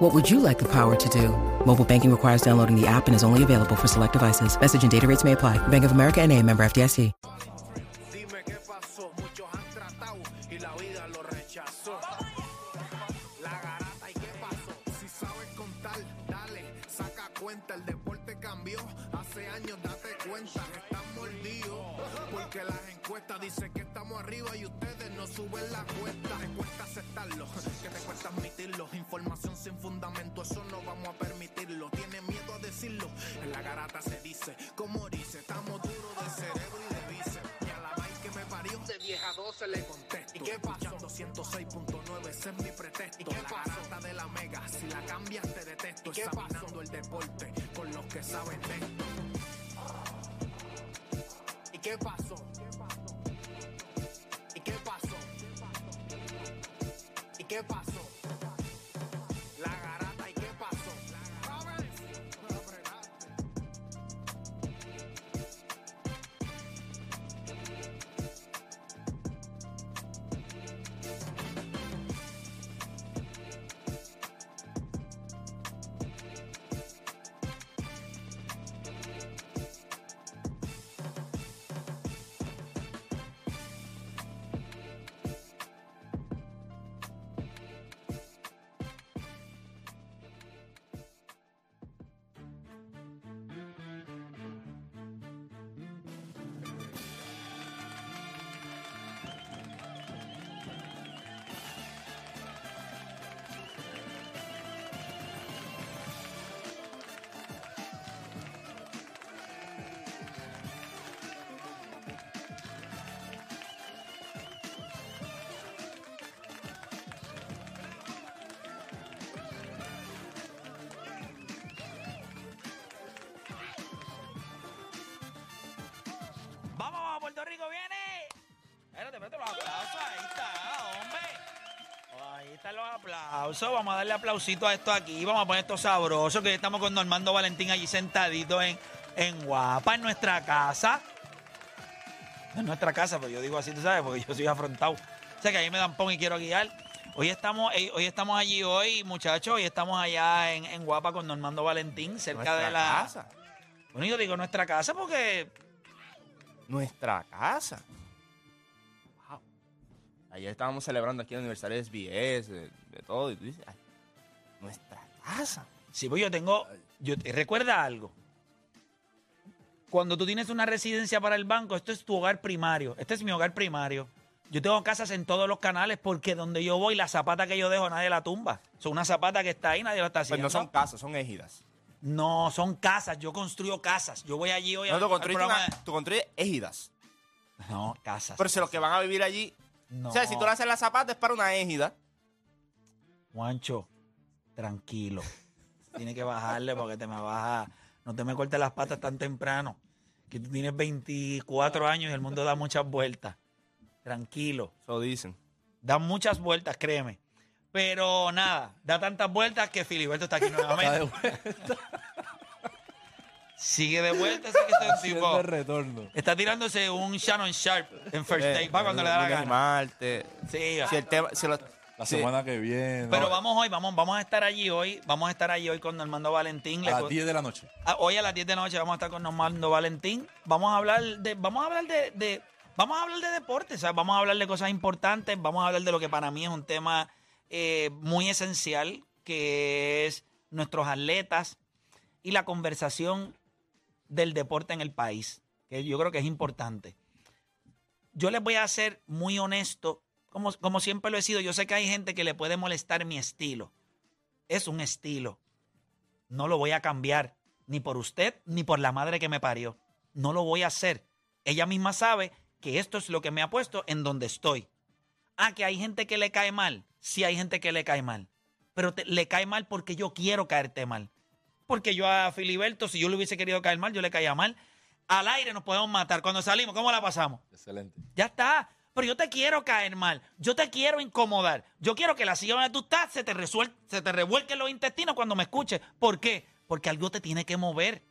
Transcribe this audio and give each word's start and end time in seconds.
What 0.00 0.14
would 0.14 0.30
you 0.30 0.40
like 0.40 0.58
the 0.58 0.64
power 0.64 0.96
to 0.96 1.08
do? 1.10 1.28
Mobile 1.66 1.84
banking 1.84 2.10
requires 2.10 2.40
downloading 2.40 2.74
the 2.74 2.86
app 2.86 3.06
and 3.06 3.14
is 3.14 3.22
only 3.22 3.42
available 3.42 3.76
for 3.76 3.86
select 3.86 4.14
devices. 4.14 4.58
Message 4.58 4.82
and 4.82 4.90
data 4.90 5.06
rates 5.06 5.24
may 5.24 5.32
apply. 5.32 5.58
Bank 5.68 5.84
of 5.84 5.92
America 5.92 6.22
and 6.22 6.32
a 6.32 6.42
member 6.42 6.62
FDIC. 6.62 7.12
Que 23.74 23.82
estamos 23.82 24.20
arriba 24.20 24.56
y 24.56 24.64
ustedes 24.64 25.10
no 25.16 25.26
suben 25.26 25.72
la 25.72 25.84
cuesta, 25.84 26.36
te 26.38 26.46
cuesta 26.48 26.84
aceptarlo, 26.84 27.46
que 27.82 27.88
te 27.88 27.98
cuesta 28.00 28.28
admitirlo, 28.28 28.88
información 28.92 29.49
sin 29.60 29.76
fundamento, 29.78 30.40
eso 30.42 30.64
no 30.70 30.82
vamos 30.82 31.08
a 31.08 31.12
permitirlo, 31.12 31.90
tiene 31.90 32.22
miedo 32.22 32.54
a 32.54 32.58
decirlo, 32.60 33.10
en 33.42 33.52
la 33.52 33.60
garata 33.60 34.00
se 34.00 34.18
dice, 34.22 34.56
como 34.74 35.06
dice, 35.10 35.40
estamos 35.40 35.82
duros 35.82 36.24
de 36.24 36.30
cerebro 36.30 36.78
y 36.88 36.94
de 36.94 37.00
bíceps, 37.10 37.50
y 37.60 37.70
a 37.70 37.80
la 37.80 37.90
vaina 37.94 38.20
que 38.22 38.30
me 38.30 38.46
parió, 38.46 38.78
de 38.78 38.98
vieja 38.98 39.32
12 39.34 39.68
le 39.68 39.84
contesto, 39.84 40.32
¿y 40.34 40.40
qué 40.40 40.58
pasó? 40.58 40.96
106.9, 40.96 42.28
ese 42.30 42.48
es 42.48 42.56
mi 42.56 42.70
pretexto, 42.70 43.20
¿y 43.20 43.24
qué 43.24 43.34
la 43.34 43.42
garata 43.42 44.00
de 44.00 44.14
la 44.14 44.28
mega, 44.28 44.66
si 44.66 44.86
la 44.86 45.04
cambias 45.04 45.54
te 45.54 45.64
detesto, 45.66 46.10
¿Y 46.10 46.12
qué 46.14 46.22
examinando 46.22 46.80
el 46.80 46.88
deporte, 46.88 47.52
con 47.76 47.92
los 47.92 48.04
que 48.06 48.22
saben 48.22 48.60
de 48.62 48.74
esto. 48.76 49.04
¿Y 51.74 51.78
qué 51.78 51.98
pasó? 51.98 52.34
¿Y 54.54 54.60
qué 54.60 54.72
pasó? 54.84 55.16
¿Y 57.38 57.44
qué 57.44 57.62
pasó? 57.62 57.90
La 57.90 58.09
Aplausos. 132.94 133.72
Vamos 133.72 133.94
a 133.94 133.98
darle 133.98 134.12
aplausito 134.12 134.66
a 134.66 134.74
esto 134.74 134.92
aquí. 134.92 135.24
Vamos 135.24 135.42
a 135.42 135.46
poner 135.46 135.60
esto 135.60 135.76
sabroso. 135.76 136.42
Que 136.42 136.54
estamos 136.54 136.80
con 136.80 136.92
Normando 136.92 137.32
Valentín 137.32 137.70
allí 137.70 137.86
sentadito 137.86 138.60
en, 138.60 138.78
en 139.16 139.44
Guapa, 139.44 139.94
en 139.94 140.02
nuestra 140.02 140.44
casa. 140.44 141.00
En 142.56 142.66
nuestra 142.66 142.92
casa, 142.92 143.18
pero 143.18 143.30
yo 143.30 143.40
digo 143.40 143.56
así, 143.58 143.72
tú 143.72 143.80
sabes, 143.80 144.02
porque 144.02 144.24
yo 144.26 144.34
soy 144.34 144.46
afrontado. 144.46 144.92
O 144.92 145.42
sea 145.42 145.52
que 145.52 145.58
ahí 145.58 145.70
me 145.70 145.78
dan 145.78 145.96
pon 145.96 146.10
y 146.12 146.18
quiero 146.18 146.36
guiar. 146.38 146.68
Hoy 147.14 147.28
estamos, 147.28 147.72
eh, 147.74 147.90
hoy 147.94 148.06
estamos 148.06 148.38
allí 148.38 148.62
hoy, 148.62 149.04
muchachos. 149.04 149.54
Hoy 149.54 149.62
estamos 149.62 150.00
allá 150.00 150.52
en, 150.52 150.64
en 150.64 150.84
Guapa 150.84 151.12
con 151.12 151.26
Normando 151.26 151.62
Valentín, 151.62 152.18
cerca 152.18 152.42
Nuestra 152.42 152.66
de 152.66 152.70
la. 152.72 152.80
casa. 153.02 153.28
Bueno, 153.92 154.06
yo 154.06 154.16
digo 154.16 154.36
nuestra 154.36 154.66
casa 154.66 154.94
porque 154.94 155.48
Nuestra 156.68 157.24
casa. 157.30 157.82
Wow. 159.28 159.40
Ayer 160.32 160.50
estábamos 160.50 160.84
celebrando 160.84 161.22
aquí 161.22 161.34
el 161.34 161.40
aniversario 161.40 161.76
de 161.76 161.84
SBS, 161.84 162.79
de, 162.90 163.02
todo, 163.02 163.30
y 163.30 163.36
tú 163.36 163.44
dices, 163.44 163.64
ay, 163.66 163.74
nuestra 164.60 165.00
casa. 165.24 165.66
Sí, 165.92 166.08
pues 166.08 166.20
yo 166.22 166.30
tengo. 166.30 166.66
Yo, 167.00 167.14
recuerda 167.24 167.82
algo. 167.82 168.10
Cuando 169.90 170.16
tú 170.16 170.24
tienes 170.26 170.48
una 170.50 170.66
residencia 170.66 171.20
para 171.20 171.34
el 171.34 171.44
banco, 171.44 171.74
esto 171.74 171.90
es 171.90 172.04
tu 172.04 172.16
hogar 172.16 172.40
primario. 172.40 172.94
Este 172.98 173.14
es 173.14 173.22
mi 173.24 173.32
hogar 173.32 173.54
primario. 173.54 174.08
Yo 174.50 174.62
tengo 174.62 174.82
casas 174.84 175.10
en 175.10 175.24
todos 175.24 175.48
los 175.48 175.58
canales 175.58 175.98
porque 176.00 176.34
donde 176.34 176.62
yo 176.62 176.78
voy, 176.78 176.94
la 176.94 177.08
zapata 177.08 177.46
que 177.46 177.56
yo 177.58 177.68
dejo, 177.70 177.88
nadie 177.90 178.10
la 178.10 178.22
tumba. 178.22 178.60
Son 178.78 178.92
una 178.92 179.04
zapata 179.04 179.42
que 179.42 179.50
está 179.50 179.70
ahí, 179.70 179.82
nadie 179.82 180.00
la 180.00 180.06
está 180.08 180.20
Pues 180.20 180.26
haciendo. 180.28 180.44
no 180.46 180.50
son 180.50 180.68
casas, 180.68 181.00
son 181.00 181.16
ejidas. 181.16 181.64
No, 182.02 182.50
son 182.50 182.74
casas. 182.76 183.18
Yo 183.18 183.32
construyo 183.32 183.80
casas. 183.82 184.24
Yo 184.24 184.36
voy 184.36 184.50
allí 184.50 184.76
hoy 184.76 184.88
No, 184.88 184.94
al- 184.94 185.00
tú 185.00 185.04
al 185.06 185.10
construyes, 185.10 185.84
tú 185.84 185.92
construyes 185.92 186.26
ejidas. 186.36 186.90
de- 187.58 187.66
No, 187.68 187.94
casas. 188.02 188.36
Pero 188.36 188.48
si 188.48 188.58
los 188.60 188.70
que 188.70 188.78
van 188.78 188.92
a 188.92 189.00
vivir 189.00 189.22
allí. 189.22 189.54
No. 189.88 190.08
O 190.08 190.12
sea, 190.12 190.24
si 190.26 190.34
tú 190.38 190.44
le 190.44 190.50
haces 190.50 190.66
la 190.66 190.76
zapata 190.76 191.12
es 191.12 191.18
para 191.18 191.34
una 191.34 191.52
ejida. 191.54 191.94
Juancho, 193.32 193.88
tranquilo. 194.54 195.22
Tiene 195.96 196.14
que 196.14 196.22
bajarle 196.22 196.74
porque 196.76 196.96
te 196.96 197.06
me 197.06 197.20
baja. 197.20 197.70
No 198.04 198.14
te 198.14 198.24
me 198.24 198.34
cortes 198.34 198.58
las 198.58 198.72
patas 198.72 199.00
tan 199.00 199.18
temprano. 199.18 199.76
Que 200.28 200.38
tú 200.40 200.48
tienes 200.50 200.74
24 200.76 201.88
años 201.88 202.10
y 202.10 202.14
el 202.14 202.20
mundo 202.20 202.44
da 202.44 202.54
muchas 202.54 202.84
vueltas. 202.86 203.36
Tranquilo. 204.02 204.72
Eso 204.82 205.00
dicen. 205.00 205.36
Da 205.82 205.98
muchas 205.98 206.38
vueltas, 206.38 206.76
créeme. 206.78 207.18
Pero 207.72 208.32
nada, 208.32 208.74
da 208.82 208.98
tantas 208.98 209.32
vueltas 209.32 209.70
que 209.70 209.84
Filiberto 209.84 210.24
está 210.24 210.36
aquí 210.36 210.50
nuevamente. 210.50 211.08
Sigue 213.56 214.00
de 214.00 214.12
vuelta, 214.12 214.48
así 214.48 214.58
que 214.66 214.72
este 214.96 215.08
tipo 215.08 215.42
retorno. 215.42 216.08
está 216.14 216.34
tirándose 216.34 216.88
un 216.88 217.12
Shannon 217.18 217.50
Sharp 217.50 217.88
en 218.12 218.24
first 218.24 218.42
Eh, 218.46 218.54
take 218.54 218.70
para 218.70 218.84
cuando 218.84 219.02
le 219.02 219.10
da 219.10 219.18
la 219.18 219.28
gana. 219.28 219.46
martes. 219.46 220.24
Sí, 220.50 220.78
Si 220.88 220.96
el 220.96 221.06
tema. 221.06 221.28
Si 221.34 221.46
lo- 221.46 221.58
La 222.00 222.06
semana 222.06 222.42
que 222.44 222.58
viene. 222.58 223.08
pero 223.10 223.28
vamos 223.28 223.54
hoy, 223.58 223.68
vamos, 223.68 223.94
vamos 223.94 224.16
a 224.16 224.20
estar 224.22 224.42
allí 224.42 224.70
hoy. 224.70 225.00
Vamos 225.06 225.28
a 225.28 225.32
estar 225.32 225.50
allí 225.50 225.68
hoy 225.68 225.78
con 225.80 225.96
Normando 225.98 226.32
Valentín. 226.32 226.82
a 226.86 226.90
las 226.92 227.02
co- 227.02 227.08
10 227.08 227.26
de 227.26 227.32
la 227.34 227.42
noche. 227.42 227.68
Ah, 227.84 227.96
Hoy 227.98 228.16
a 228.16 228.22
las 228.22 228.32
10 228.32 228.46
de 228.46 228.56
la 228.56 228.62
noche 228.62 228.78
vamos 228.78 228.92
a 228.92 228.96
estar 228.96 229.10
con 229.10 229.22
Normando 229.22 229.68
Valentín. 229.68 230.26
Vamos 230.46 230.72
a 230.72 230.76
hablar 230.78 231.02
de, 231.18 231.34
vamos 231.34 231.62
a 231.62 231.66
hablar 231.66 231.86
de, 231.86 232.10
de- 232.12 232.42
vamos 232.76 232.96
a 232.98 233.02
hablar 233.02 233.20
de 233.20 233.28
deporte, 233.32 233.74
o 233.74 233.78
sea, 233.78 233.92
vamos 233.92 234.16
a 234.16 234.20
hablar 234.20 234.38
de 234.38 234.46
cosas 234.46 234.70
importantes, 234.70 235.36
vamos 235.40 235.62
a 235.62 235.66
hablar 235.66 235.82
de 235.82 235.92
lo 235.92 236.00
que 236.00 236.08
para 236.08 236.30
mí 236.30 236.44
es 236.44 236.50
un 236.50 236.64
tema 236.64 237.10
eh, 237.50 237.90
muy 237.92 238.30
esencial, 238.30 239.04
que 239.22 240.06
es 240.06 240.24
nuestros 240.50 240.86
atletas 240.88 241.58
y 242.22 242.30
la 242.30 242.46
conversación 242.46 243.36
del 244.08 244.32
deporte 244.32 244.72
en 244.72 244.80
el 244.80 244.90
país, 244.92 245.42
que 245.68 245.84
yo 245.84 245.98
creo 245.98 246.10
que 246.10 246.18
es 246.20 246.24
importante. 246.24 246.96
Yo 248.14 248.30
les 248.30 248.42
voy 248.42 248.54
a 248.54 248.66
ser 248.68 249.02
muy 249.06 249.38
honesto, 249.38 250.02
como, 250.30 250.52
como 250.54 250.80
siempre 250.80 251.10
lo 251.10 251.18
he 251.18 251.22
sido. 251.22 251.40
Yo 251.40 251.52
sé 251.52 251.66
que 251.66 251.74
hay 251.74 251.86
gente 251.86 252.14
que 252.14 252.24
le 252.24 252.34
puede 252.34 252.56
molestar 252.56 253.04
mi 253.04 253.18
estilo. 253.18 253.72
Es 254.48 254.66
un 254.68 254.80
estilo. 254.80 255.38
No 256.28 256.48
lo 256.48 256.56
voy 256.58 256.70
a 256.70 256.80
cambiar, 256.80 257.36
ni 257.66 257.80
por 257.80 257.96
usted, 257.96 258.34
ni 258.46 258.64
por 258.64 258.78
la 258.78 258.92
madre 258.92 259.18
que 259.20 259.28
me 259.28 259.40
parió. 259.40 259.76
No 260.14 260.32
lo 260.32 260.42
voy 260.44 260.62
a 260.62 260.68
hacer. 260.68 261.04
Ella 261.44 261.66
misma 261.66 261.92
sabe 261.92 262.32
que 262.60 262.78
esto 262.78 262.98
es 262.98 263.08
lo 263.10 263.20
que 263.20 263.30
me 263.30 263.42
ha 263.42 263.50
puesto 263.50 263.84
en 263.86 264.02
donde 264.02 264.26
estoy. 264.26 264.68
Ah, 265.36 265.52
que 265.54 265.64
hay 265.64 265.76
gente 265.76 266.06
que 266.06 266.18
le 266.18 266.30
cae 266.30 266.52
mal. 266.52 266.84
Sí, 267.00 267.24
hay 267.24 267.36
gente 267.36 267.60
que 267.60 267.72
le 267.72 267.84
cae 267.84 268.02
mal. 268.02 268.28
Pero 268.74 268.94
te- 268.94 269.04
le 269.06 269.26
cae 269.28 269.46
mal 269.46 269.66
porque 269.66 269.96
yo 269.96 270.12
quiero 270.14 270.46
caerte 270.48 270.86
mal. 270.86 271.10
Porque 271.66 271.94
yo 271.94 272.06
a 272.08 272.30
Filiberto, 272.32 272.88
si 272.88 272.98
yo 272.98 273.08
le 273.08 273.16
hubiese 273.16 273.36
querido 273.36 273.62
caer 273.62 273.78
mal, 273.78 273.92
yo 273.92 274.02
le 274.02 274.10
caía 274.10 274.34
mal. 274.34 274.56
al 275.08 275.26
aire 275.26 275.52
nos 275.52 275.64
podemos 275.64 275.88
matar. 275.88 276.22
Cuando 276.22 276.40
salimos, 276.42 276.72
¿cómo 276.74 276.92
la 276.92 277.00
pasamos? 277.00 277.40
Excelente. 277.50 278.00
Ya 278.14 278.26
está. 278.26 278.68
Pero 279.00 279.12
yo 279.12 279.16
te 279.16 279.28
quiero 279.30 279.64
caer 279.64 279.96
mal. 279.96 280.20
Yo 280.38 280.54
te 280.54 280.68
quiero 280.70 281.00
incomodar. 281.00 281.64
Yo 281.78 281.94
quiero 281.94 282.14
que 282.14 282.24
la 282.26 282.36
silla 282.36 282.54
donde 282.54 282.70
tú 282.70 282.80
estás 282.80 283.12
se 283.12 283.24
te, 283.24 283.34
resuel- 283.34 283.72
se 283.86 284.02
te 284.02 284.12
revuelquen 284.12 284.58
los 284.58 284.68
intestinos 284.70 285.14
cuando 285.14 285.34
me 285.34 285.44
escuches. 285.44 285.80
¿Por 285.98 286.20
qué? 286.20 286.46
Porque 286.66 286.90
algo 286.90 287.10
te 287.10 287.20
tiene 287.20 287.44
que 287.46 287.56
mover. 287.56 288.02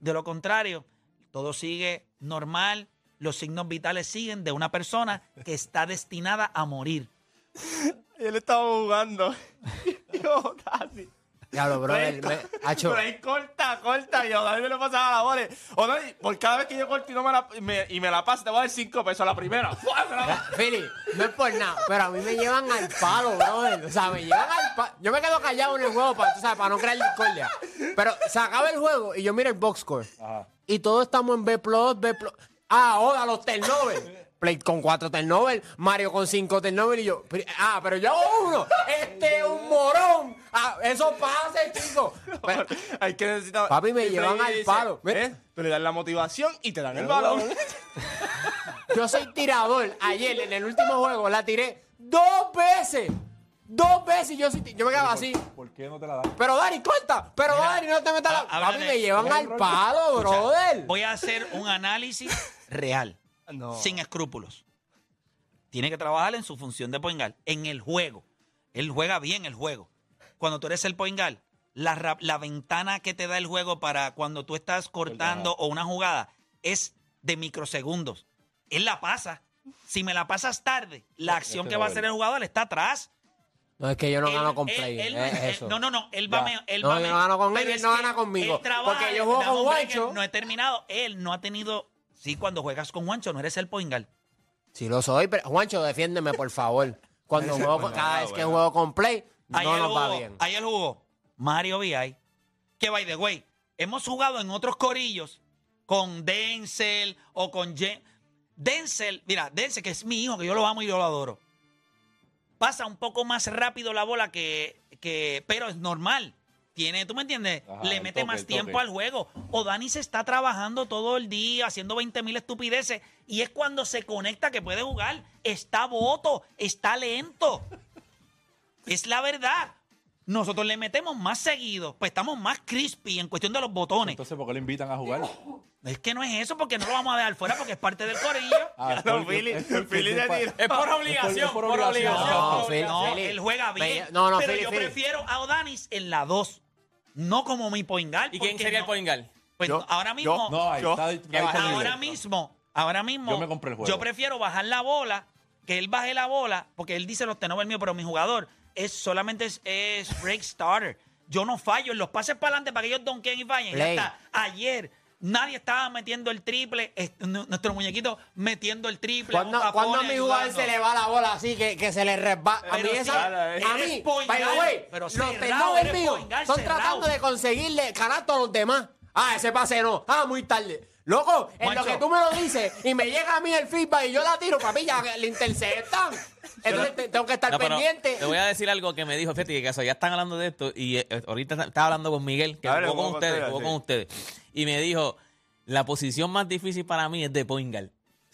De 0.00 0.12
lo 0.12 0.24
contrario, 0.24 0.84
todo 1.30 1.52
sigue 1.52 2.06
normal. 2.18 2.88
Los 3.18 3.36
signos 3.36 3.68
vitales 3.68 4.06
siguen 4.06 4.42
de 4.42 4.52
una 4.52 4.70
persona 4.72 5.22
que 5.44 5.54
está 5.54 5.86
destinada 5.86 6.50
a 6.54 6.64
morir. 6.64 7.08
Él 8.18 8.36
estaba 8.36 8.64
jugando. 8.64 9.34
Diablo, 11.52 11.80
bro. 11.80 11.94
Pero 11.94 12.28
ahí- 12.30 12.40
Hacho, 12.64 12.88
Pero 12.94 13.00
ahí 13.02 13.20
corta, 13.20 13.78
corta. 13.82 14.26
Y 14.26 14.30
yo, 14.30 14.42
Dani 14.42 14.62
me 14.62 14.68
lo 14.70 14.78
pasaba 14.78 15.10
la 15.16 15.22
bola. 15.22 15.48
O 15.76 15.86
Dani, 15.86 16.12
por 16.14 16.38
cada 16.38 16.56
vez 16.56 16.66
que 16.66 16.76
yo 16.78 16.88
corto 16.88 17.12
y, 17.12 17.14
no 17.14 17.22
me 17.22 17.30
la, 17.30 17.46
y 17.54 17.60
me, 17.60 17.86
y 17.90 18.00
me 18.00 18.10
la 18.10 18.24
paso, 18.24 18.42
te 18.42 18.48
voy 18.50 18.58
a 18.58 18.60
dar 18.62 18.70
5 18.70 19.04
pesos 19.04 19.20
a 19.20 19.24
la 19.26 19.36
primera. 19.36 19.70
Me 20.50 20.56
Philly, 20.56 20.84
no 21.14 21.24
es 21.24 21.30
por 21.30 21.52
nada, 21.54 21.76
pero 21.86 22.04
a 22.04 22.08
mí 22.10 22.20
me 22.20 22.34
llevan 22.36 22.70
al 22.72 22.88
palo, 23.00 23.36
brother. 23.36 23.84
O 23.84 23.90
sea, 23.90 24.10
me 24.10 24.24
llevan 24.24 24.48
al 24.50 24.74
palo. 24.74 24.94
Yo 25.00 25.12
me 25.12 25.20
quedo 25.20 25.40
callado 25.40 25.76
en 25.76 25.84
el 25.84 25.92
juego 25.92 26.14
para, 26.16 26.34
sabes, 26.40 26.56
para 26.56 26.70
no 26.70 26.78
crear 26.78 26.96
discordia. 26.96 27.50
Pero 27.96 28.12
se 28.30 28.38
acaba 28.38 28.70
el 28.70 28.78
juego 28.78 29.14
y 29.14 29.22
yo 29.22 29.34
miro 29.34 29.50
el 29.50 29.56
box 29.56 29.80
score. 29.80 30.06
Ajá. 30.20 30.48
Y 30.66 30.78
todos 30.78 31.02
estamos 31.04 31.36
en 31.36 31.44
B+, 31.44 31.56
B+. 31.58 32.16
Ah, 32.70 32.92
ahora 32.92 33.26
los 33.26 33.44
turnovers. 33.44 34.02
Play 34.42 34.58
con 34.58 34.82
cuatro 34.82 35.08
turnovers, 35.08 35.62
Mario 35.76 36.10
con 36.10 36.26
cinco 36.26 36.60
turnovers 36.60 37.00
y 37.00 37.04
yo. 37.04 37.22
Ah, 37.60 37.78
pero 37.80 37.96
yo 37.96 38.10
hago 38.10 38.48
uno. 38.48 38.66
Este 38.88 39.38
es 39.38 39.44
un 39.44 39.68
morón. 39.68 40.36
Ah, 40.52 40.78
eso 40.82 41.14
pasa, 41.16 41.60
chicos. 41.72 42.12
Pero- 42.44 42.66
Hay 42.98 43.14
que 43.14 43.24
necesitar. 43.24 43.68
Papi, 43.68 43.92
me 43.92 44.10
llevan 44.10 44.40
al 44.40 44.52
dice, 44.52 44.64
palo. 44.64 45.00
¿eh? 45.06 45.32
Tú 45.54 45.62
le 45.62 45.68
das 45.68 45.80
la 45.80 45.92
motivación 45.92 46.52
y 46.60 46.72
te 46.72 46.82
dan 46.82 46.98
el 46.98 47.06
balón. 47.06 47.40
Yo 48.96 49.06
soy 49.06 49.32
tirador. 49.32 49.96
Ayer, 50.00 50.40
en 50.40 50.52
el 50.52 50.64
último 50.64 50.98
juego, 50.98 51.28
la 51.28 51.44
tiré 51.44 51.84
dos 51.96 52.50
veces. 52.52 53.12
Dos 53.64 54.04
veces 54.04 54.36
yo, 54.36 54.48
yo 54.50 54.84
me 54.84 54.90
quedaba 54.90 55.12
así. 55.12 55.32
¿Por 55.56 55.70
qué 55.70 55.88
no 55.88 55.98
te 56.00 56.06
la 56.08 56.16
dan? 56.16 56.34
Pero 56.36 56.56
Dani, 56.56 56.82
corta. 56.82 57.32
Pero 57.34 57.54
Mira, 57.54 57.66
Dani, 57.68 57.86
no 57.86 58.02
te 58.02 58.12
metas 58.12 58.32
la. 58.32 58.46
Papi, 58.60 58.78
me 58.80 58.98
llevan 58.98 59.32
al 59.32 59.56
palo, 59.56 60.18
brother. 60.18 60.82
Voy 60.84 61.02
a 61.04 61.12
hacer 61.12 61.46
un 61.52 61.66
análisis 61.68 62.30
real, 62.68 63.16
No. 63.50 63.74
sin 63.80 63.98
escrúpulos. 63.98 64.64
Tiene 65.70 65.90
que 65.90 65.98
trabajar 65.98 66.34
en 66.34 66.42
su 66.44 66.56
función 66.56 66.90
de 66.90 67.00
poingal, 67.00 67.36
en 67.46 67.66
el 67.66 67.80
juego. 67.80 68.24
Él 68.74 68.90
juega 68.90 69.18
bien 69.18 69.44
el 69.46 69.54
juego. 69.54 69.90
Cuando 70.38 70.60
tú 70.60 70.66
eres 70.66 70.84
el 70.84 70.96
poingal, 70.96 71.42
la, 71.74 72.16
la 72.20 72.38
ventana 72.38 73.00
que 73.00 73.14
te 73.14 73.26
da 73.26 73.38
el 73.38 73.46
juego 73.46 73.80
para 73.80 74.14
cuando 74.14 74.44
tú 74.44 74.54
estás 74.54 74.88
cortando 74.88 75.54
o 75.56 75.66
una 75.66 75.84
jugada 75.84 76.28
es 76.62 76.94
de 77.22 77.36
microsegundos. 77.36 78.26
Él 78.70 78.84
la 78.84 79.00
pasa. 79.00 79.42
Si 79.86 80.02
me 80.02 80.12
la 80.14 80.26
pasas 80.26 80.64
tarde, 80.64 81.04
la 81.16 81.36
acción 81.36 81.66
este 81.66 81.70
que 81.74 81.76
va 81.76 81.86
a 81.86 81.88
hacer 81.88 82.04
el 82.04 82.10
jugador 82.12 82.42
está 82.42 82.62
atrás. 82.62 83.10
No, 83.78 83.88
es 83.90 83.96
que 83.96 84.10
yo 84.10 84.20
no 84.20 84.28
Él- 84.28 84.34
gano 84.34 84.54
con 84.54 84.68
él- 84.68 84.74
play. 84.76 85.00
él- 85.00 85.16
es 85.16 85.42
eso. 85.56 85.68
No, 85.68 85.78
no, 85.78 85.90
no. 85.90 86.08
Él 86.12 86.32
va 86.32 86.38
Ya. 86.38 86.44
me- 86.44 86.64
él 86.66 86.82
No, 86.82 86.88
va 86.88 87.00
yo 87.00 87.08
no 87.08 87.16
gano 87.18 87.38
con 87.38 87.56
él 87.56 87.68
él 87.70 87.82
no 87.82 87.90
gana 87.92 88.14
conmigo. 88.14 88.56
él 88.56 88.62
trabaja- 88.62 88.98
Porque 88.98 89.16
yo 89.16 89.24
juego 89.24 89.42
con 89.44 89.62
Juancho. 89.64 90.12
No 90.12 90.22
he 90.22 90.28
terminado. 90.28 90.84
Él 90.88 91.22
no 91.22 91.32
ha 91.32 91.40
tenido. 91.40 91.90
Sí, 92.22 92.36
cuando 92.36 92.62
juegas 92.62 92.92
con 92.92 93.04
Juancho, 93.04 93.32
no 93.32 93.40
eres 93.40 93.56
el 93.56 93.68
poingal. 93.68 94.08
Sí 94.72 94.88
lo 94.88 95.02
soy, 95.02 95.26
pero 95.26 95.48
Juancho, 95.48 95.82
defiéndeme, 95.82 96.32
por 96.34 96.50
favor. 96.52 97.00
Cuando 97.26 97.54
juego, 97.56 97.80
con- 97.80 97.92
cada 97.92 98.20
vez 98.20 98.32
que 98.32 98.44
juego 98.44 98.72
con 98.72 98.94
play, 98.94 99.24
no 99.48 99.58
Ayer 99.58 99.78
nos 99.78 99.96
va 99.96 100.16
bien. 100.16 100.36
ayer 100.38 100.62
jugó 100.62 101.04
Mario 101.36 101.80
VI. 101.80 102.14
Que 102.78 102.90
by 102.90 103.04
the 103.06 103.16
way, 103.16 103.44
hemos 103.76 104.06
jugado 104.06 104.38
en 104.40 104.50
otros 104.50 104.76
corillos 104.76 105.40
con 105.84 106.24
Denzel 106.24 107.16
o 107.32 107.50
con 107.50 107.76
Jen. 107.76 108.00
Denzel, 108.54 109.22
mira, 109.26 109.50
Denzel, 109.52 109.82
que 109.82 109.90
es 109.90 110.04
mi 110.04 110.22
hijo, 110.22 110.38
que 110.38 110.46
yo 110.46 110.54
lo 110.54 110.64
amo 110.64 110.80
y 110.82 110.86
yo 110.86 110.98
lo 110.98 111.04
adoro. 111.04 111.40
Pasa 112.58 112.86
un 112.86 112.96
poco 112.96 113.24
más 113.24 113.48
rápido 113.48 113.92
la 113.92 114.04
bola 114.04 114.30
que. 114.30 114.80
que 115.00 115.44
pero 115.48 115.68
es 115.68 115.76
normal. 115.76 116.36
Tiene, 116.74 117.04
¿tú 117.04 117.14
me 117.14 117.22
entiendes? 117.22 117.62
Ajá, 117.68 117.84
Le 117.84 118.00
mete 118.00 118.24
más 118.24 118.46
tiempo 118.46 118.78
al 118.78 118.88
juego. 118.88 119.28
O 119.50 119.62
Dani 119.64 119.88
se 119.88 120.00
está 120.00 120.24
trabajando 120.24 120.86
todo 120.86 121.16
el 121.16 121.28
día, 121.28 121.66
haciendo 121.66 121.96
20 121.96 122.22
mil 122.22 122.36
estupideces. 122.36 123.02
Y 123.26 123.42
es 123.42 123.50
cuando 123.50 123.84
se 123.84 124.04
conecta 124.04 124.50
que 124.50 124.62
puede 124.62 124.82
jugar. 124.82 125.22
Está 125.44 125.86
voto, 125.86 126.42
está 126.56 126.96
lento. 126.96 127.62
Es 128.86 129.06
la 129.06 129.20
verdad. 129.20 129.74
Nosotros 130.26 130.64
le 130.66 130.76
metemos 130.76 131.16
más 131.16 131.38
seguido, 131.38 131.96
pues 131.98 132.10
estamos 132.10 132.38
más 132.38 132.60
crispy 132.64 133.18
en 133.18 133.28
cuestión 133.28 133.52
de 133.52 133.60
los 133.60 133.72
botones. 133.72 134.12
Entonces, 134.12 134.36
¿por 134.36 134.46
qué 134.46 134.52
lo 134.52 134.58
invitan 134.58 134.90
a 134.90 134.96
jugar? 134.96 135.22
Es 135.84 135.98
que 135.98 136.14
no 136.14 136.22
es 136.22 136.32
eso, 136.40 136.56
porque 136.56 136.78
no 136.78 136.86
lo 136.86 136.92
vamos 136.92 137.14
a 137.14 137.16
dejar 137.16 137.34
fuera, 137.34 137.56
porque 137.56 137.72
es 137.72 137.78
parte 137.78 138.06
del 138.06 138.16
corillo. 138.18 138.56
Ah, 138.78 138.94
es 138.94 139.02
Philly, 139.02 139.52
Philly 139.84 140.14
por 140.26 140.88
es 140.88 140.94
obligación, 140.94 141.52
por 141.52 141.64
obligación. 141.64 142.86
No, 142.88 143.16
él 143.16 143.38
juega 143.38 143.72
bien. 143.72 144.06
No, 144.12 144.30
no, 144.30 144.38
pero 144.38 144.54
yo 144.54 144.70
prefiero 144.70 145.24
a 145.28 145.40
Odanis 145.40 145.88
en 145.90 146.10
la 146.10 146.24
2, 146.24 146.62
no 147.14 147.44
como 147.44 147.70
mi 147.70 147.82
poingal. 147.84 148.30
¿Y 148.32 148.38
quién 148.38 148.58
sería 148.58 148.80
no- 148.80 148.84
el 148.84 148.86
poingal? 148.86 149.30
Pues 149.56 149.68
Yo- 149.68 149.84
ahora 149.88 150.14
mismo, 150.14 150.50
Yo- 150.80 150.94
está, 150.94 151.12
está 151.12 151.68
ahora 151.70 151.96
mismo, 151.96 152.56
ahora 152.74 153.02
mismo, 153.02 153.30
Yo 153.32 153.38
me 153.38 153.46
compré 153.46 153.70
el 153.70 153.76
juego. 153.76 153.88
yo 153.88 153.98
prefiero 154.00 154.38
bajar 154.38 154.64
la 154.64 154.80
bola, 154.80 155.26
que 155.66 155.78
él 155.78 155.86
baje 155.88 156.14
la 156.14 156.26
bola, 156.26 156.66
porque 156.74 156.96
él 156.96 157.06
dice 157.06 157.26
los 157.26 157.38
tenovers 157.38 157.68
míos, 157.68 157.78
pero 157.78 157.94
mi 157.94 158.02
jugador 158.02 158.48
es 158.74 158.92
solamente 158.92 159.44
es, 159.44 159.60
es 159.64 160.20
break 160.22 160.42
starter. 160.42 160.98
Yo 161.28 161.44
no 161.44 161.56
fallo 161.58 161.92
en 161.92 161.98
los 161.98 162.10
pases 162.10 162.34
para 162.36 162.48
adelante 162.56 162.72
para 162.72 162.82
que 162.82 162.94
ellos 162.94 163.04
donquen 163.04 163.38
y 163.38 163.44
fallen. 163.44 163.76
Ya 163.76 163.88
está. 163.90 164.18
Ayer 164.32 164.90
nadie 165.20 165.56
estaba 165.56 165.88
metiendo 165.88 166.30
el 166.30 166.42
triple, 166.42 166.92
es- 166.96 167.12
nu- 167.20 167.46
nuestro 167.48 167.72
muñequito 167.74 168.18
metiendo 168.34 168.88
el 168.88 168.98
triple. 168.98 169.32
Cuando, 169.32 169.60
cuando 169.72 170.00
a 170.00 170.02
mi 170.02 170.18
jugador 170.18 170.52
se 170.52 170.66
le 170.66 170.78
va 170.78 170.94
la 170.94 171.06
bola 171.06 171.32
así, 171.34 171.54
que, 171.56 171.76
que 171.76 171.92
se 171.92 172.04
le 172.04 172.16
resbala. 172.16 172.66
A 172.70 172.76
mí 172.76 172.82
Pero 172.82 172.92
esa. 172.94 173.26
a 173.54 173.74
mí, 173.76 174.02
way, 174.04 174.88
pero 174.90 175.06
los 175.06 175.12
cerrado, 175.12 175.70
guard 175.70 175.86
son 176.46 176.56
cerrado. 176.56 176.80
tratando 176.80 177.06
de 177.06 177.18
conseguirle 177.18 177.92
canasto 177.92 178.34
a 178.34 178.38
los 178.38 178.52
demás. 178.52 178.88
Ah, 179.14 179.34
ese 179.36 179.52
pase 179.52 179.80
no. 179.82 180.04
Ah, 180.08 180.24
muy 180.26 180.42
tarde. 180.42 180.88
Loco, 181.04 181.50
en 181.58 181.66
lo 181.74 181.82
Juancho. 181.82 181.84
que 181.84 181.98
tú 181.98 182.08
me 182.08 182.20
lo 182.20 182.30
dices 182.30 182.72
y 182.84 182.94
me 182.94 183.04
llega 183.06 183.36
a 183.36 183.40
mí 183.40 183.52
el 183.52 183.66
feedback 183.66 184.04
y 184.06 184.12
yo 184.12 184.22
la 184.22 184.38
tiro, 184.38 184.58
papi, 184.58 184.84
ya 184.84 185.02
le 185.16 185.26
interceptan. 185.26 186.14
Entonces 186.64 186.94
te- 186.94 187.08
tengo 187.08 187.26
que 187.26 187.32
estar 187.32 187.50
No, 187.50 187.58
pero 187.58 187.70
pendiente. 187.76 188.16
Te 188.18 188.24
voy 188.24 188.36
a 188.36 188.44
decir 188.46 188.70
algo 188.70 188.94
que 188.94 189.04
me 189.04 189.16
dijo, 189.16 189.32
fíjate 189.32 189.60
que 189.62 189.68
eso, 189.68 189.82
ya 189.82 189.92
están 189.92 190.12
hablando 190.12 190.38
de 190.38 190.48
esto 190.48 190.72
y 190.76 190.98
eh, 190.98 191.06
ahorita 191.26 191.54
está- 191.54 191.66
estaba 191.66 191.86
hablando 191.86 192.10
con 192.12 192.24
Miguel, 192.24 192.58
que 192.58 192.68
jugó 192.68 192.80
con 192.80 192.90
jugó 192.90 193.02
con 193.04 193.12
ustedes, 193.14 193.32
ustedes, 193.34 193.48
jugó 193.48 193.58
sí. 193.58 193.64
con 193.64 193.74
ustedes. 193.74 194.06
Y 194.54 194.64
me 194.64 194.80
dijo, 194.80 195.16
la 195.64 195.84
posición 195.84 196.30
más 196.30 196.48
difícil 196.48 196.84
para 196.86 197.08
mí 197.08 197.24
es 197.24 197.32
de. 197.32 197.44
O 197.48 197.58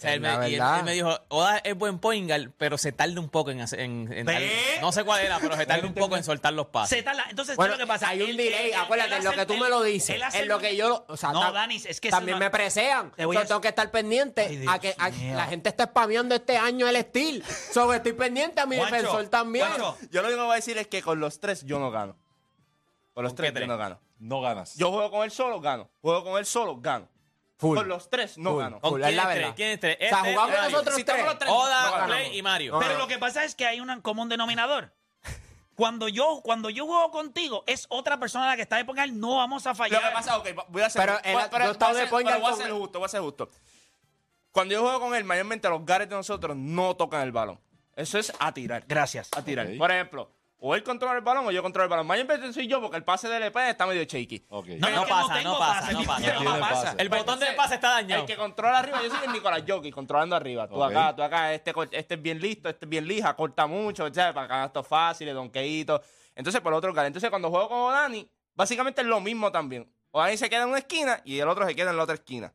sea, 0.00 0.14
él 0.14 0.20
me, 0.20 0.28
y 0.48 0.54
él- 0.54 0.62
me 0.84 0.92
dijo, 0.92 1.18
Oda 1.28 1.58
es 1.58 1.74
buen 1.76 1.98
point 1.98 2.28
guard, 2.28 2.52
pero 2.56 2.78
se 2.78 2.92
tarda 2.92 3.20
un 3.20 3.28
poco 3.28 3.50
en 3.50 3.60
hacer, 3.60 3.80
en, 3.80 4.08
en 4.12 4.24
¿Ve? 4.26 4.32
dar- 4.32 4.80
no 4.82 4.92
sé 4.92 5.02
cuál 5.02 5.24
era, 5.24 5.38
pero 5.40 5.56
se 5.56 5.66
tarda 5.66 5.86
un 5.88 5.94
poco 5.94 6.16
en 6.16 6.22
soltar 6.22 6.52
los 6.52 6.68
pases. 6.68 6.96
Se 6.98 7.02
tarda. 7.02 7.24
Entonces, 7.28 7.56
Bueno, 7.56 7.72
¿qué 7.72 7.74
es 7.74 7.78
lo 7.80 7.84
que 7.84 7.88
pasa? 7.88 8.08
hay 8.10 8.22
un 8.22 8.30
Él- 8.30 8.36
delay, 8.36 8.70
él- 8.70 8.74
acuérdate, 8.76 9.16
en 9.16 9.24
lo 9.24 9.30
hace- 9.30 9.38
que 9.40 9.46
tú 9.46 9.52
él- 9.54 9.60
me 9.60 9.68
lo 9.68 9.82
dices, 9.82 10.14
él 10.14 10.22
hace 10.22 10.38
en 10.42 10.48
lo 10.48 10.54
el- 10.56 10.60
que 10.62 10.76
yo, 10.76 11.04
o 11.08 11.16
sea, 11.16 11.32
No, 11.32 11.42
tam- 11.42 11.52
Danis, 11.52 11.84
es 11.86 12.00
que 12.00 12.08
eso 12.08 12.16
también 12.16 12.38
no- 12.38 12.44
me 12.44 12.50
presean. 12.50 13.10
Te 13.16 13.24
voy 13.24 13.36
a- 13.36 13.40
So, 13.40 13.46
tengo 13.48 13.60
que 13.60 13.68
estar 13.68 13.90
pendiente 13.90 14.42
Ay, 14.48 14.56
Dios 14.58 14.72
a 14.72 14.78
que 14.78 14.94
a- 14.96 15.10
mío. 15.10 15.34
la 15.36 15.46
gente 15.46 15.68
está 15.68 15.86
spameando 15.86 16.34
este 16.36 16.56
año 16.56 16.86
el 16.88 16.96
steel. 17.02 17.42
So, 17.72 17.92
estoy 17.92 18.12
pendiente 18.12 18.60
a 18.60 18.66
mi 18.66 18.76
Juancho, 18.76 18.94
defensor 18.94 19.26
también. 19.28 19.66
Juancho, 19.66 19.96
Yo 20.12 20.22
lo 20.22 20.28
único 20.28 20.42
que 20.42 20.46
voy 20.46 20.52
a 20.52 20.56
decir 20.56 20.78
es 20.78 20.86
que 20.86 21.02
con 21.02 21.18
los 21.18 21.40
tres 21.40 21.64
yo 21.64 21.78
no 21.80 21.90
gano. 21.90 22.16
Con 23.14 23.24
los 23.24 23.32
¿Con 23.32 23.36
tres 23.38 23.48
qué 23.50 23.54
yo 23.54 23.58
tres? 23.58 23.68
no 23.68 23.76
gano. 23.76 24.00
No 24.20 24.40
ganas. 24.40 24.74
Yo 24.76 24.90
juego 24.92 25.10
con 25.10 25.24
él 25.24 25.30
solo, 25.32 25.60
gano. 25.60 25.88
Juego 26.02 26.22
con 26.24 26.38
él 26.38 26.46
solo, 26.46 26.76
gano. 26.80 27.08
Full. 27.58 27.76
Con 27.76 27.88
los 27.88 28.08
tres 28.08 28.38
no 28.38 28.52
Full. 28.52 28.60
gano. 28.60 28.80
¿Con 28.80 28.90
Full, 28.90 29.00
quién 29.00 29.10
es 29.10 29.16
la 29.16 29.22
es 29.22 29.28
tres? 29.28 29.38
verdad. 29.42 29.56
¿Quién 29.56 29.68
es 29.70 29.80
tres? 29.80 29.96
O 29.96 29.98
sea, 29.98 30.08
Este, 30.18 30.30
jugamos 30.32 30.50
Mario. 30.56 30.70
nosotros 30.70 30.94
Si 30.96 31.04
tres. 31.04 31.24
los 31.24 31.38
tres, 31.38 31.50
Oda, 31.52 31.84
no 31.84 31.90
ganamos. 31.92 32.06
Play 32.16 32.38
y 32.38 32.42
Mario. 32.42 32.72
No, 32.72 32.78
Pero 32.78 32.92
no. 32.94 32.98
lo 33.00 33.08
que 33.08 33.18
pasa 33.18 33.44
es 33.44 33.54
que 33.54 33.66
hay 33.66 33.80
un 33.80 34.00
común 34.00 34.28
denominador. 34.28 34.94
Cuando 35.74 36.08
yo, 36.08 36.40
cuando 36.42 36.70
yo 36.70 36.86
juego 36.86 37.10
contigo, 37.12 37.62
es 37.68 37.86
otra 37.88 38.18
persona 38.18 38.46
la 38.48 38.56
que 38.56 38.62
está 38.62 38.76
de 38.76 38.84
poner, 38.84 39.12
no 39.12 39.36
vamos 39.36 39.64
a 39.66 39.70
Lo 39.70 39.74
fallar. 39.76 40.02
que 40.02 40.10
pasa, 40.12 40.36
ok, 40.38 40.48
voy 40.68 40.82
a 40.82 40.86
hacer 40.86 41.02
Pero 41.02 41.18
él- 41.22 41.34
voy- 41.34 41.60
yo 41.60 41.68
he 41.68 41.70
estado 41.70 41.76
voy 41.78 41.84
a 41.86 41.92
de 41.92 42.00
ser- 42.00 42.10
point 42.10 42.26
pero 42.28 42.40
guard 42.40 42.40
voy 42.40 42.48
a 42.48 42.50
con 42.56 42.62
ser 42.66 42.72
justo, 42.72 42.98
voy 42.98 43.06
a 43.06 43.08
ser 43.08 43.20
justo. 43.20 43.50
Cuando 44.50 44.74
yo 44.74 44.82
juego 44.82 45.00
con 45.00 45.14
él, 45.14 45.24
mayormente 45.24 45.68
los 45.68 45.84
gares 45.86 46.08
de 46.08 46.16
nosotros 46.16 46.56
no 46.56 46.96
tocan 46.96 47.22
el 47.22 47.30
balón. 47.32 47.60
Eso 47.94 48.18
es 48.18 48.32
a 48.40 48.52
tirar. 48.52 48.84
Gracias. 48.88 49.28
A 49.36 49.42
tirar. 49.44 49.66
Ok. 49.66 49.78
Por 49.78 49.90
ejemplo, 49.92 50.30
o 50.60 50.74
él 50.74 50.82
controla 50.82 51.16
el 51.16 51.22
balón 51.22 51.46
o 51.46 51.50
yo 51.50 51.62
controlo 51.62 51.84
el 51.84 51.90
balón. 51.90 52.06
Mayormente 52.06 52.52
soy 52.52 52.66
yo 52.66 52.80
porque 52.80 52.96
el 52.96 53.04
pase 53.04 53.28
del 53.28 53.42
EP 53.44 53.56
está 53.56 53.86
medio 53.86 54.02
shaky. 54.04 54.44
Ok. 54.48 54.66
No, 54.78 54.90
No 54.90 55.06
pasa, 55.06 55.42
no 55.42 55.58
pasa, 55.58 55.92
no 55.92 56.02
pasa. 56.04 56.40
No 56.42 56.60
pasa. 56.60 56.94
El 56.98 57.08
botón 57.08 57.38
del 57.38 57.54
pase 57.54 57.76
está 57.76 57.90
dañado. 57.90 58.22
El 58.22 58.26
que 58.26 58.36
controla 58.36 58.78
arriba, 58.80 59.00
yo 59.02 59.08
soy 59.10 59.26
el 59.26 59.32
Nicolás 59.32 59.62
Jockey, 59.66 59.90
controlando 59.92 60.34
arriba. 60.34 60.66
Tú 60.68 60.74
Ok. 60.82 60.90
acá, 60.90 61.14
tú 61.16 61.22
acá, 61.22 61.54
este, 61.54 61.72
este 61.92 62.14
es 62.14 62.22
bien 62.22 62.40
listo, 62.40 62.68
este 62.68 62.86
es 62.86 62.88
bien 62.88 63.06
lija, 63.06 63.34
corta 63.36 63.66
mucho, 63.66 64.12
¿sabes? 64.12 64.34
Para 64.34 64.48
canastos 64.48 64.86
fáciles, 64.86 65.34
donqueitos. 65.34 66.00
Entonces, 66.34 66.60
por 66.60 66.72
otro 66.74 66.92
lado. 66.92 67.06
Entonces, 67.06 67.30
cuando 67.30 67.50
juego 67.50 67.68
con 67.68 67.78
Odani, 67.78 68.28
básicamente 68.54 69.00
es 69.00 69.06
lo 69.06 69.20
mismo 69.20 69.52
también. 69.52 69.92
Odani 70.10 70.36
se 70.36 70.48
queda 70.50 70.62
en 70.62 70.70
una 70.70 70.78
esquina 70.78 71.20
y 71.24 71.38
el 71.38 71.48
otro 71.48 71.66
se 71.66 71.74
queda 71.74 71.90
en 71.90 71.96
la 71.96 72.02
otra 72.02 72.14
esquina. 72.14 72.52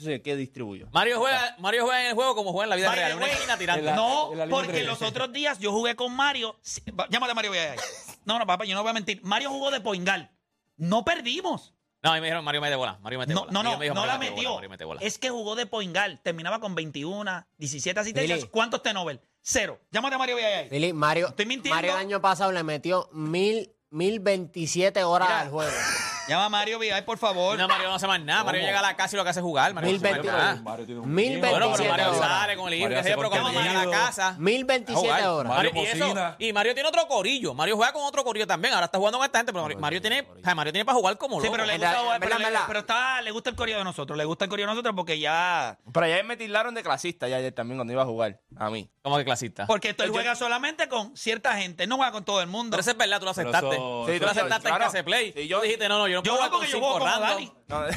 Entonces, 0.00 0.22
¿qué 0.24 0.34
distribuyo? 0.34 0.88
Mario 0.92 1.18
juega, 1.18 1.56
Mario 1.58 1.84
juega 1.84 2.00
en 2.00 2.06
el 2.08 2.14
juego 2.14 2.34
como 2.34 2.52
juega 2.52 2.64
en 2.64 2.70
la 2.70 2.76
vida 2.76 2.90
the 2.90 2.96
real, 2.96 3.10
en 3.10 3.16
una 3.18 3.26
way, 3.26 3.34
esquina 3.34 3.58
tirando. 3.58 3.80
en 3.80 3.84
la- 3.86 3.94
No, 3.96 4.32
en 4.32 4.38
la 4.38 4.46
línea 4.46 4.62
porque 4.64 4.82
los 4.84 5.02
otros 5.02 5.30
días 5.32 5.58
yo 5.58 5.72
jugué 5.72 5.94
con 5.94 6.14
Mario. 6.16 6.58
Sí, 6.62 6.80
va- 6.90 7.06
Llámate 7.10 7.32
a 7.32 7.34
Mario 7.34 7.50
Villay. 7.50 7.76
No, 8.24 8.38
no, 8.38 8.46
papá, 8.46 8.64
yo 8.64 8.74
no 8.74 8.82
voy 8.82 8.90
a 8.90 8.94
mentir. 8.94 9.20
Mario 9.22 9.50
jugó 9.50 9.70
de 9.70 9.80
Poingal. 9.80 10.30
No 10.78 11.04
perdimos. 11.04 11.74
No, 12.02 12.12
a 12.12 12.14
mí 12.14 12.20
me 12.20 12.28
dijeron 12.28 12.42
Mario 12.44 12.62
mete 12.62 12.76
bola. 12.76 12.98
Mario 13.02 13.18
mete 13.18 13.34
No, 13.34 13.40
bola. 13.40 13.52
no, 13.52 13.62
no, 13.62 13.76
me 13.78 13.88
no 13.88 13.94
la 14.06 14.16
Mario 14.16 14.18
mete 14.18 14.30
bola, 14.30 14.36
metió. 14.36 14.54
Mario 14.54 14.70
mete 14.70 14.84
bola. 14.86 15.00
Es 15.02 15.18
que 15.18 15.28
jugó 15.28 15.54
de 15.54 15.66
Poingal. 15.66 16.18
Terminaba 16.22 16.58
con 16.60 16.74
21, 16.74 17.46
17 17.58 18.00
asistencias. 18.00 18.46
¿Cuántos 18.46 18.82
T-Nobel? 18.82 19.20
Cero. 19.42 19.78
Llámate 19.90 20.14
a 20.14 20.18
Mario 20.18 20.36
Villarreal. 20.36 20.68
Billy, 20.70 20.92
Mario, 20.94 21.28
¿Estoy 21.28 21.44
mintiendo? 21.44 21.74
Mario 21.76 21.92
el 21.92 21.98
año 21.98 22.20
pasado 22.22 22.52
le 22.52 22.62
metió 22.62 23.10
mil, 23.12 23.70
mil 23.90 24.20
veintisiete 24.20 25.04
horas 25.04 25.28
Mira. 25.28 25.40
al 25.40 25.50
juego. 25.50 25.72
Llama 26.30 26.44
a 26.46 26.48
Mario 26.48 26.78
Villarreal, 26.78 27.04
por 27.04 27.18
favor. 27.18 27.58
No, 27.58 27.66
Mario 27.68 27.88
no 27.88 27.94
hace 27.94 28.06
más 28.06 28.20
nada. 28.20 28.44
Mario 28.44 28.62
llega 28.62 28.78
a 28.78 28.82
la 28.82 28.96
casa 28.96 29.14
y 29.14 29.18
lo 29.18 29.24
que 29.24 29.30
hace 29.30 29.40
es 29.40 29.44
jugar. 29.44 29.74
Mario 29.74 29.90
no 29.90 29.96
hace 29.96 30.04
más 30.04 30.12
1020. 30.22 30.38
nada. 30.44 30.62
Mario 30.62 30.86
tiene 30.86 31.00
un 31.00 31.14
Mil 31.14 31.32
hijo. 31.32 31.40
Bueno, 31.40 31.54
pero 31.54 31.66
27 31.68 31.90
Mario 31.90 32.18
horas. 32.18 32.30
sale 32.40 32.56
con 32.56 32.68
el 32.68 32.74
hijo, 32.74 32.84
Mario 32.84 32.96
qué 32.98 33.02
sé 33.02 33.08
yo, 33.08 33.14
hace 33.14 33.18
pero 33.18 33.30
cuando 33.30 33.46
contenido. 33.52 33.80
llega 33.80 33.82
a 33.82 34.00
la 34.00 34.06
casa. 34.06 34.34
Mil 34.38 34.64
veintisiete 34.64 35.00
jugar. 35.08 35.24
horas. 35.28 35.52
Mario, 35.52 35.70
Mario 35.74 35.82
y, 35.82 35.86
eso- 35.96 36.04
cocina. 36.04 36.36
y 36.38 36.52
Mario 36.52 36.74
tiene 36.74 36.88
otro 36.88 37.06
corillo. 37.08 37.54
Mario 37.54 37.76
juega 37.76 37.92
con 37.92 38.02
otro 38.04 38.24
corillo 38.24 38.46
también. 38.46 38.74
Ahora 38.74 38.86
está 38.86 38.98
jugando 38.98 39.18
con 39.18 39.24
esta 39.26 39.38
gente, 39.38 39.52
pero 39.52 39.62
Mario, 39.64 39.78
Mario 39.80 40.00
tiene, 40.00 40.20
o 40.22 40.42
sea, 40.44 40.54
Mario 40.54 40.72
tiene 40.72 40.84
para 40.84 40.96
jugar 40.96 41.18
como 41.18 41.40
Sí, 41.40 41.46
loco. 41.46 41.52
pero 41.56 41.66
le 41.66 41.72
gusta, 41.78 42.14
en 42.14 42.20
pero, 42.20 42.38
le- 42.38 42.44
verdad. 42.44 42.60
pero 42.66 42.78
está, 42.80 43.22
le 43.22 43.30
gusta 43.32 43.50
el 43.50 43.56
coreo 43.56 43.78
de 43.78 43.84
nosotros. 43.84 44.16
Le 44.16 44.24
gusta 44.24 44.44
el 44.44 44.48
coreo 44.50 44.66
de 44.66 44.72
nosotros 44.72 44.94
porque 44.96 45.18
ya. 45.18 45.78
Pero 45.92 46.06
ayer 46.06 46.24
me 46.24 46.36
tildaron 46.36 46.74
de 46.74 46.82
clasista 46.82 47.26
ya 47.28 47.36
ayer 47.38 47.52
también 47.52 47.78
cuando 47.78 47.92
iba 47.92 48.02
a 48.02 48.06
jugar. 48.06 48.40
A 48.56 48.70
mí. 48.70 48.88
Como 49.02 49.16
que 49.16 49.24
clasista. 49.24 49.66
Porque 49.66 49.90
esto 49.90 50.04
él 50.04 50.10
juega 50.10 50.34
solamente 50.36 50.88
con 50.88 51.16
cierta 51.16 51.54
gente. 51.56 51.86
No 51.86 51.96
juega 51.96 52.12
con 52.12 52.24
todo 52.24 52.40
el 52.42 52.46
mundo. 52.46 52.70
Pero 52.72 52.82
eso 52.82 52.90
es 52.90 52.96
verdad, 52.96 53.18
tú 53.18 53.24
lo 53.24 53.32
Pero 53.34 53.48
aceptaste. 53.48 53.76
eso- 53.76 54.04
Sí, 54.06 54.18
tú 54.18 54.24
lo 54.26 54.30
aceptaste 54.30 54.68
en 54.68 54.74
clase 54.76 55.04
play. 55.04 55.32
Sí, 55.34 55.48
yo 55.48 55.56
yo- 55.58 55.62
dijiste, 55.62 55.88
no, 55.88 55.98
no, 55.98 56.06
yo 56.08 56.16
no 56.16 56.19
yo 56.22 56.36
puedo 56.36 56.50
con 56.50 56.58
porque 56.58 56.66
yo 56.72 56.76
cinco 56.76 56.90
juego 56.90 57.06
como. 57.06 57.20
Dani. 57.20 57.52
No, 57.68 57.80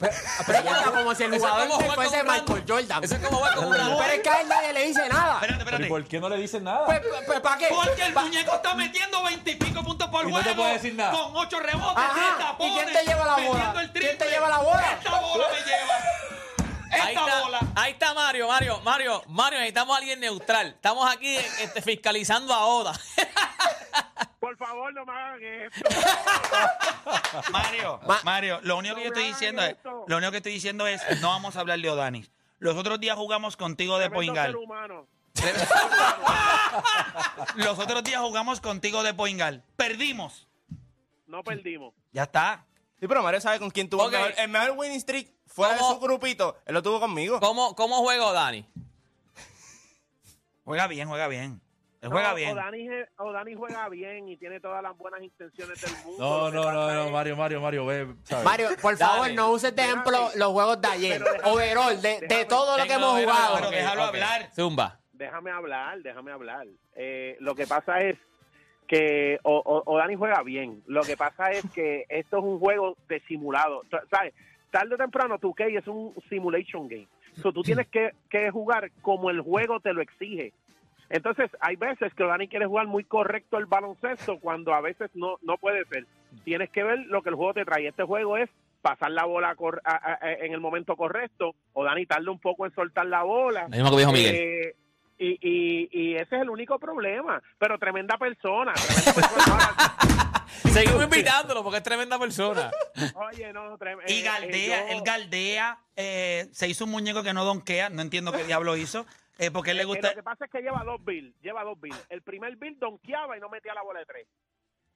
Pero 0.00 0.12
es 0.58 0.64
como- 0.84 0.92
como 0.92 1.14
si 1.14 1.24
el 1.24 1.34
Eso 1.34 1.44
es 1.44 1.50
jugador 1.52 1.68
como 1.68 1.80
jugar 1.82 1.94
fuese 1.96 2.24
con 2.24 2.26
Michael. 2.34 2.64
Jordan. 2.68 3.04
Eso 3.04 3.14
es 3.16 3.20
como 3.22 3.36
jugar 3.38 3.54
con 3.56 3.64
un 3.66 3.74
random. 3.74 3.98
Pero 3.98 4.12
es 4.12 4.20
que 4.20 4.28
a 4.30 4.40
él 4.40 4.48
nadie 4.48 4.72
le 4.72 4.86
dice 4.86 5.08
nada. 5.08 5.34
Espérate, 5.34 5.46
¿Pero 5.46 5.58
¿y 5.58 5.62
espérate. 5.74 5.88
por 5.88 6.04
qué 6.08 6.20
no 6.20 6.28
le 6.30 6.36
dicen 6.38 6.64
nada? 6.64 6.86
Pues, 6.86 7.00
pues, 7.26 7.40
¿para 7.40 7.58
qué? 7.58 7.66
Porque 7.68 8.02
el 8.02 8.12
Pa- 8.14 8.22
muñeco 8.22 8.54
está 8.54 8.74
metiendo 8.74 9.22
veintipico 9.24 9.82
puntos 9.84 10.08
por 10.08 10.22
Y 10.24 10.28
no 10.28 10.32
juego. 10.32 10.48
te 10.48 10.54
puede 10.54 10.72
decir 10.74 10.94
nada. 10.94 11.10
Con 11.10 11.36
ocho 11.36 11.60
rebotes, 11.60 11.96
Ajá, 12.04 12.14
diez 12.14 12.26
¿y 12.34 12.38
tapones, 12.42 12.74
quién 12.74 12.92
te 12.92 13.04
lleva 13.10 13.26
la 13.26 13.32
bola? 13.36 13.44
metiendo 13.52 13.80
el 13.80 13.90
¿Quién 13.90 14.02
te 14.04 14.08
triple. 14.16 14.30
lleva 14.30 14.48
la 14.48 14.58
bola? 14.58 14.92
Esta 14.98 15.20
bola 15.20 15.44
me 15.52 15.58
lleva. 15.58 15.94
Ahí 17.00 17.14
está, 17.14 17.40
bola. 17.42 17.60
ahí 17.76 17.92
está 17.92 18.14
Mario, 18.14 18.48
Mario, 18.48 18.80
Mario, 18.82 19.22
Mario, 19.28 19.58
necesitamos 19.58 19.94
a 19.94 19.98
alguien 19.98 20.20
neutral. 20.20 20.68
Estamos 20.68 21.10
aquí 21.10 21.36
este, 21.36 21.82
fiscalizando 21.82 22.52
a 22.54 22.64
Oda. 22.66 22.92
Por 24.40 24.56
favor, 24.56 24.92
no 24.94 25.04
me 25.04 25.12
hagan 25.12 25.42
esto. 25.42 25.88
Mario, 27.52 28.00
Ma- 28.06 28.20
Mario, 28.24 28.60
lo 28.62 28.76
único 28.78 28.94
que 28.94 29.02
yo 29.02 29.08
estoy 29.08 29.24
diciendo 29.24 29.62
es, 29.62 29.76
lo 30.06 30.16
único 30.16 30.30
que 30.30 30.36
estoy 30.38 30.52
diciendo 30.52 30.86
es, 30.86 31.02
no 31.20 31.28
vamos 31.28 31.56
a 31.56 31.60
hablar 31.60 31.78
de 31.80 31.90
Odanis. 31.90 32.30
Los 32.58 32.76
otros 32.76 32.98
días 33.00 33.16
jugamos 33.16 33.56
contigo 33.56 33.98
de 33.98 34.08
Tremendo 34.08 34.32
Poingal. 34.34 34.46
ser 34.52 34.56
humano. 34.56 35.06
Los 37.56 37.78
otros 37.78 38.02
días 38.04 38.20
jugamos 38.20 38.60
contigo 38.60 39.02
de 39.02 39.14
Poingal. 39.14 39.64
Perdimos. 39.76 40.48
No 41.26 41.42
perdimos. 41.42 41.94
Ya 42.12 42.24
está. 42.24 42.64
Sí, 43.00 43.06
pero 43.06 43.22
Mario 43.22 43.40
sabe 43.40 43.58
con 43.58 43.70
quién 43.70 43.88
tuvo 43.88 44.04
Ok. 44.06 44.12
el, 44.14 44.18
mejor, 44.20 44.34
el 44.38 44.48
mejor 44.48 44.70
winning 44.76 45.00
streak 45.00 45.28
fuera 45.58 45.74
de 45.74 45.80
su 45.80 45.98
grupito. 46.00 46.56
Él 46.66 46.74
lo 46.74 46.82
tuvo 46.82 47.00
conmigo. 47.00 47.40
¿Cómo, 47.40 47.74
cómo 47.74 47.96
juega 47.98 48.32
Dani? 48.32 48.64
Juega 50.64 50.86
bien, 50.86 51.08
juega 51.08 51.28
bien. 51.28 51.60
Él 52.00 52.10
juega 52.10 52.28
No, 52.30 52.34
bien. 52.36 52.52
Odani, 52.52 52.86
je- 52.88 53.08
Odani 53.16 53.54
juega 53.54 53.88
bien 53.88 54.28
y 54.28 54.36
tiene 54.36 54.60
todas 54.60 54.82
las 54.82 54.96
buenas 54.96 55.20
intenciones 55.20 55.80
del 55.80 55.90
mundo. 56.04 56.22
No, 56.22 56.50
no, 56.52 56.70
no, 56.72 56.94
no, 56.94 57.10
Mario, 57.10 57.36
Mario, 57.36 57.60
Mario, 57.60 57.86
ve. 57.86 58.06
¿sabes? 58.22 58.44
Mario, 58.44 58.68
por 58.80 58.96
Dale. 58.96 59.12
favor, 59.12 59.32
no 59.34 59.50
uses 59.50 59.74
de 59.74 59.82
ejemplo 59.82 60.30
los 60.36 60.52
juegos 60.52 60.80
de 60.80 60.88
ayer. 60.88 61.20
Déjame- 61.22 61.50
Overall, 61.50 62.00
de, 62.00 62.20
de 62.20 62.44
todo 62.44 62.78
lo 62.78 62.84
que 62.84 62.92
hemos 62.92 63.14
overall, 63.14 63.32
jugado. 63.34 63.54
Pero 63.56 63.70
déjalo 63.70 64.02
hablar. 64.04 64.50
Zumba. 64.54 65.00
Déjame 65.12 65.50
hablar, 65.50 65.98
déjame 66.02 66.30
hablar. 66.30 66.66
Eh, 66.94 67.36
lo 67.40 67.56
que 67.56 67.66
pasa 67.66 67.98
es 68.00 68.16
que 68.86 69.40
o, 69.42 69.56
o- 69.56 69.92
Odani 69.92 70.14
juega 70.14 70.42
bien. 70.44 70.84
Lo 70.86 71.02
que 71.02 71.16
pasa 71.16 71.50
es 71.50 71.64
que 71.74 72.06
esto 72.08 72.38
es 72.38 72.44
un 72.44 72.60
juego 72.60 72.96
de 73.08 73.20
simulado. 73.26 73.82
¿Sabes? 74.08 74.34
Tarde 74.70 74.94
o 74.94 74.98
temprano, 74.98 75.38
tu 75.38 75.54
es 75.58 75.86
un 75.86 76.14
simulation 76.28 76.88
game. 76.88 77.08
So, 77.42 77.52
tú 77.52 77.62
tienes 77.62 77.86
que, 77.88 78.12
que 78.28 78.50
jugar 78.50 78.90
como 79.02 79.30
el 79.30 79.40
juego 79.40 79.80
te 79.80 79.92
lo 79.92 80.02
exige. 80.02 80.52
Entonces, 81.10 81.50
hay 81.60 81.76
veces 81.76 82.12
que 82.14 82.22
Odani 82.24 82.48
quiere 82.48 82.66
jugar 82.66 82.86
muy 82.86 83.04
correcto 83.04 83.56
el 83.58 83.66
baloncesto 83.66 84.38
cuando 84.40 84.74
a 84.74 84.80
veces 84.80 85.10
no, 85.14 85.36
no 85.42 85.56
puede 85.56 85.84
ser. 85.86 86.04
Tienes 86.44 86.68
que 86.70 86.82
ver 86.82 86.98
lo 87.06 87.22
que 87.22 87.30
el 87.30 87.34
juego 87.36 87.54
te 87.54 87.64
trae. 87.64 87.86
Este 87.88 88.02
juego 88.02 88.36
es 88.36 88.50
pasar 88.82 89.10
la 89.12 89.24
bola 89.24 89.54
cor- 89.54 89.80
a- 89.84 89.96
a- 89.96 90.18
a- 90.20 90.32
en 90.34 90.52
el 90.52 90.60
momento 90.60 90.96
correcto. 90.96 91.54
Odani 91.72 92.04
tarda 92.04 92.30
un 92.30 92.38
poco 92.38 92.66
en 92.66 92.74
soltar 92.74 93.06
la 93.06 93.22
bola. 93.22 93.62
Lo 93.62 93.68
mismo 93.70 93.90
que 93.90 93.96
dijo 93.96 94.12
Miguel. 94.12 94.34
Eh, 94.34 94.74
y, 95.18 95.38
y, 95.40 95.88
y 95.92 96.14
ese 96.14 96.36
es 96.36 96.42
el 96.42 96.50
único 96.50 96.78
problema. 96.78 97.42
Pero 97.58 97.78
tremenda 97.78 98.16
persona. 98.18 98.72
tremenda 98.74 100.44
Seguimos 100.72 101.04
invitándolo 101.04 101.62
porque 101.62 101.78
es 101.78 101.82
tremenda 101.82 102.18
persona. 102.18 102.70
Oye, 103.14 103.52
no, 103.52 103.76
trem- 103.78 104.00
Y 104.06 104.20
eh, 104.20 104.22
Galdea, 104.22 104.80
eh, 104.80 104.86
yo- 104.90 104.96
él 104.96 105.02
Galdea, 105.04 105.78
eh, 105.96 106.48
se 106.52 106.68
hizo 106.68 106.84
un 106.84 106.90
muñeco 106.90 107.22
que 107.22 107.32
no 107.32 107.44
donkea, 107.44 107.90
no 107.90 108.02
entiendo 108.02 108.32
qué 108.32 108.44
diablo 108.44 108.76
hizo, 108.76 109.06
eh, 109.38 109.50
porque 109.50 109.70
a 109.70 109.72
él 109.72 109.76
le 109.78 109.82
eh, 109.84 109.86
gusta... 109.86 110.08
Lo 110.10 110.14
que 110.16 110.22
pasa 110.22 110.44
es 110.46 110.50
que 110.50 110.60
lleva 110.60 110.82
dos 110.84 111.04
bills. 111.04 111.34
Lleva 111.42 111.64
dos 111.64 111.80
bills. 111.80 112.06
El 112.10 112.22
primer 112.22 112.56
bill 112.56 112.78
donkeaba 112.78 113.36
y 113.36 113.40
no 113.40 113.48
metía 113.48 113.74
la 113.74 113.82
bola 113.82 114.00
de 114.00 114.06
tres. 114.06 114.26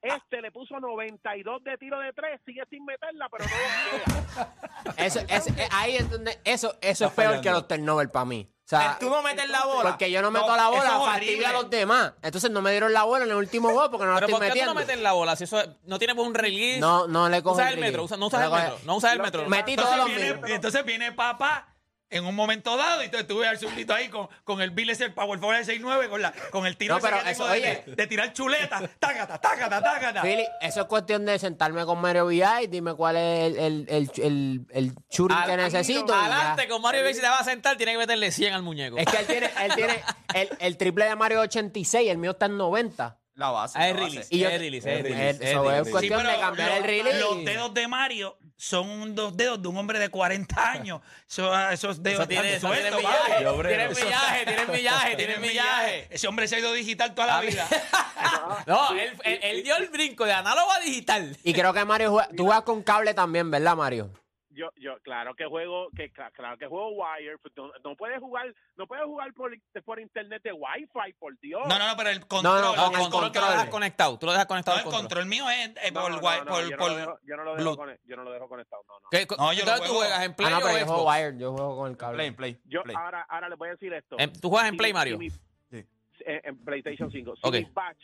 Este 0.02 0.42
le 0.42 0.50
puso 0.50 0.80
92 0.80 1.62
de 1.62 1.78
tiro 1.78 2.00
de 2.00 2.12
tres, 2.12 2.40
sigue 2.44 2.62
sin 2.68 2.84
meterla, 2.84 3.28
pero 3.28 3.44
no 3.44 3.50
donkea. 4.14 4.54
Eso, 4.96 5.20
es, 5.28 5.46
ahí 5.70 5.94
es 5.94 6.10
donde, 6.10 6.40
eso, 6.44 6.74
eso 6.80 7.06
es 7.06 7.12
peor 7.12 7.26
fallando. 7.28 7.42
que 7.42 7.50
los 7.50 7.68
turnovers 7.68 8.10
para 8.10 8.24
mí. 8.24 8.48
Sea, 8.64 8.96
Tú 8.98 9.10
no 9.10 9.22
metes 9.22 9.50
la 9.50 9.64
bola. 9.66 9.90
porque 9.90 10.10
yo 10.10 10.22
no 10.22 10.30
meto 10.30 10.46
No, 10.46 10.56
la 10.56 10.62
eso 10.62 10.70
bola, 10.70 10.82
es 10.84 11.04
fastidio 11.04 11.32
a 11.46 11.50
horrible. 11.50 11.52
los 11.52 11.70
demás. 11.70 12.12
Entonces 12.22 12.50
no 12.50 12.62
me 12.62 12.70
dieron 12.70 12.92
la 12.92 13.02
bola 13.02 13.24
en 13.24 13.30
el 13.30 13.36
último 13.36 13.70
gol 13.70 13.90
porque 13.90 14.06
no 14.06 14.12
la 14.12 14.20
Pero 14.20 14.28
estoy 14.28 14.32
¿por 14.38 14.40
qué 14.42 14.48
tú 14.48 14.54
metiendo. 14.54 14.74
no 14.74 14.80
metes 14.80 14.98
la 15.00 15.12
bola? 15.12 15.36
Si 15.36 15.44
eso 15.44 15.60
es- 15.60 15.68
no 15.84 15.98
tienes 15.98 16.16
un 16.16 16.32
release. 16.34 16.78
No, 16.80 17.06
no 17.08 17.28
le 17.28 17.42
cojo 17.42 17.56
Usas 17.56 17.72
el 17.72 17.78
metro, 17.80 18.04
usa- 18.04 18.16
no 18.16 18.26
usas 18.28 18.40
el 18.40 18.46
le 18.46 18.50
cojo- 18.50 18.62
metro. 18.70 18.78
No 18.86 18.96
usas 18.96 19.12
el 19.12 19.20
metro. 19.20 19.48
Metí 19.48 19.76
todos 19.76 19.96
los 19.96 20.08
míos. 20.08 20.38
entonces 20.46 20.84
viene 20.84 21.12
papá 21.12 21.68
en 22.12 22.24
un 22.26 22.34
momento 22.34 22.76
dado 22.76 23.02
y 23.02 23.06
entonces 23.06 23.26
tuve 23.26 23.48
al 23.48 23.58
zurdito 23.58 23.94
ahí 23.94 24.08
con, 24.08 24.28
con 24.44 24.60
el 24.62 24.70
Bill 24.70 24.90
ese, 24.90 25.04
el 25.04 25.12
Power 25.14 25.38
Forward 25.40 25.64
de 25.64 25.80
6-9 25.80 26.08
con, 26.08 26.22
la, 26.22 26.32
con 26.50 26.66
el 26.66 26.76
tiro 26.76 26.94
No, 26.94 26.98
ese 26.98 27.06
pero 27.08 27.18
que 27.24 27.30
tengo 27.32 27.44
eso, 27.44 27.52
de, 27.52 27.58
oye. 27.60 27.82
de- 27.86 27.96
de 27.96 28.06
tirar 28.06 28.32
chuleta, 28.32 28.80
tácata, 28.98 29.38
tácata, 29.40 29.82
tácata. 29.82 30.22
Philly, 30.22 30.44
eso 30.60 30.80
es 30.82 30.86
cuestión 30.86 31.24
de 31.26 31.38
sentarme 31.38 31.84
con 31.84 32.00
Mario 32.00 32.26
VI 32.26 32.42
y 32.64 32.66
dime 32.68 32.94
cuál 32.94 33.16
es 33.16 33.40
el, 33.52 33.58
el, 33.58 33.86
el, 33.88 34.10
el, 34.22 34.66
el 34.70 34.94
shooting 35.10 35.36
que 35.46 35.56
necesito. 35.56 36.14
Adelante, 36.14 36.68
con 36.68 36.80
Mario 36.82 37.02
Bay 37.02 37.14
si 37.14 37.20
te 37.20 37.28
va 37.28 37.38
a 37.38 37.44
sentar, 37.44 37.76
tiene 37.76 37.92
que 37.92 37.98
meterle 37.98 38.30
100 38.30 38.54
al 38.54 38.62
muñeco. 38.62 38.96
Es 38.98 39.06
que 39.06 39.16
él 39.18 39.26
tiene, 39.26 39.50
él 39.64 39.72
tiene 39.74 40.02
el, 40.34 40.48
el 40.60 40.76
triple 40.76 41.06
de 41.06 41.16
Mario 41.16 41.40
86, 41.40 42.10
el 42.10 42.18
mío 42.18 42.32
está 42.32 42.46
en 42.46 42.56
90. 42.56 43.18
La 43.34 43.50
base. 43.50 43.78
Ah, 43.80 43.88
es 43.88 43.96
release, 43.96 44.26
Y 44.28 44.40
yo- 44.40 44.48
es 44.50 44.60
release, 44.60 44.94
es 44.94 45.02
release, 45.02 45.30
es 45.30 45.40
es 45.86 45.90
cuestión 45.90 46.22
de 46.22 46.36
cambiar 46.38 46.68
los- 46.68 46.78
el 46.78 46.84
release. 46.84 47.18
Los 47.18 47.44
dedos 47.46 47.72
de 47.72 47.88
Mario 47.88 48.36
son 48.62 49.12
dos 49.16 49.36
dedos 49.36 49.60
de 49.60 49.66
un 49.66 49.76
hombre 49.76 49.98
de 49.98 50.08
40 50.08 50.70
años. 50.70 51.00
Eso- 51.28 51.52
esos 51.70 52.00
dedos 52.00 52.28
tiene, 52.28 52.54
están 52.54 52.72
eso 52.72 52.80
tiene 52.80 52.90
sueltos, 52.90 53.00
millaje, 53.10 53.30
papi. 53.32 53.42
Yo, 53.42 53.52
hombre, 53.52 53.68
tiene 53.70 53.84
eso- 53.92 54.04
millaje, 54.04 54.44
tiene 54.46 54.66
millaje, 54.66 55.16
tiene 55.16 55.34
Tiene 55.34 55.48
millaje. 55.48 56.06
Ese 56.10 56.28
hombre 56.28 56.46
se 56.46 56.54
ha 56.54 56.58
ido 56.60 56.72
digital 56.72 57.12
toda 57.14 57.26
la 57.26 57.40
vida. 57.40 57.66
No, 58.66 58.92
él, 58.92 59.12
él- 59.24 59.40
él 59.42 59.62
dio 59.64 59.76
el 59.76 59.88
brinco 59.88 60.24
de 60.24 60.32
análogo 60.32 60.70
a 60.70 60.78
digital. 60.78 61.36
Y 61.42 61.52
creo 61.52 61.72
que 61.72 61.84
Mario 61.84 62.12
juega, 62.12 62.28
tú 62.36 62.44
juegas 62.44 62.62
con 62.62 62.82
cable 62.84 63.14
también, 63.14 63.50
¿verdad, 63.50 63.74
Mario? 63.76 64.10
Yo, 64.54 64.70
yo, 64.76 64.98
claro 65.00 65.34
que 65.34 65.46
juego, 65.46 65.88
que 65.96 66.12
cla- 66.12 66.30
claro 66.32 66.58
que 66.58 66.66
juego 66.66 66.90
wire. 66.90 67.38
pues, 67.38 67.54
No, 67.56 67.70
no 67.82 67.96
puedes 67.96 68.18
jugar, 68.20 68.54
no 68.76 68.86
puedes 68.86 69.04
jugar 69.06 69.32
por, 69.32 69.50
por 69.84 69.98
internet 69.98 70.42
de 70.42 70.52
Wi-Fi, 70.52 71.14
por 71.18 71.38
Dios. 71.40 71.62
No, 71.66 71.78
no, 71.78 71.88
no, 71.88 71.96
pero 71.96 72.10
el 72.10 72.20
control. 72.26 72.42
No, 72.42 72.60
no, 72.60 72.76
No, 72.76 72.86
el 72.88 72.92
el 72.92 72.98
control 73.00 73.32
que 73.32 73.38
lo 73.38 73.44
control. 73.46 73.50
dejas 73.52 73.68
conectado. 73.70 74.18
Tú 74.18 74.26
lo 74.26 74.32
dejas 74.32 74.44
No, 74.44 74.48
conectado 74.48 74.76
el 74.78 74.82
control. 74.84 75.00
control 75.02 75.26
mío 75.26 75.48
es 75.48 75.68
eh, 75.82 75.90
No, 75.92 76.00
por, 76.02 76.10
no, 76.10 76.16
no, 76.16 76.22
por- 76.22 76.64
yo, 76.64 76.70
no 76.70 76.76
por- 76.76 76.90
lo 76.90 76.96
dejo, 76.96 77.18
yo 77.24 77.36
no 77.36 77.44
lo 77.44 77.56
dejo 77.56 77.86
yo 78.04 78.16
no 78.16 78.22
lo 78.24 78.32
dejo 78.32 78.48
conectado. 78.48 78.82
No, 78.88 78.94
no. 79.00 79.08
¿Qué- 79.10 79.26
No, 79.38 79.52
yo 79.52 79.64
lo 79.64 79.70
¿Dónde 79.70 79.86
tú 79.86 79.92
juego- 79.92 79.98
juegas? 80.00 80.22
¿En 80.24 80.30
Ah, 80.32 80.36
Play 80.36 80.50
no, 80.50 80.58
o 80.58 80.60
pero 80.60 80.78
yo 80.78 80.86
juego? 80.86 81.08
Wired, 81.10 81.38
yo 81.38 81.52
juego 81.52 81.76
con 81.76 81.90
el 81.90 81.96
cable. 81.96 82.16
Play, 82.16 82.30
play. 82.32 82.60
Yo 82.64 82.82
play. 82.82 82.96
ahora, 82.98 83.22
ahora 83.28 83.48
les 83.48 83.58
voy 83.58 83.68
a 83.68 83.70
decir 83.72 83.92
esto. 83.94 84.16
En- 84.18 84.32
¿Tú 84.32 84.50
juegas 84.50 84.68
en 84.68 84.76
Play, 84.76 84.92
Mario? 84.92 85.14
si 85.14 85.18
mi- 85.18 85.30
Sí. 85.30 85.86
en, 86.26 86.40
en 86.44 86.64
PlayStation 86.64 87.10
5. 87.10 87.36
Si 87.36 87.40
Ok. 87.48 87.54
mis 87.54 87.72
batch, 87.72 88.02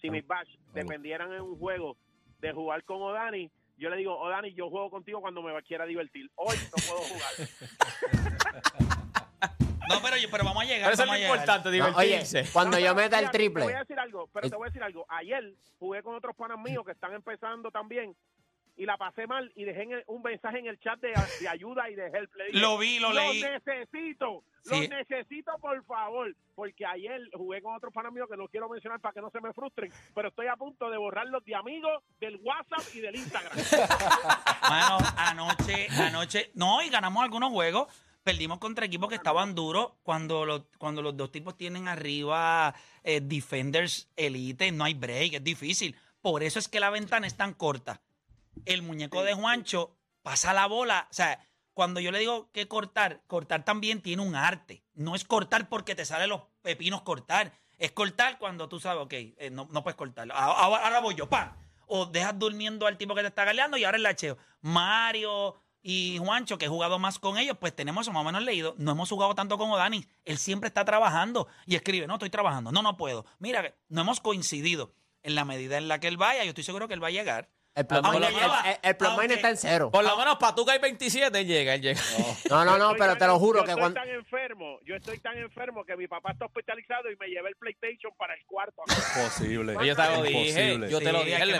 si 0.00 0.10
mis 0.10 0.26
batch 0.26 0.48
dependieran 0.72 1.32
en 1.32 1.40
un 1.42 1.56
juego 1.58 1.96
de 2.40 2.52
jugar 2.52 2.82
con 2.84 3.00
Odani, 3.00 3.50
yo 3.76 3.90
le 3.90 3.96
digo, 3.96 4.18
Odani, 4.18 4.52
yo 4.54 4.70
juego 4.70 4.90
contigo 4.90 5.20
cuando 5.20 5.42
me 5.42 5.60
quiera 5.62 5.84
divertir. 5.86 6.30
Hoy 6.36 6.56
no 6.56 6.82
puedo 6.86 7.00
jugar. 7.02 7.32
No, 9.86 10.00
pero, 10.02 10.16
yo- 10.16 10.30
pero 10.30 10.44
vamos 10.44 10.62
a 10.62 10.66
llegar. 10.66 10.90
Pero 10.90 10.94
eso 10.94 11.02
es 11.02 11.08
lo 11.10 11.16
importante, 11.26 11.68
No, 11.78 11.84
oye, 11.98 12.06
divertirse. 12.06 12.50
cuando 12.54 12.78
No, 12.78 12.82
yo 12.82 12.94
meta 12.94 13.18
el 13.18 13.24
Te 13.24 13.26
voy 13.26 13.28
a 13.28 13.30
triple, 13.32 13.66
decir 13.78 13.98
algo, 13.98 14.30
pero 14.32 14.48
te 14.48 14.56
voy 14.56 14.64
a 14.66 14.68
decir 14.70 14.82
algo. 14.82 15.04
Ayer 15.10 15.52
jugué 15.78 16.02
con 16.02 16.14
otros 16.14 16.34
panas 16.34 16.58
míos 16.58 16.84
que 16.86 16.92
están 16.92 17.12
empezando 17.12 17.70
también 17.70 18.16
y 18.76 18.86
la 18.86 18.96
pasé 18.96 19.26
mal 19.26 19.52
y 19.54 19.64
dejé 19.64 19.82
el- 19.82 20.04
un 20.08 20.22
mensaje 20.22 20.58
en 20.58 20.66
el 20.66 20.78
chat 20.80 20.98
de, 21.00 21.12
de 21.40 21.48
ayuda 21.48 21.88
y 21.90 21.94
de 21.94 22.06
help. 22.06 22.34
Le 22.34 22.46
dije, 22.46 22.58
Lo 22.58 22.76
vi, 22.78 22.98
lo 22.98 23.12
leí. 23.12 23.40
necesito, 23.42 24.42
Sí. 24.62 24.70
lo 24.88 24.96
necesito 24.96 25.52
por 25.60 25.84
favor, 25.84 26.34
porque 26.54 26.84
ayer 26.86 27.20
jugué 27.34 27.62
con 27.62 27.74
otros 27.76 27.92
panas 27.92 28.12
míos 28.12 28.26
que 28.30 28.36
no 28.36 28.48
quiero 28.48 28.68
mencionar 28.68 29.00
para 29.00 29.12
que 29.12 29.20
no 29.20 29.30
se 29.30 29.40
me 29.40 29.52
frustren, 29.52 29.92
pero 30.14 30.28
estoy 30.28 30.46
a 30.48 30.56
punto 30.56 30.90
de 30.90 30.96
borrarlos 30.98 31.44
de 31.44 31.54
amigos 31.54 32.02
del 32.18 32.36
WhatsApp 32.42 32.94
y 32.94 33.00
del 33.00 33.14
Instagram. 33.16 33.52
Mano, 34.68 34.98
anoche, 35.16 35.86
anoche, 35.90 36.50
no, 36.54 36.82
y 36.82 36.88
ganamos 36.88 37.22
algunos 37.22 37.50
juegos. 37.50 37.88
Perdimos 38.22 38.58
contra 38.58 38.86
equipos 38.86 39.10
que 39.10 39.16
estaban 39.16 39.54
duros 39.54 39.92
cuando 40.02 40.46
los, 40.46 40.62
cuando 40.78 41.02
los 41.02 41.14
dos 41.14 41.30
tipos 41.30 41.58
tienen 41.58 41.88
arriba 41.88 42.74
eh, 43.02 43.20
defenders 43.20 44.10
elite, 44.16 44.72
no 44.72 44.84
hay 44.84 44.94
break, 44.94 45.34
es 45.34 45.44
difícil. 45.44 45.94
Por 46.22 46.42
eso 46.42 46.58
es 46.58 46.66
que 46.68 46.80
la 46.80 46.88
ventana 46.88 47.26
es 47.26 47.36
tan 47.36 47.52
corta. 47.52 48.00
El 48.64 48.82
muñeco 48.82 49.22
de 49.22 49.34
Juancho 49.34 49.96
pasa 50.22 50.52
la 50.52 50.66
bola. 50.66 51.08
O 51.10 51.14
sea, 51.14 51.40
cuando 51.74 52.00
yo 52.00 52.10
le 52.10 52.18
digo 52.18 52.50
que 52.52 52.68
cortar, 52.68 53.22
cortar 53.26 53.64
también 53.64 54.00
tiene 54.00 54.22
un 54.22 54.36
arte. 54.36 54.84
No 54.94 55.14
es 55.14 55.24
cortar 55.24 55.68
porque 55.68 55.94
te 55.94 56.04
salen 56.04 56.30
los 56.30 56.42
pepinos 56.62 57.02
cortar. 57.02 57.52
Es 57.78 57.92
cortar 57.92 58.38
cuando 58.38 58.68
tú 58.68 58.78
sabes, 58.80 59.02
ok, 59.02 59.12
eh, 59.12 59.50
no, 59.50 59.68
no 59.70 59.82
puedes 59.82 59.96
cortar. 59.96 60.28
Ahora, 60.32 60.84
ahora 60.84 61.00
voy 61.00 61.14
yo, 61.14 61.28
¡pam! 61.28 61.52
O 61.86 62.06
dejas 62.06 62.38
durmiendo 62.38 62.86
al 62.86 62.96
tipo 62.96 63.14
que 63.14 63.20
te 63.20 63.28
está 63.28 63.44
galeando 63.44 63.76
y 63.76 63.84
ahora 63.84 63.96
el 63.96 64.04
lacheo. 64.04 64.38
Mario 64.60 65.56
y 65.82 66.16
Juancho, 66.18 66.56
que 66.56 66.64
he 66.64 66.68
jugado 66.68 66.98
más 66.98 67.18
con 67.18 67.36
ellos, 67.36 67.58
pues 67.60 67.76
tenemos 67.76 68.06
eso 68.06 68.12
más 68.12 68.22
o 68.22 68.24
menos 68.24 68.42
leído. 68.42 68.74
No 68.78 68.92
hemos 68.92 69.10
jugado 69.10 69.34
tanto 69.34 69.58
como 69.58 69.76
Dani. 69.76 70.06
Él 70.24 70.38
siempre 70.38 70.68
está 70.68 70.84
trabajando 70.86 71.46
y 71.66 71.74
escribe, 71.74 72.06
no, 72.06 72.14
estoy 72.14 72.30
trabajando, 72.30 72.72
no, 72.72 72.80
no 72.80 72.96
puedo. 72.96 73.26
Mira, 73.38 73.74
no 73.88 74.00
hemos 74.00 74.20
coincidido. 74.20 74.94
En 75.22 75.34
la 75.34 75.46
medida 75.46 75.78
en 75.78 75.88
la 75.88 76.00
que 76.00 76.08
él 76.08 76.18
vaya, 76.18 76.44
yo 76.44 76.50
estoy 76.50 76.64
seguro 76.64 76.86
que 76.86 76.92
él 76.94 77.02
va 77.02 77.08
a 77.08 77.10
llegar. 77.10 77.50
El 77.74 77.86
Aunque 77.90 78.20
lleva- 78.30 78.60
aunque- 78.60 79.34
está 79.34 79.50
en 79.50 79.56
cero. 79.56 79.90
Por 79.90 80.04
lo 80.04 80.16
menos 80.16 80.36
para 80.36 80.54
tú 80.54 80.64
que 80.64 80.70
hay 80.72 80.78
27, 80.78 81.40
él 81.40 81.46
llega, 81.46 81.74
él 81.74 81.82
llega. 81.82 82.00
No, 82.48 82.64
no, 82.64 82.78
no, 82.78 82.94
pero 82.96 83.16
te 83.16 83.26
lo 83.26 83.36
juro 83.38 83.60
yo 83.60 83.64
que 83.64 83.70
estoy 83.72 83.80
cuando. 83.82 84.00
tan 84.00 84.08
enfermo, 84.10 84.78
yo 84.84 84.94
estoy 84.94 85.18
tan 85.18 85.36
enfermo 85.38 85.84
que 85.84 85.96
mi 85.96 86.06
papá 86.06 86.30
está 86.32 86.44
hospitalizado 86.44 87.10
y 87.10 87.16
me 87.16 87.26
llevé 87.26 87.48
el 87.48 87.56
PlayStation 87.56 88.12
para 88.16 88.34
el 88.34 88.44
cuarto. 88.46 88.82
Posible. 88.86 89.74
Yo 89.84 89.96
te 89.96 90.02
lo 90.04 90.22
dije, 90.22 90.38
Imposible. 90.72 90.90
yo 90.90 90.98
te 91.00 91.12
lo 91.12 91.24
dije, 91.24 91.42
él 91.42 91.48
le 91.48 91.58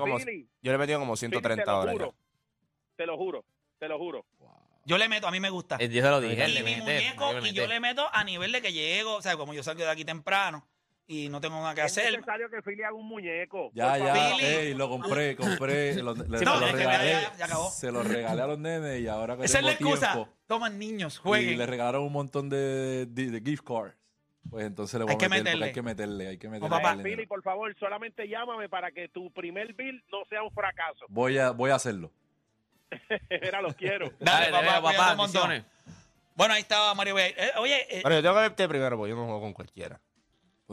como, 0.00 0.18
yo 0.18 0.72
le 0.72 0.74
he 0.74 0.78
metido 0.78 0.98
como 0.98 1.12
Billy, 1.12 1.18
130 1.18 1.64
te 1.64 1.70
lo 1.70 1.78
horas. 1.78 2.08
te 2.96 3.06
lo 3.06 3.16
juro, 3.16 3.44
te 3.78 3.88
lo 3.88 3.98
juro. 3.98 4.24
Yo 4.84 4.98
le 4.98 5.08
meto, 5.08 5.28
a 5.28 5.30
mí 5.30 5.38
me 5.38 5.48
gusta. 5.50 5.76
Él- 5.78 5.92
Yo 5.92 6.02
te 6.02 6.10
lo 6.10 6.20
dije, 6.20 6.42
él 6.44 6.50
y 6.50 6.54
le 6.54 6.62
mi 6.64 6.74
mete. 6.74 6.82
muñeco, 6.82 7.46
y 7.46 7.52
yo 7.52 7.68
le 7.68 7.78
meto 7.78 8.08
a 8.12 8.24
nivel 8.24 8.50
de 8.50 8.60
que 8.60 8.72
llego, 8.72 9.14
o 9.14 9.22
sea, 9.22 9.36
como 9.36 9.54
yo 9.54 9.62
salgo 9.62 9.84
de 9.84 9.90
aquí 9.90 10.04
temprano 10.04 10.66
y 11.12 11.28
no 11.28 11.40
tengo 11.40 11.56
nada 11.60 11.74
que 11.74 11.80
Es 11.82 11.86
hacer. 11.98 12.12
necesario 12.12 12.48
que 12.50 12.62
Philly 12.62 12.82
haga 12.82 12.94
un 12.94 13.06
muñeco. 13.06 13.70
Ya, 13.74 13.98
ya. 13.98 14.36
Ey, 14.38 14.74
lo 14.74 14.88
compré, 14.88 15.36
compré. 15.36 15.94
lo- 16.02 16.14
le- 16.14 16.26
no, 16.28 16.38
se 16.38 16.44
lo 16.44 16.54
es 16.66 16.70
que 16.72 16.76
regalé. 16.78 17.10
ya- 17.12 17.36
ya 17.36 17.44
acabó. 17.44 17.70
Se 17.70 17.90
lo 17.92 18.02
regalé 18.02 18.42
a 18.42 18.46
los 18.46 18.58
nenes 18.58 19.00
y 19.00 19.08
ahora 19.08 19.36
que 19.36 19.44
Esa 19.44 19.58
es 19.58 19.64
tengo 19.64 19.90
la 19.90 19.96
excusa. 19.96 20.12
tiempo. 20.12 20.32
Toman 20.46 20.78
niños, 20.78 21.16
Y 21.16 21.20
jueguen. 21.28 21.58
le 21.58 21.66
regalaron 21.66 22.02
un 22.02 22.12
montón 22.12 22.48
de, 22.48 23.06
de, 23.06 23.30
de 23.30 23.40
gift 23.40 23.64
cards. 23.66 23.94
Pues 24.50 24.66
entonces 24.66 24.98
le 24.98 25.04
voy 25.04 25.12
Hay 25.12 25.18
que 25.18 25.24
a 25.26 25.28
meter 25.28 25.44
porque 25.44 25.50
meterle. 25.52 25.66
hay 25.66 25.72
que 25.72 25.82
meterle, 25.82 26.28
hay 26.28 26.38
que 26.38 26.48
meterle. 26.48 26.68
papá. 26.68 26.94
Billy, 26.96 27.26
por 27.26 27.42
favor, 27.42 27.74
solamente 27.78 28.28
llámame 28.28 28.68
para 28.68 28.90
que 28.90 29.08
tu 29.08 29.30
primer 29.32 29.72
bill 29.74 30.02
no 30.10 30.24
sea 30.28 30.42
un 30.42 30.50
fracaso. 30.50 31.06
Voy 31.08 31.38
a, 31.38 31.52
voy 31.52 31.70
a 31.70 31.76
hacerlo. 31.76 32.10
Era 33.30 33.62
lo 33.62 33.72
quiero. 33.74 34.06
Dale, 34.20 34.50
Dale, 34.50 34.66
papá, 34.68 34.82
papá, 34.82 34.96
papá, 34.96 35.10
un 35.12 35.16
montón. 35.18 35.48
bendiciones. 35.48 35.64
Bueno, 36.34 36.54
ahí 36.54 36.60
estaba 36.62 36.94
Mario. 36.94 37.18
Eh, 37.18 37.34
oye, 37.58 37.76
eh, 37.98 38.00
Pero 38.02 38.14
yo 38.16 38.22
tengo 38.22 38.34
que 38.34 38.40
verte 38.40 38.68
primero 38.68 38.96
porque 38.96 39.10
yo 39.10 39.16
no 39.16 39.24
juego 39.24 39.40
con 39.40 39.52
cualquiera. 39.52 40.00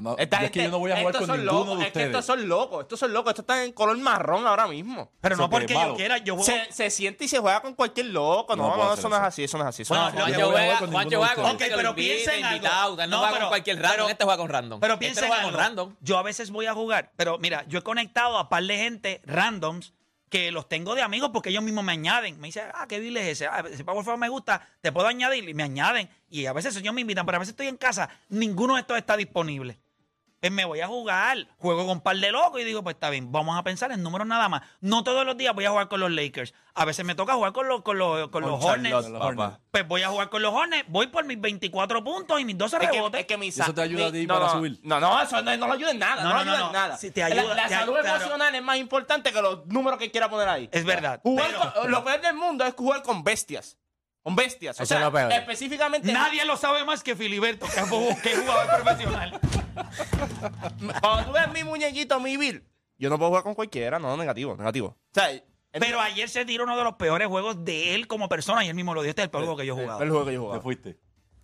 Pues 0.02 0.16
no, 0.16 0.16
Esta 0.18 0.44
es 0.46 0.52
que 0.52 0.64
yo 0.64 0.70
no 0.70 0.80
voy 0.80 0.92
a 0.92 0.98
jugar 0.98 1.14
estos 1.16 1.28
con 1.28 1.36
son 1.36 1.46
ninguno 1.46 1.66
locos, 1.66 1.80
de 1.80 1.86
Es 1.88 1.92
que 1.94 2.04
estos 2.04 2.26
son 2.26 2.48
locos, 2.48 2.82
estos 2.84 3.00
son 3.00 3.14
locos. 3.14 3.32
Estos 3.32 3.44
están 3.44 3.60
en 3.60 3.72
color 3.74 3.98
marrón 3.98 4.48
ahora 4.48 4.68
mismo. 4.68 5.12
pero 5.20 5.36
no 5.36 5.44
eso 5.44 5.50
que 5.50 5.52
porque 5.56 5.66
es 5.74 5.80
yo 5.80 5.80
malo. 5.80 5.96
quiera, 5.96 6.18
yo 6.20 6.36
juego. 6.38 6.46
Se, 6.46 6.72
se 6.72 6.90
siente 6.90 7.26
y 7.26 7.28
se 7.28 7.40
juega 7.40 7.62
con 7.62 7.74
cualquier 7.74 8.06
loco. 8.08 8.56
No 8.56 8.64
No, 8.64 8.70
no, 8.70 8.76
puedo 8.76 8.88
hacer 8.92 9.00
eso 9.00 9.10
no 9.10 9.16
es 9.16 9.20
eso. 9.22 9.28
así, 9.28 9.44
eso 9.44 9.58
no 9.58 9.64
es 9.66 9.68
así. 9.70 9.82
Eso 9.82 9.94
Bueno, 9.94 10.04
no 10.04 10.10
es 10.10 10.24
así. 10.24 10.32
que 10.34 10.42
Juancho 10.44 10.50
voy 10.52 10.60
a 10.60 10.64
jugar 10.64 10.80
con 10.80 10.92
Juancho 10.92 11.10
ninguno 11.10 11.20
juega 11.28 11.30
de 11.30 11.36
con 11.42 11.52
ustedes. 11.52 11.72
Ok, 11.72 11.78
pero 11.78 11.96
piensa 11.96 12.34
en 12.36 12.44
algo. 12.46 12.56
invitado. 12.58 13.02
Él 13.02 13.10
no, 13.10 13.16
No, 13.16 13.18
juega 13.20 13.32
pero- 13.34 13.42
con 13.46 13.50
cualquier 13.50 13.76
random, 13.78 13.96
pero- 13.98 14.10
este 14.10 14.24
juega 14.24 14.38
con 14.38 14.50
random. 14.50 14.80
Pero 14.80 14.94
Este 14.94 15.06
piensa 15.06 15.22
en 15.22 15.28
juega 15.28 15.44
con 15.44 15.50
algo. 15.54 15.62
random. 15.62 15.96
Yo 16.02 16.18
a 16.18 16.24
veces 16.24 16.52
voy 16.52 16.66
a 16.66 16.74
jugar, 16.74 17.12
pero 17.16 17.38
mira, 17.40 17.66
yo 17.68 17.80
he 17.80 17.82
conectado 17.84 18.38
a 18.38 18.48
par 18.50 18.64
de 18.64 18.78
gente 18.78 19.22
randoms 19.26 19.94
que 20.30 20.52
los 20.52 20.70
tengo 20.70 20.94
de 20.94 21.02
amigos 21.02 21.32
porque 21.34 21.50
ellos 21.50 21.64
mismos 21.64 21.84
me 21.84 21.92
añaden. 21.94 22.40
Me 22.40 22.50
dicen, 22.50 22.66
ah, 22.76 22.86
qué 22.88 23.00
bill 23.00 23.18
es 23.18 23.26
ese. 23.30 23.48
Ah, 23.48 23.64
ese 23.68 23.84
Power 23.84 24.04
Forward 24.04 24.20
me 24.20 24.30
gusta, 24.30 24.62
te 24.80 24.92
puedo 24.92 25.08
añadir 25.08 25.50
y 25.50 25.56
me 25.56 25.64
añaden. 25.64 26.08
Y 26.30 26.46
a 26.46 26.54
veces 26.54 26.76
ellos 26.76 26.94
me 26.94 27.02
invitan, 27.02 27.26
pero 27.26 27.38
a 27.38 27.40
veces 27.40 27.54
estoy 27.54 27.66
en 27.68 27.78
casa, 27.78 28.10
ninguno 28.30 28.76
de 28.76 28.82
estos 28.82 28.96
está 28.96 29.18
disponible. 29.18 29.80
Pues 30.40 30.54
me 30.54 30.64
voy 30.64 30.80
a 30.80 30.88
jugar, 30.88 31.48
juego 31.58 31.82
con 31.82 31.98
un 31.98 32.02
par 32.02 32.16
de 32.16 32.32
locos 32.32 32.62
y 32.62 32.64
digo, 32.64 32.82
pues 32.82 32.94
está 32.96 33.10
bien, 33.10 33.30
vamos 33.30 33.58
a 33.60 33.64
pensar 33.64 33.92
en 33.92 34.02
números 34.02 34.26
nada 34.26 34.48
más. 34.48 34.62
No 34.80 35.04
todos 35.04 35.26
los 35.26 35.36
días 35.36 35.54
voy 35.54 35.66
a 35.66 35.70
jugar 35.72 35.90
con 35.90 36.00
los 36.00 36.10
Lakers. 36.12 36.54
A 36.76 36.86
veces 36.86 37.04
me 37.06 37.14
toca 37.14 37.34
jugar 37.34 37.52
con 37.52 37.68
los, 37.68 37.82
con 37.82 37.98
los, 37.98 38.30
con 38.30 38.44
los 38.44 38.64
Hornets. 38.64 39.08
Papá. 39.12 39.60
Pues 39.70 39.86
voy 39.86 40.02
a 40.04 40.08
jugar 40.10 40.30
con 40.30 40.42
los 40.42 40.54
Hornets, 40.54 40.86
voy 40.88 41.08
por 41.08 41.26
mis 41.26 41.42
24 41.42 42.02
puntos 42.06 42.40
y 42.40 42.46
mis 42.46 42.58
12 42.58 42.78
Es 42.78 42.82
que, 42.84 42.88
rebotes. 42.96 43.20
es 43.22 43.28
que 43.28 43.38
mi 43.38 43.48
¿Y 43.48 43.50
eso 43.50 43.74
te 43.74 43.82
ayuda 43.82 44.08
a 44.08 44.12
ti 44.14 44.26
no, 44.26 44.34
para 44.36 44.46
no, 44.46 44.52
subir? 44.54 44.80
No, 44.84 45.00
no, 45.02 45.22
eso 45.22 45.42
no, 45.42 45.58
no 45.58 45.68
lo 45.68 45.74
ayuda 45.74 45.92
en 45.92 46.00
nada. 46.00 46.24
No, 46.24 46.30
No, 46.30 46.30
no, 46.30 46.36
lo 46.36 46.40
ayuda 46.52 46.60
no, 46.60 46.66
en 46.68 46.74
nada. 46.74 46.98
Si 46.98 47.12
te 47.12 47.22
ayuda- 47.22 47.44
la 47.44 47.56
la 47.56 47.68
te- 47.68 47.74
salud 47.76 47.94
claro. 48.00 48.16
emocional 48.16 48.56
es 48.56 48.64
más 48.64 48.78
importante 48.78 49.34
que 49.34 49.42
los 49.42 49.66
números 49.68 50.00
que 50.00 50.10
quiera 50.10 50.30
poner 50.30 50.48
ahí. 50.48 50.70
Es 50.72 50.86
verdad. 50.86 51.20
Jugar 51.22 51.48
pero- 51.50 51.74
con- 51.82 51.92
lo 51.92 52.04
peor 52.06 52.22
del 52.22 52.36
mundo 52.36 52.64
es 52.64 52.74
jugar 52.76 53.04
con 53.04 53.26
bestias. 53.26 53.78
Con 54.30 54.36
bestias. 54.36 54.80
O 54.80 54.84
Eso 54.84 54.88
sea, 54.90 54.98
es 55.00 55.04
lo 55.06 55.12
peor. 55.12 55.32
específicamente. 55.32 56.12
Nadie 56.12 56.46
lo 56.46 56.56
sabe 56.58 56.84
más 56.86 57.02
que 57.04 57.16
Filiberto, 57.16 57.66
que 57.66 57.80
es 57.80 57.86
ju- 57.90 58.22
que 58.22 58.32
es 58.34 58.40
jugador 58.40 58.82
profesional. 58.84 59.40
Cuando 61.02 61.26
tú 61.26 61.32
ves 61.32 61.52
mi 61.54 61.64
muñequito, 61.64 62.20
mi 62.20 62.38
Bill, 62.38 62.64
yo 62.98 63.10
no 63.10 63.18
puedo 63.18 63.30
jugar 63.30 63.44
con 63.44 63.54
cualquiera. 63.56 64.00
No, 64.00 64.16
negativo, 64.18 64.56
negativo. 64.58 64.88
O 64.90 65.14
sea, 65.14 65.32
el, 65.32 65.44
Pero 65.72 66.00
ayer 66.02 66.30
se 66.30 66.46
tiró 66.46 66.64
uno 66.64 66.78
de 66.78 66.84
los 66.84 66.96
peores 66.96 67.28
juegos 67.28 67.64
de 67.64 67.96
él 67.96 68.08
como 68.08 68.30
persona 68.30 68.64
y 68.66 68.70
él 68.70 68.76
mismo 68.76 68.94
lo 68.94 69.02
dijo. 69.02 69.10
Este 69.10 69.22
es 69.22 69.26
el 69.26 69.32
peor 69.32 69.44
juego 69.44 69.58
que 69.58 69.66
yo 69.66 69.74
he 69.78 69.82
jugado. 69.82 70.02
el 70.04 70.10
juego 70.10 70.26
que 70.26 70.34
yo 70.34 70.40
Te 70.40 70.44
jugaba. 70.46 70.62
fuiste. 70.62 70.98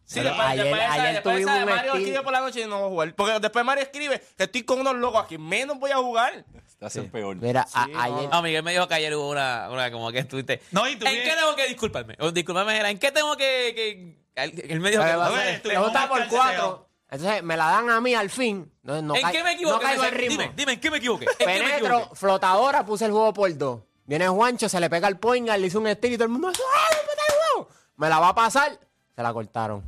Sí, 0.07 0.19
Pero 0.19 0.29
después, 0.29 0.47
ayer- 0.49 0.63
después 0.65 0.79
de 0.81 0.85
esa- 0.85 0.93
ayer 1.01 1.13
después 1.15 1.35
de 1.35 1.41
tuvimos 1.41 1.59
un 1.59 1.65
Mario 1.65 1.75
estilo- 1.93 1.97
escribe 1.97 2.21
por 2.23 2.33
la 2.33 2.41
noche 2.41 2.61
y 2.61 2.65
no 2.65 2.77
voy 2.77 2.85
a 2.85 2.89
jugar. 2.89 3.15
Porque 3.15 3.39
después 3.39 3.65
Mario 3.65 3.83
escribe 3.83 4.21
que 4.37 4.43
estoy 4.43 4.63
con 4.63 4.79
unos 4.79 4.95
locos 4.95 5.23
aquí, 5.23 5.37
menos 5.39 5.79
voy 5.79 5.89
a 5.91 5.97
jugar. 5.97 6.45
Hacen 6.85 7.09
peor. 7.09 7.35
Mira, 7.37 7.65
a- 7.73 7.87
ayer. 8.03 8.29
No, 8.29 8.41
Miguel 8.41 8.63
me 8.63 8.71
dijo 8.71 8.87
que 8.87 8.93
ayer 8.95 9.15
hubo 9.15 9.29
una, 9.29 9.69
una 9.71 9.91
como 9.91 10.11
que 10.11 10.19
estuviste. 10.19 10.61
No, 10.71 10.87
y 10.87 10.95
tú 10.95 11.05
¿En 11.07 11.23
qué 11.23 11.33
tengo 11.37 11.55
que 11.55 11.67
disculparme? 11.67 12.15
O 12.19 12.31
disculparme, 12.31 12.77
era, 12.77 12.89
¿en 12.89 12.99
qué 12.99 13.11
tengo 13.11 13.35
que. 13.37 13.73
que 13.75 14.43
él, 14.43 14.63
él 14.69 14.79
me 14.79 14.91
dijo 14.91 15.03
que. 15.03 15.13
Lo 15.13 15.35
estuvimos 15.39 15.87
está 15.87 16.07
por 16.07 16.27
cuatro. 16.27 16.89
Entonces 17.09 17.43
me 17.43 17.55
la 17.55 17.65
dan 17.67 17.89
a 17.89 18.01
mí 18.01 18.13
al 18.15 18.29
fin. 18.29 18.71
No, 18.83 19.01
no 19.01 19.15
¿En 19.15 19.21
ca- 19.21 19.31
qué 19.31 19.43
me 19.43 19.53
equivoqué? 19.53 19.75
No 19.75 19.81
caigo 19.81 20.03
Dime, 20.03 20.17
ritmo. 20.17 20.41
Dime, 20.41 20.53
dime, 20.55 20.71
¿en 20.73 20.79
qué 20.79 20.91
me 20.91 20.97
equivoqué? 20.97 21.25
¿En 21.25 21.37
qué 21.37 21.45
me 21.45 21.53
Penetro, 21.53 21.97
equivoqué? 21.97 22.15
flotadora, 22.15 22.85
puse 22.85 23.05
el 23.05 23.11
juego 23.11 23.33
por 23.33 23.55
dos. 23.57 23.81
Viene 24.05 24.27
Juancho, 24.27 24.67
se 24.69 24.79
le 24.79 24.89
pega 24.89 25.07
el 25.07 25.17
poingal, 25.17 25.61
le 25.61 25.67
hizo 25.67 25.79
un 25.79 25.87
estilo 25.87 26.15
y 26.15 26.17
todo 26.17 26.25
el 26.25 26.31
mundo. 26.31 26.49
¡Ah, 26.49 26.87
me 26.91 26.97
peta 27.09 27.21
el 27.29 27.35
juego! 27.53 27.69
Me 27.97 28.09
la 28.09 28.19
va 28.19 28.29
a 28.29 28.35
pasar. 28.35 28.77
Se 29.15 29.23
la 29.23 29.31
cortaron. 29.33 29.83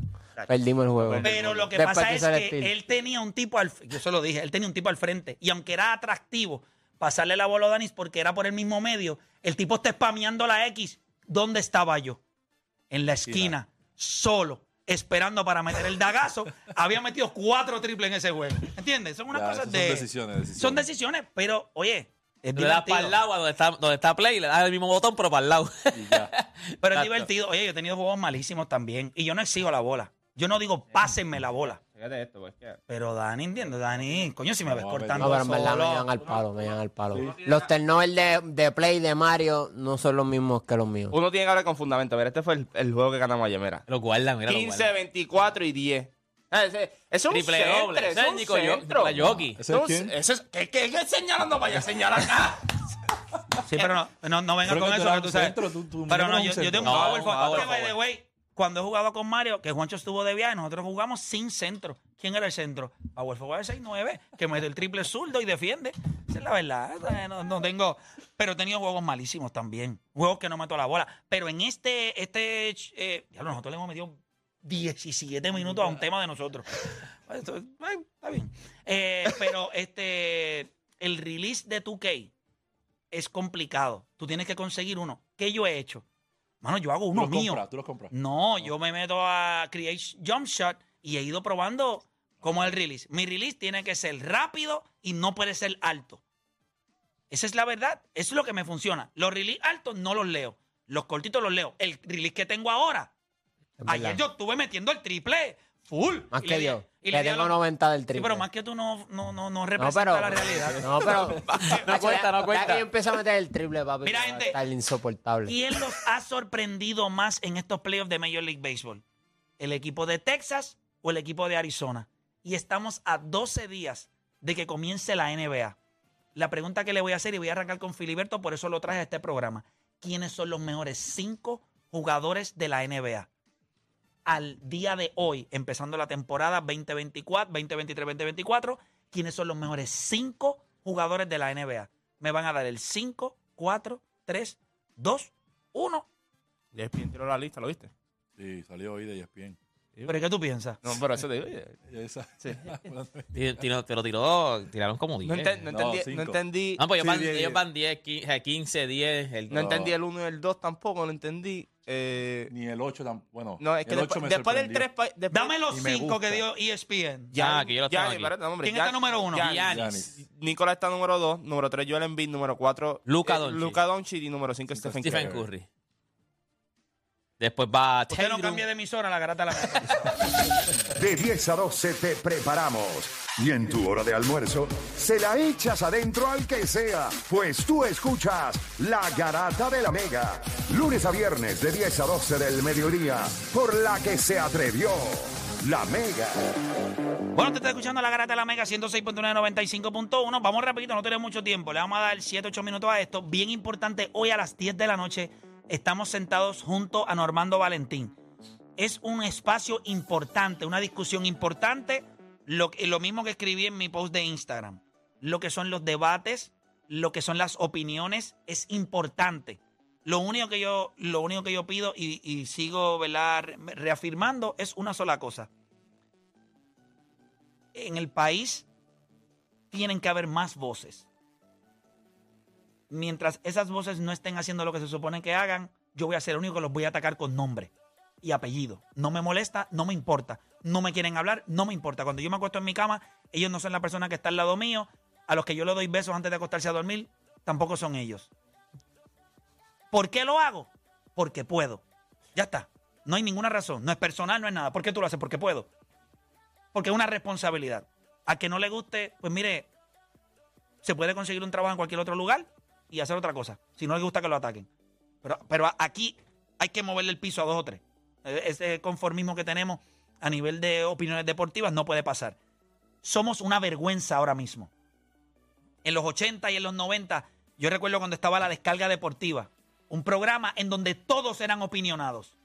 Perdimos 0.48 0.86
el 0.86 0.92
juego. 0.92 1.16
Pero 1.24 1.56
lo 1.56 1.68
que 1.68 1.78
Después 1.78 1.96
pasa 1.98 2.12
es 2.12 2.18
hizo 2.22 2.30
el 2.30 2.50
que 2.50 2.72
él 2.72 2.86
tenía 2.86 3.20
un 3.22 3.34
tipo 3.34 3.58
al 3.58 3.72
yo 3.88 4.00
se 4.00 4.12
lo 4.12 4.22
dije, 4.22 4.40
él 4.42 4.52
tenía 4.52 4.68
un 4.68 4.74
tipo 4.74 4.88
al 4.90 4.96
frente 4.98 5.36
y 5.40 5.50
aunque 5.50 5.74
era 5.74 5.94
atractivo 5.94 6.62
pasarle 6.98 7.38
la 7.38 7.46
bola 7.46 7.68
a 7.68 7.70
Danis 7.70 7.92
porque 7.92 8.20
era 8.20 8.34
por 8.34 8.46
el 8.46 8.54
mismo 8.54 8.82
medio, 8.82 9.20
el 9.42 9.56
tipo 9.56 9.76
está 9.76 9.92
spameando 9.92 10.48
la 10.48 10.68
X. 10.68 11.00
¿Dónde 11.26 11.60
estaba 11.60 11.98
yo? 12.00 12.22
En 12.90 13.06
la 13.06 13.14
esquina, 13.14 13.70
solo, 13.96 14.66
esperando 14.86 15.44
para 15.44 15.62
meter 15.64 15.86
el 15.86 16.00
dagazo. 16.00 16.46
Había 16.76 17.02
metido 17.02 17.34
cuatro 17.34 17.82
triples 17.82 18.08
en 18.08 18.14
ese 18.16 18.32
juego. 18.32 18.56
¿Entiendes? 18.78 19.18
Son 19.18 19.30
unas 19.30 19.42
Ya, 19.42 19.50
cosas 19.50 19.72
de 19.72 19.80
son 19.80 19.90
decisiones, 19.96 20.36
decisiones. 20.38 20.62
Son 20.62 20.76
decisiones, 20.76 21.24
pero 21.34 21.70
oye, 21.74 22.12
es 22.42 22.54
Le 22.56 22.68
das 22.68 22.84
para 22.88 23.02
el 23.02 23.12
lado 23.12 23.34
a 23.34 23.38
donde 23.38 23.52
está, 23.52 23.72
donde 23.72 23.96
está 23.96 24.16
Play 24.16 24.38
y 24.38 24.40
le 24.40 24.48
das 24.48 24.64
el 24.64 24.72
mismo 24.72 24.88
botón, 24.88 25.16
pero 25.16 25.30
para 25.30 25.44
el 25.44 25.50
lado. 25.50 25.70
Y 25.96 26.08
ya. 26.10 26.54
Pero 26.82 26.96
es 26.96 27.02
divertido. 27.04 27.50
Oye, 27.50 27.66
yo 27.66 27.72
he 27.72 27.74
tenido 27.74 27.96
juegos 27.96 28.18
malísimos 28.18 28.68
también. 28.70 29.12
Y 29.16 29.26
yo 29.26 29.34
no 29.36 29.42
exijo 29.42 29.72
la 29.72 29.80
bola. 29.80 30.14
Yo 30.36 30.48
no 30.48 30.60
digo 30.60 30.86
pásenme 30.88 31.40
la 31.40 31.50
bola. 31.50 31.82
Fíjate 31.98 32.22
esto, 32.22 32.40
pues 32.42 32.54
que. 32.60 32.76
Pero 32.86 33.16
Dani, 33.16 33.44
entiendo, 33.46 33.80
Dani, 33.80 34.32
coño, 34.34 34.54
si 34.54 34.64
me 34.64 34.76
ves 34.76 34.84
No, 34.84 34.92
cortando 34.92 35.26
No, 35.26 35.32
pero 35.32 35.42
en 35.44 35.50
verdad 35.50 35.64
me 35.66 35.72
solo. 35.84 35.90
llevan 35.92 36.10
al 36.12 36.22
palo, 36.22 36.54
me 36.54 36.64
llevan 36.64 36.80
al 36.80 36.92
palo. 36.92 37.36
Los 37.48 37.66
turnovers 37.66 38.14
de, 38.16 38.40
de 38.44 38.72
play 38.72 39.00
de 39.00 39.16
Mario 39.16 39.72
no 39.74 39.98
son 39.98 40.16
los 40.16 40.26
mismos 40.28 40.62
que 40.62 40.78
los 40.78 40.88
míos. 40.88 41.10
Uno 41.12 41.32
tiene 41.32 41.46
que 41.46 41.50
hablar 41.50 41.66
con 41.66 41.76
fundamento. 41.76 42.16
Mira, 42.16 42.28
este 42.28 42.44
fue 42.44 42.54
el, 42.54 42.68
el 42.76 42.94
juego 42.94 43.12
que 43.12 43.18
ganamos 43.18 43.48
ayer, 43.48 43.60
mira. 43.60 43.84
Lo 43.88 44.00
guardan, 44.00 44.38
mira, 44.38 44.52
lo 44.52 44.58
15, 44.60 44.78
guardan. 44.78 44.94
24 44.94 45.66
y 45.66 45.72
10. 45.72 46.08
Ah, 46.52 46.66
ese- 46.66 46.92
Es 47.10 47.26
un 47.26 47.32
Triple 47.34 47.58
centro, 47.64 47.88
doble. 47.88 48.00
ese 48.00 48.10
es 48.12 48.18
es 48.18 48.28
un 48.30 48.36
Nico 48.36 48.58
Yo- 48.60 48.76
centro. 48.78 49.04
la 49.04 49.12
Yogi. 49.12 49.58
¿Ese 49.60 49.74
es 49.76 49.82
quién? 49.88 50.10
Ese 50.12 50.34
es, 50.34 50.42
¿qué, 50.52 50.70
qué, 50.70 50.92
qué 50.92 51.06
señalando? 51.06 51.58
Vaya, 51.60 51.82
señala 51.82 52.18
acá. 52.18 52.60
Sí, 53.68 53.76
pero 53.82 53.96
no, 53.96 54.08
no, 54.30 54.42
no 54.44 54.56
venga 54.56 54.72
Pero 54.74 54.86
con 54.86 54.92
que 54.92 54.96
tú 54.98 55.02
eso, 55.02 55.10
eras 55.10 55.16
que 55.18 55.22
tú 55.24 55.28
un 55.28 55.32
sabes. 55.34 55.48
centro, 55.48 55.70
tú- 55.72 55.84
tú 55.86 56.06
pero 56.08 56.28
no 56.28 56.40
yo, 56.42 56.52
un 56.52 56.64
yo 56.64 56.72
tengo 56.72 56.90
un 56.92 56.94
centro. 56.94 56.94
power 56.94 57.18
No, 57.18 57.24
forward. 57.24 57.46
power 57.48 57.60
Que, 57.60 57.66
by 57.66 57.80
the 57.82 57.88
forward. 57.88 58.00
way, 58.00 58.27
cuando 58.58 58.80
he 58.80 58.84
jugado 58.84 59.14
con 59.14 59.28
Mario, 59.28 59.62
que 59.62 59.72
Juancho 59.72 59.96
estuvo 59.96 60.24
de 60.24 60.34
viaje, 60.34 60.56
nosotros 60.56 60.84
jugamos 60.84 61.22
sin 61.22 61.52
centro. 61.52 61.96
¿Quién 62.20 62.36
era 62.36 62.48
el 62.48 62.52
centro? 62.52 62.92
Power 63.14 63.38
forward 63.38 63.62
6-9, 63.64 64.20
que 64.36 64.48
mete 64.48 64.66
el 64.66 64.74
triple 64.74 65.04
zurdo 65.04 65.40
y 65.40 65.46
defiende. 65.46 65.92
Esa 66.28 66.40
es 66.40 66.44
la 66.44 66.52
verdad. 66.54 67.44
No, 67.46 67.62
tengo... 67.62 67.98
Pero 68.36 68.54
he 68.54 68.56
tenido 68.56 68.80
juegos 68.80 69.04
malísimos 69.04 69.54
también. 69.54 70.00
Juegos 70.16 70.40
que 70.40 70.50
no 70.50 70.58
meto 70.58 70.76
la 70.76 70.88
bola. 70.88 71.08
Pero 71.30 71.48
en 71.48 71.62
este... 71.62 72.20
este 72.20 72.76
eh, 72.96 73.28
diablo, 73.30 73.52
nosotros 73.52 73.72
le 73.72 73.76
hemos 73.76 73.88
metido 73.88 74.18
17 74.64 75.52
minutos 75.52 75.86
a 75.86 75.88
un 75.88 76.00
tema 76.00 76.20
de 76.20 76.26
nosotros. 76.26 76.66
Esto- 77.30 77.58
está 77.58 78.30
bien. 78.32 78.50
Eh, 78.88 79.32
pero 79.38 79.72
este... 79.74 80.74
El 81.00 81.18
release 81.20 81.70
de 81.70 81.84
2K 81.84 82.32
es 83.12 83.30
complicado. 83.30 84.08
Tú 84.18 84.26
tienes 84.26 84.48
que 84.48 84.56
conseguir 84.56 84.98
uno. 84.98 85.22
¿Qué 85.36 85.54
yo 85.54 85.68
he 85.68 85.78
hecho? 85.78 86.04
Mano, 86.68 86.80
yo 86.80 86.92
hago 86.92 87.06
Tú 87.06 87.12
uno 87.12 87.22
los 87.22 87.30
mío. 87.30 87.52
compras, 87.54 87.70
tú 87.70 87.78
los 87.78 87.86
compras. 87.86 88.12
No, 88.12 88.58
yo 88.58 88.78
me 88.78 88.92
meto 88.92 89.20
a 89.26 89.70
Create 89.72 90.02
Jump 90.26 90.48
Shot 90.48 90.78
y 91.02 91.16
he 91.16 91.22
ido 91.22 91.42
probando 91.42 92.04
cómo 92.42 92.62
es 92.64 92.68
el 92.72 92.76
release. 92.76 93.08
Mi 93.10 93.26
release 93.26 93.58
tiene 93.58 93.86
que 93.86 93.96
ser 93.96 94.20
rápido 94.28 94.84
y 95.02 95.14
no 95.14 95.34
puede 95.34 95.56
ser 95.56 95.78
alto. 95.80 96.22
Esa 97.30 97.46
es 97.46 97.56
la 97.56 97.64
verdad. 97.64 98.02
Eso 98.16 98.34
es 98.34 98.36
lo 98.36 98.44
que 98.44 98.52
me 98.52 98.66
funciona. 98.66 99.12
Los 99.16 99.34
release 99.34 99.60
altos 99.64 99.96
no 99.96 100.14
los 100.14 100.28
leo. 100.28 100.58
Los 100.88 101.06
cortitos 101.06 101.42
los 101.42 101.54
leo. 101.54 101.74
El 101.80 102.00
release 102.04 102.34
que 102.34 102.46
tengo 102.46 102.70
ahora. 102.70 103.14
Ayer 103.86 104.18
yo 104.18 104.26
estuve 104.26 104.58
metiendo 104.58 104.92
el 104.92 105.02
triple 105.02 105.58
Full. 105.88 106.18
Más 106.30 106.44
Y 106.44 106.48
que 106.48 106.58
le- 106.60 106.84
y 107.02 107.12
Que 107.12 107.12
le 107.12 107.24
di 107.24 107.28
a 107.30 107.32
tengo 107.32 107.48
los- 107.48 107.58
90 107.58 107.92
del 107.92 108.02
Sí, 108.02 108.08
triple. 108.08 108.22
pero 108.24 108.38
más 108.38 108.50
que 108.50 108.62
tú 108.64 108.76
no, 108.76 109.08
no, 109.10 109.32
no, 109.32 109.50
no 109.50 109.66
pero, 109.66 110.20
la 110.20 110.30
realidad. 110.30 110.74
No, 110.82 111.00
pero. 111.00 111.28
No 111.88 112.00
cuenta, 112.00 112.32
no 112.32 112.40
Ya 112.40 112.46
cuenta. 112.46 112.66
que 112.68 112.74
yo 112.74 112.80
empiezo 112.80 113.12
a 113.12 113.16
meter 113.18 113.36
el 113.36 113.50
triple, 113.50 113.86
papi. 113.86 114.04
Mira, 114.04 114.22
gente. 114.22 114.48
estar 114.48 114.68
insoportable. 114.68 115.48
¿Quién 115.48 115.80
los 115.80 115.94
ha 116.08 116.20
sorprendido 116.22 117.10
más 117.10 117.40
en 117.42 117.56
estos 117.58 117.80
playoffs 117.82 118.10
de 118.10 118.20
Major 118.20 118.44
League 118.44 118.62
Baseball? 118.62 119.04
¿El 119.60 119.72
equipo 119.72 120.06
de 120.06 120.20
Texas 120.20 120.78
o 121.02 121.12
el 121.12 121.18
equipo 121.18 121.48
de 121.48 121.56
Arizona? 121.56 122.10
Y 122.44 122.56
estamos 122.56 123.02
a 123.06 123.18
12 123.18 123.68
días 123.70 124.10
de 124.42 124.56
que 124.56 124.68
comience 124.68 125.16
la 125.16 125.32
NBA. 125.32 125.78
La 126.34 126.50
pregunta 126.50 126.84
que 126.84 126.94
le 126.94 127.02
voy 127.02 127.14
a 127.14 127.16
hacer, 127.16 127.34
y 127.34 127.38
voy 127.40 127.50
a 127.50 127.54
arrancar 127.54 127.80
con 127.80 127.94
Filiberto, 127.94 128.42
por 128.42 128.54
eso 128.54 128.70
lo 128.70 128.82
traje 128.82 129.00
a 129.00 129.04
este 129.04 129.20
programa. 129.20 129.64
¿Quiénes 130.02 130.32
son 130.34 130.50
los 130.50 130.60
mejores 130.60 130.98
cinco 130.98 131.62
jugadores 131.90 132.58
de 132.58 132.68
la 132.68 132.84
NBA? 132.84 133.30
Al 134.28 134.58
día 134.62 134.98
de 134.98 135.14
hoy, 135.16 135.48
empezando 135.52 135.96
la 135.96 136.06
temporada 136.06 136.60
2024, 136.60 137.54
2023-2024, 137.54 138.78
¿quiénes 139.10 139.34
son 139.34 139.48
los 139.48 139.56
mejores 139.56 139.90
cinco 139.90 140.58
jugadores 140.84 141.30
de 141.30 141.38
la 141.38 141.54
NBA? 141.56 141.90
Me 142.20 142.32
van 142.34 142.44
a 142.44 142.52
dar 142.52 142.66
el 142.66 142.78
5, 142.78 143.38
4, 143.56 144.02
3, 144.26 144.58
2, 144.98 145.32
1. 145.72 146.06
ESPN 146.76 147.10
tiró 147.10 147.26
la 147.26 147.38
lista, 147.38 147.62
¿lo 147.62 147.68
viste? 147.68 147.90
Sí, 148.36 148.64
salió 148.64 148.96
hoy 148.96 149.06
de 149.06 149.18
ESPN. 149.22 149.58
¿Pero 149.96 150.20
qué 150.20 150.30
tú 150.30 150.42
piensas? 150.42 150.78
No, 150.84 150.92
pero 151.00 151.14
eso 151.14 151.30
te 151.30 151.36
digo. 151.36 151.48
Esa- 151.94 152.28
Tiro- 153.34 153.56
tiro- 153.58 153.86
Te 153.86 153.96
lo 153.96 154.04
tiró, 154.04 154.62
tiraron 154.70 154.98
como 154.98 155.18
10. 155.20 155.30
No, 155.30 155.36
enten- 155.42 155.62
no 155.62 155.72
No, 155.72 155.80
entendí, 155.80 156.04
cinco. 156.04 156.16
no 156.18 156.22
entendí. 156.24 156.76
Ah, 156.80 156.86
pues 156.86 157.02
ellos 157.02 157.04
Sí, 157.04 157.08
van, 157.08 157.20
diez, 157.20 157.30
ellos 157.32 157.40
diez. 157.40 157.54
van 157.54 157.74
10, 157.74 158.00
15, 158.02 158.42
15, 158.44 158.88
10. 158.88 159.32
El, 159.32 159.50
No 159.54 159.62
entendí 159.62 159.92
el 159.94 160.04
1 160.04 160.20
y 160.20 160.24
el 160.24 160.42
2 160.42 160.60
tampoco, 160.60 161.06
no 161.06 161.12
entendí. 161.12 161.70
Eh, 161.90 162.50
Ni 162.52 162.68
el 162.68 162.82
8 162.82 163.02
tampoco. 163.04 163.30
Bueno, 163.32 163.58
no, 163.62 163.78
es 163.78 163.86
que 163.86 163.94
el 163.94 164.00
después, 164.02 164.18
8 164.18 164.22
me 164.22 164.28
después 164.30 164.56
del 164.58 164.66
sorprendió. 164.66 165.14
3... 165.18 165.32
Dame 165.32 165.58
los 165.58 165.78
Y 165.78 165.82
me 165.82 165.94
cinco 165.94 166.20
que 166.20 166.28
gusta. 166.30 166.36
dio 166.36 166.56
ESPN. 166.58 167.32
Ah, 167.42 167.64
que 167.66 167.76
yo 167.76 167.82
lo 167.84 167.90
tengo 167.90 168.04
aquí. 168.04 168.62
¿Quién 168.62 168.76
está 168.76 168.92
número 168.92 169.22
uno? 169.22 169.38
Giannis. 169.38 170.28
Nicolás 170.40 170.74
está 170.74 170.90
número 170.90 171.18
2, 171.18 171.40
número 171.40 171.70
3 171.70 171.88
Joel 171.90 172.04
Embiid, 172.04 172.30
número 172.30 172.58
4 172.58 173.02
Luka 173.06 173.38
Doncic. 173.40 173.60
Luka 173.60 173.84
Doncic 173.86 174.22
y 174.24 174.30
número 174.30 174.54
5 174.54 174.76
Stephen 174.76 175.02
Curry. 175.02 175.10
Stephen 175.10 175.32
Curry. 175.32 175.68
Después 177.40 177.70
va 177.74 178.02
Usted 178.02 178.24
no 178.24 178.30
Tatum. 178.30 178.42
cambie 178.42 178.66
de 178.66 178.72
emisora, 178.74 179.10
la 179.10 179.20
garata 179.20 179.46
la. 179.46 179.54
De 181.00 181.16
10 181.16 181.50
a 181.50 181.56
12 181.56 181.94
te 181.94 182.16
preparamos. 182.16 183.27
Y 183.40 183.52
en 183.52 183.70
tu 183.70 183.88
hora 183.88 184.04
de 184.04 184.16
almuerzo, 184.16 184.68
se 184.96 185.20
la 185.20 185.38
echas 185.38 185.84
adentro 185.84 186.28
al 186.28 186.48
que 186.48 186.66
sea. 186.66 187.10
Pues 187.30 187.66
tú 187.66 187.84
escuchas 187.84 188.58
La 188.80 189.02
Garata 189.16 189.70
de 189.70 189.84
la 189.84 189.92
Mega. 189.92 190.42
Lunes 190.76 191.06
a 191.06 191.12
viernes 191.12 191.62
de 191.62 191.72
10 191.72 192.00
a 192.00 192.06
12 192.06 192.40
del 192.40 192.64
mediodía. 192.64 193.20
Por 193.54 193.76
la 193.76 194.00
que 194.00 194.18
se 194.18 194.40
atrevió. 194.40 194.90
La 195.68 195.86
Mega. 195.86 196.28
Bueno, 197.36 197.52
te 197.52 197.58
está 197.58 197.70
escuchando 197.70 198.02
la 198.02 198.10
garata 198.10 198.34
de 198.34 198.38
la 198.38 198.46
Mega 198.46 198.64
106.995.1. 198.64 200.42
Vamos 200.42 200.64
rapidito, 200.64 200.96
no 200.96 201.04
tenemos 201.04 201.22
mucho 201.22 201.44
tiempo. 201.44 201.74
Le 201.74 201.80
vamos 201.80 202.00
a 202.00 202.02
dar 202.02 202.20
7, 202.20 202.48
8 202.48 202.64
minutos 202.64 202.90
a 202.90 203.00
esto. 203.00 203.22
Bien 203.22 203.52
importante, 203.52 204.10
hoy 204.14 204.32
a 204.32 204.38
las 204.38 204.58
10 204.58 204.76
de 204.78 204.88
la 204.88 204.98
noche 204.98 205.30
estamos 205.70 206.10
sentados 206.10 206.64
junto 206.64 207.08
a 207.08 207.14
Normando 207.14 207.60
Valentín. 207.60 208.16
Es 208.78 209.00
un 209.04 209.22
espacio 209.22 209.82
importante, 209.84 210.66
una 210.66 210.80
discusión 210.80 211.28
importante. 211.28 212.04
Lo, 212.48 212.72
lo 212.86 213.00
mismo 213.00 213.24
que 213.24 213.30
escribí 213.32 213.68
en 213.68 213.78
mi 213.78 213.90
post 213.90 214.12
de 214.14 214.24
Instagram. 214.24 214.82
Lo 215.20 215.40
que 215.40 215.50
son 215.50 215.70
los 215.70 215.84
debates, 215.84 216.54
lo 216.88 217.12
que 217.12 217.22
son 217.22 217.38
las 217.38 217.58
opiniones, 217.60 218.36
es 218.48 218.66
importante. 218.70 219.60
Lo 220.06 220.20
único 220.20 220.48
que 220.48 220.60
yo, 220.60 220.94
lo 220.98 221.20
único 221.20 221.44
que 221.44 221.52
yo 221.52 221.68
pido 221.68 221.94
y, 221.96 222.46
sigo 222.46 222.98
¿verdad? 222.98 223.44
re- 223.44 223.58
reafirmando 223.76 224.56
es 224.58 224.74
una 224.78 224.94
sola 224.94 225.20
cosa 225.20 225.52
en 227.74 227.98
el 227.98 228.10
país 228.10 228.66
tienen 229.70 230.00
que 230.00 230.10
haber 230.10 230.26
más 230.26 230.56
voces. 230.56 231.08
Mientras 232.90 233.40
esas 233.44 233.70
voces 233.70 234.00
no 234.00 234.12
estén 234.12 234.38
haciendo 234.38 234.66
lo 234.66 234.72
que 234.72 234.80
se 234.80 234.88
supone 234.88 235.22
que 235.22 235.36
hagan, 235.36 235.70
yo 235.94 236.08
voy 236.08 236.16
a 236.16 236.22
ser 236.22 236.32
el 236.32 236.40
único 236.40 236.56
que 236.56 236.62
los 236.62 236.72
voy 236.72 236.86
a 236.86 236.88
atacar 236.88 237.18
con 237.18 237.36
nombre 237.36 237.72
y 238.22 238.32
apellido. 238.32 238.82
No 238.96 239.12
me 239.12 239.22
molesta, 239.22 239.68
no 239.72 239.86
me 239.86 239.94
importa. 239.94 240.40
No 240.64 240.82
me 240.82 240.94
quieren 240.94 241.18
hablar, 241.18 241.44
no 241.48 241.66
me 241.66 241.74
importa. 241.74 242.04
Cuando 242.04 242.22
yo 242.22 242.30
me 242.30 242.38
acuesto 242.38 242.60
en 242.60 242.66
mi 242.66 242.74
cama, 242.74 243.02
ellos 243.32 243.52
no 243.52 243.60
son 243.60 243.72
la 243.72 243.80
persona 243.80 244.10
que 244.10 244.16
está 244.16 244.30
al 244.30 244.38
lado 244.38 244.58
mío. 244.58 244.88
A 245.28 245.36
los 245.36 245.46
que 245.46 245.56
yo 245.56 245.66
le 245.66 245.74
doy 245.74 245.88
besos 245.88 246.16
antes 246.16 246.30
de 246.30 246.36
acostarse 246.36 246.70
a 246.70 246.74
dormir, 246.74 247.10
tampoco 247.44 247.78
son 247.78 247.96
ellos. 247.96 248.30
¿Por 249.92 250.10
qué 250.10 250.26
lo 250.26 250.40
hago? 250.40 250.70
Porque 251.16 251.46
puedo. 251.46 251.82
Ya 252.36 252.44
está. 252.44 252.70
No 253.06 253.16
hay 253.16 253.24
ninguna 253.24 253.50
razón. 253.50 253.86
No 253.86 253.92
es 253.92 253.98
personal, 253.98 254.42
no 254.42 254.48
es 254.48 254.54
nada. 254.54 254.72
¿Por 254.72 254.82
qué 254.82 254.92
tú 254.92 255.02
lo 255.02 255.08
haces? 255.08 255.20
Porque 255.20 255.38
puedo 255.38 255.68
porque 256.78 256.92
es 256.92 256.96
una 256.96 257.08
responsabilidad. 257.08 257.88
A 258.28 258.36
que 258.36 258.50
no 258.50 258.60
le 258.60 258.70
guste, 258.70 259.16
pues 259.20 259.34
mire, 259.34 259.68
se 260.82 260.94
puede 260.94 261.16
conseguir 261.16 261.42
un 261.42 261.50
trabajo 261.50 261.72
en 261.72 261.78
cualquier 261.78 262.00
otro 262.00 262.14
lugar 262.14 262.46
y 262.88 263.00
hacer 263.00 263.18
otra 263.18 263.34
cosa. 263.34 263.58
Si 263.74 263.88
no 263.88 263.96
le 263.96 264.04
gusta 264.04 264.22
que 264.22 264.28
lo 264.28 264.36
ataquen. 264.36 264.70
Pero, 265.24 265.40
pero 265.50 265.72
aquí 265.80 266.16
hay 266.60 266.70
que 266.70 266.84
moverle 266.84 267.10
el 267.10 267.20
piso 267.20 267.42
a 267.42 267.46
dos 267.46 267.56
o 267.56 267.64
tres. 267.64 267.82
Ese 268.28 268.82
conformismo 268.82 269.36
que 269.36 269.44
tenemos 269.44 269.80
a 270.20 270.30
nivel 270.30 270.60
de 270.62 270.86
opiniones 270.86 271.26
deportivas 271.26 271.72
no 271.72 271.86
puede 271.86 272.04
pasar. 272.04 272.38
Somos 273.02 273.42
una 273.42 273.60
vergüenza 273.60 274.18
ahora 274.18 274.36
mismo. 274.36 274.70
En 275.84 275.94
los 275.94 276.04
80 276.04 276.52
y 276.52 276.58
en 276.58 276.64
los 276.64 276.74
90, 276.74 277.26
yo 277.58 277.70
recuerdo 277.70 278.00
cuando 278.00 278.16
estaba 278.16 278.40
la 278.40 278.50
descarga 278.50 278.88
deportiva, 278.88 279.50
un 279.90 280.04
programa 280.04 280.54
en 280.56 280.70
donde 280.70 280.96
todos 280.96 281.40
eran 281.42 281.62
opinionados. 281.62 282.36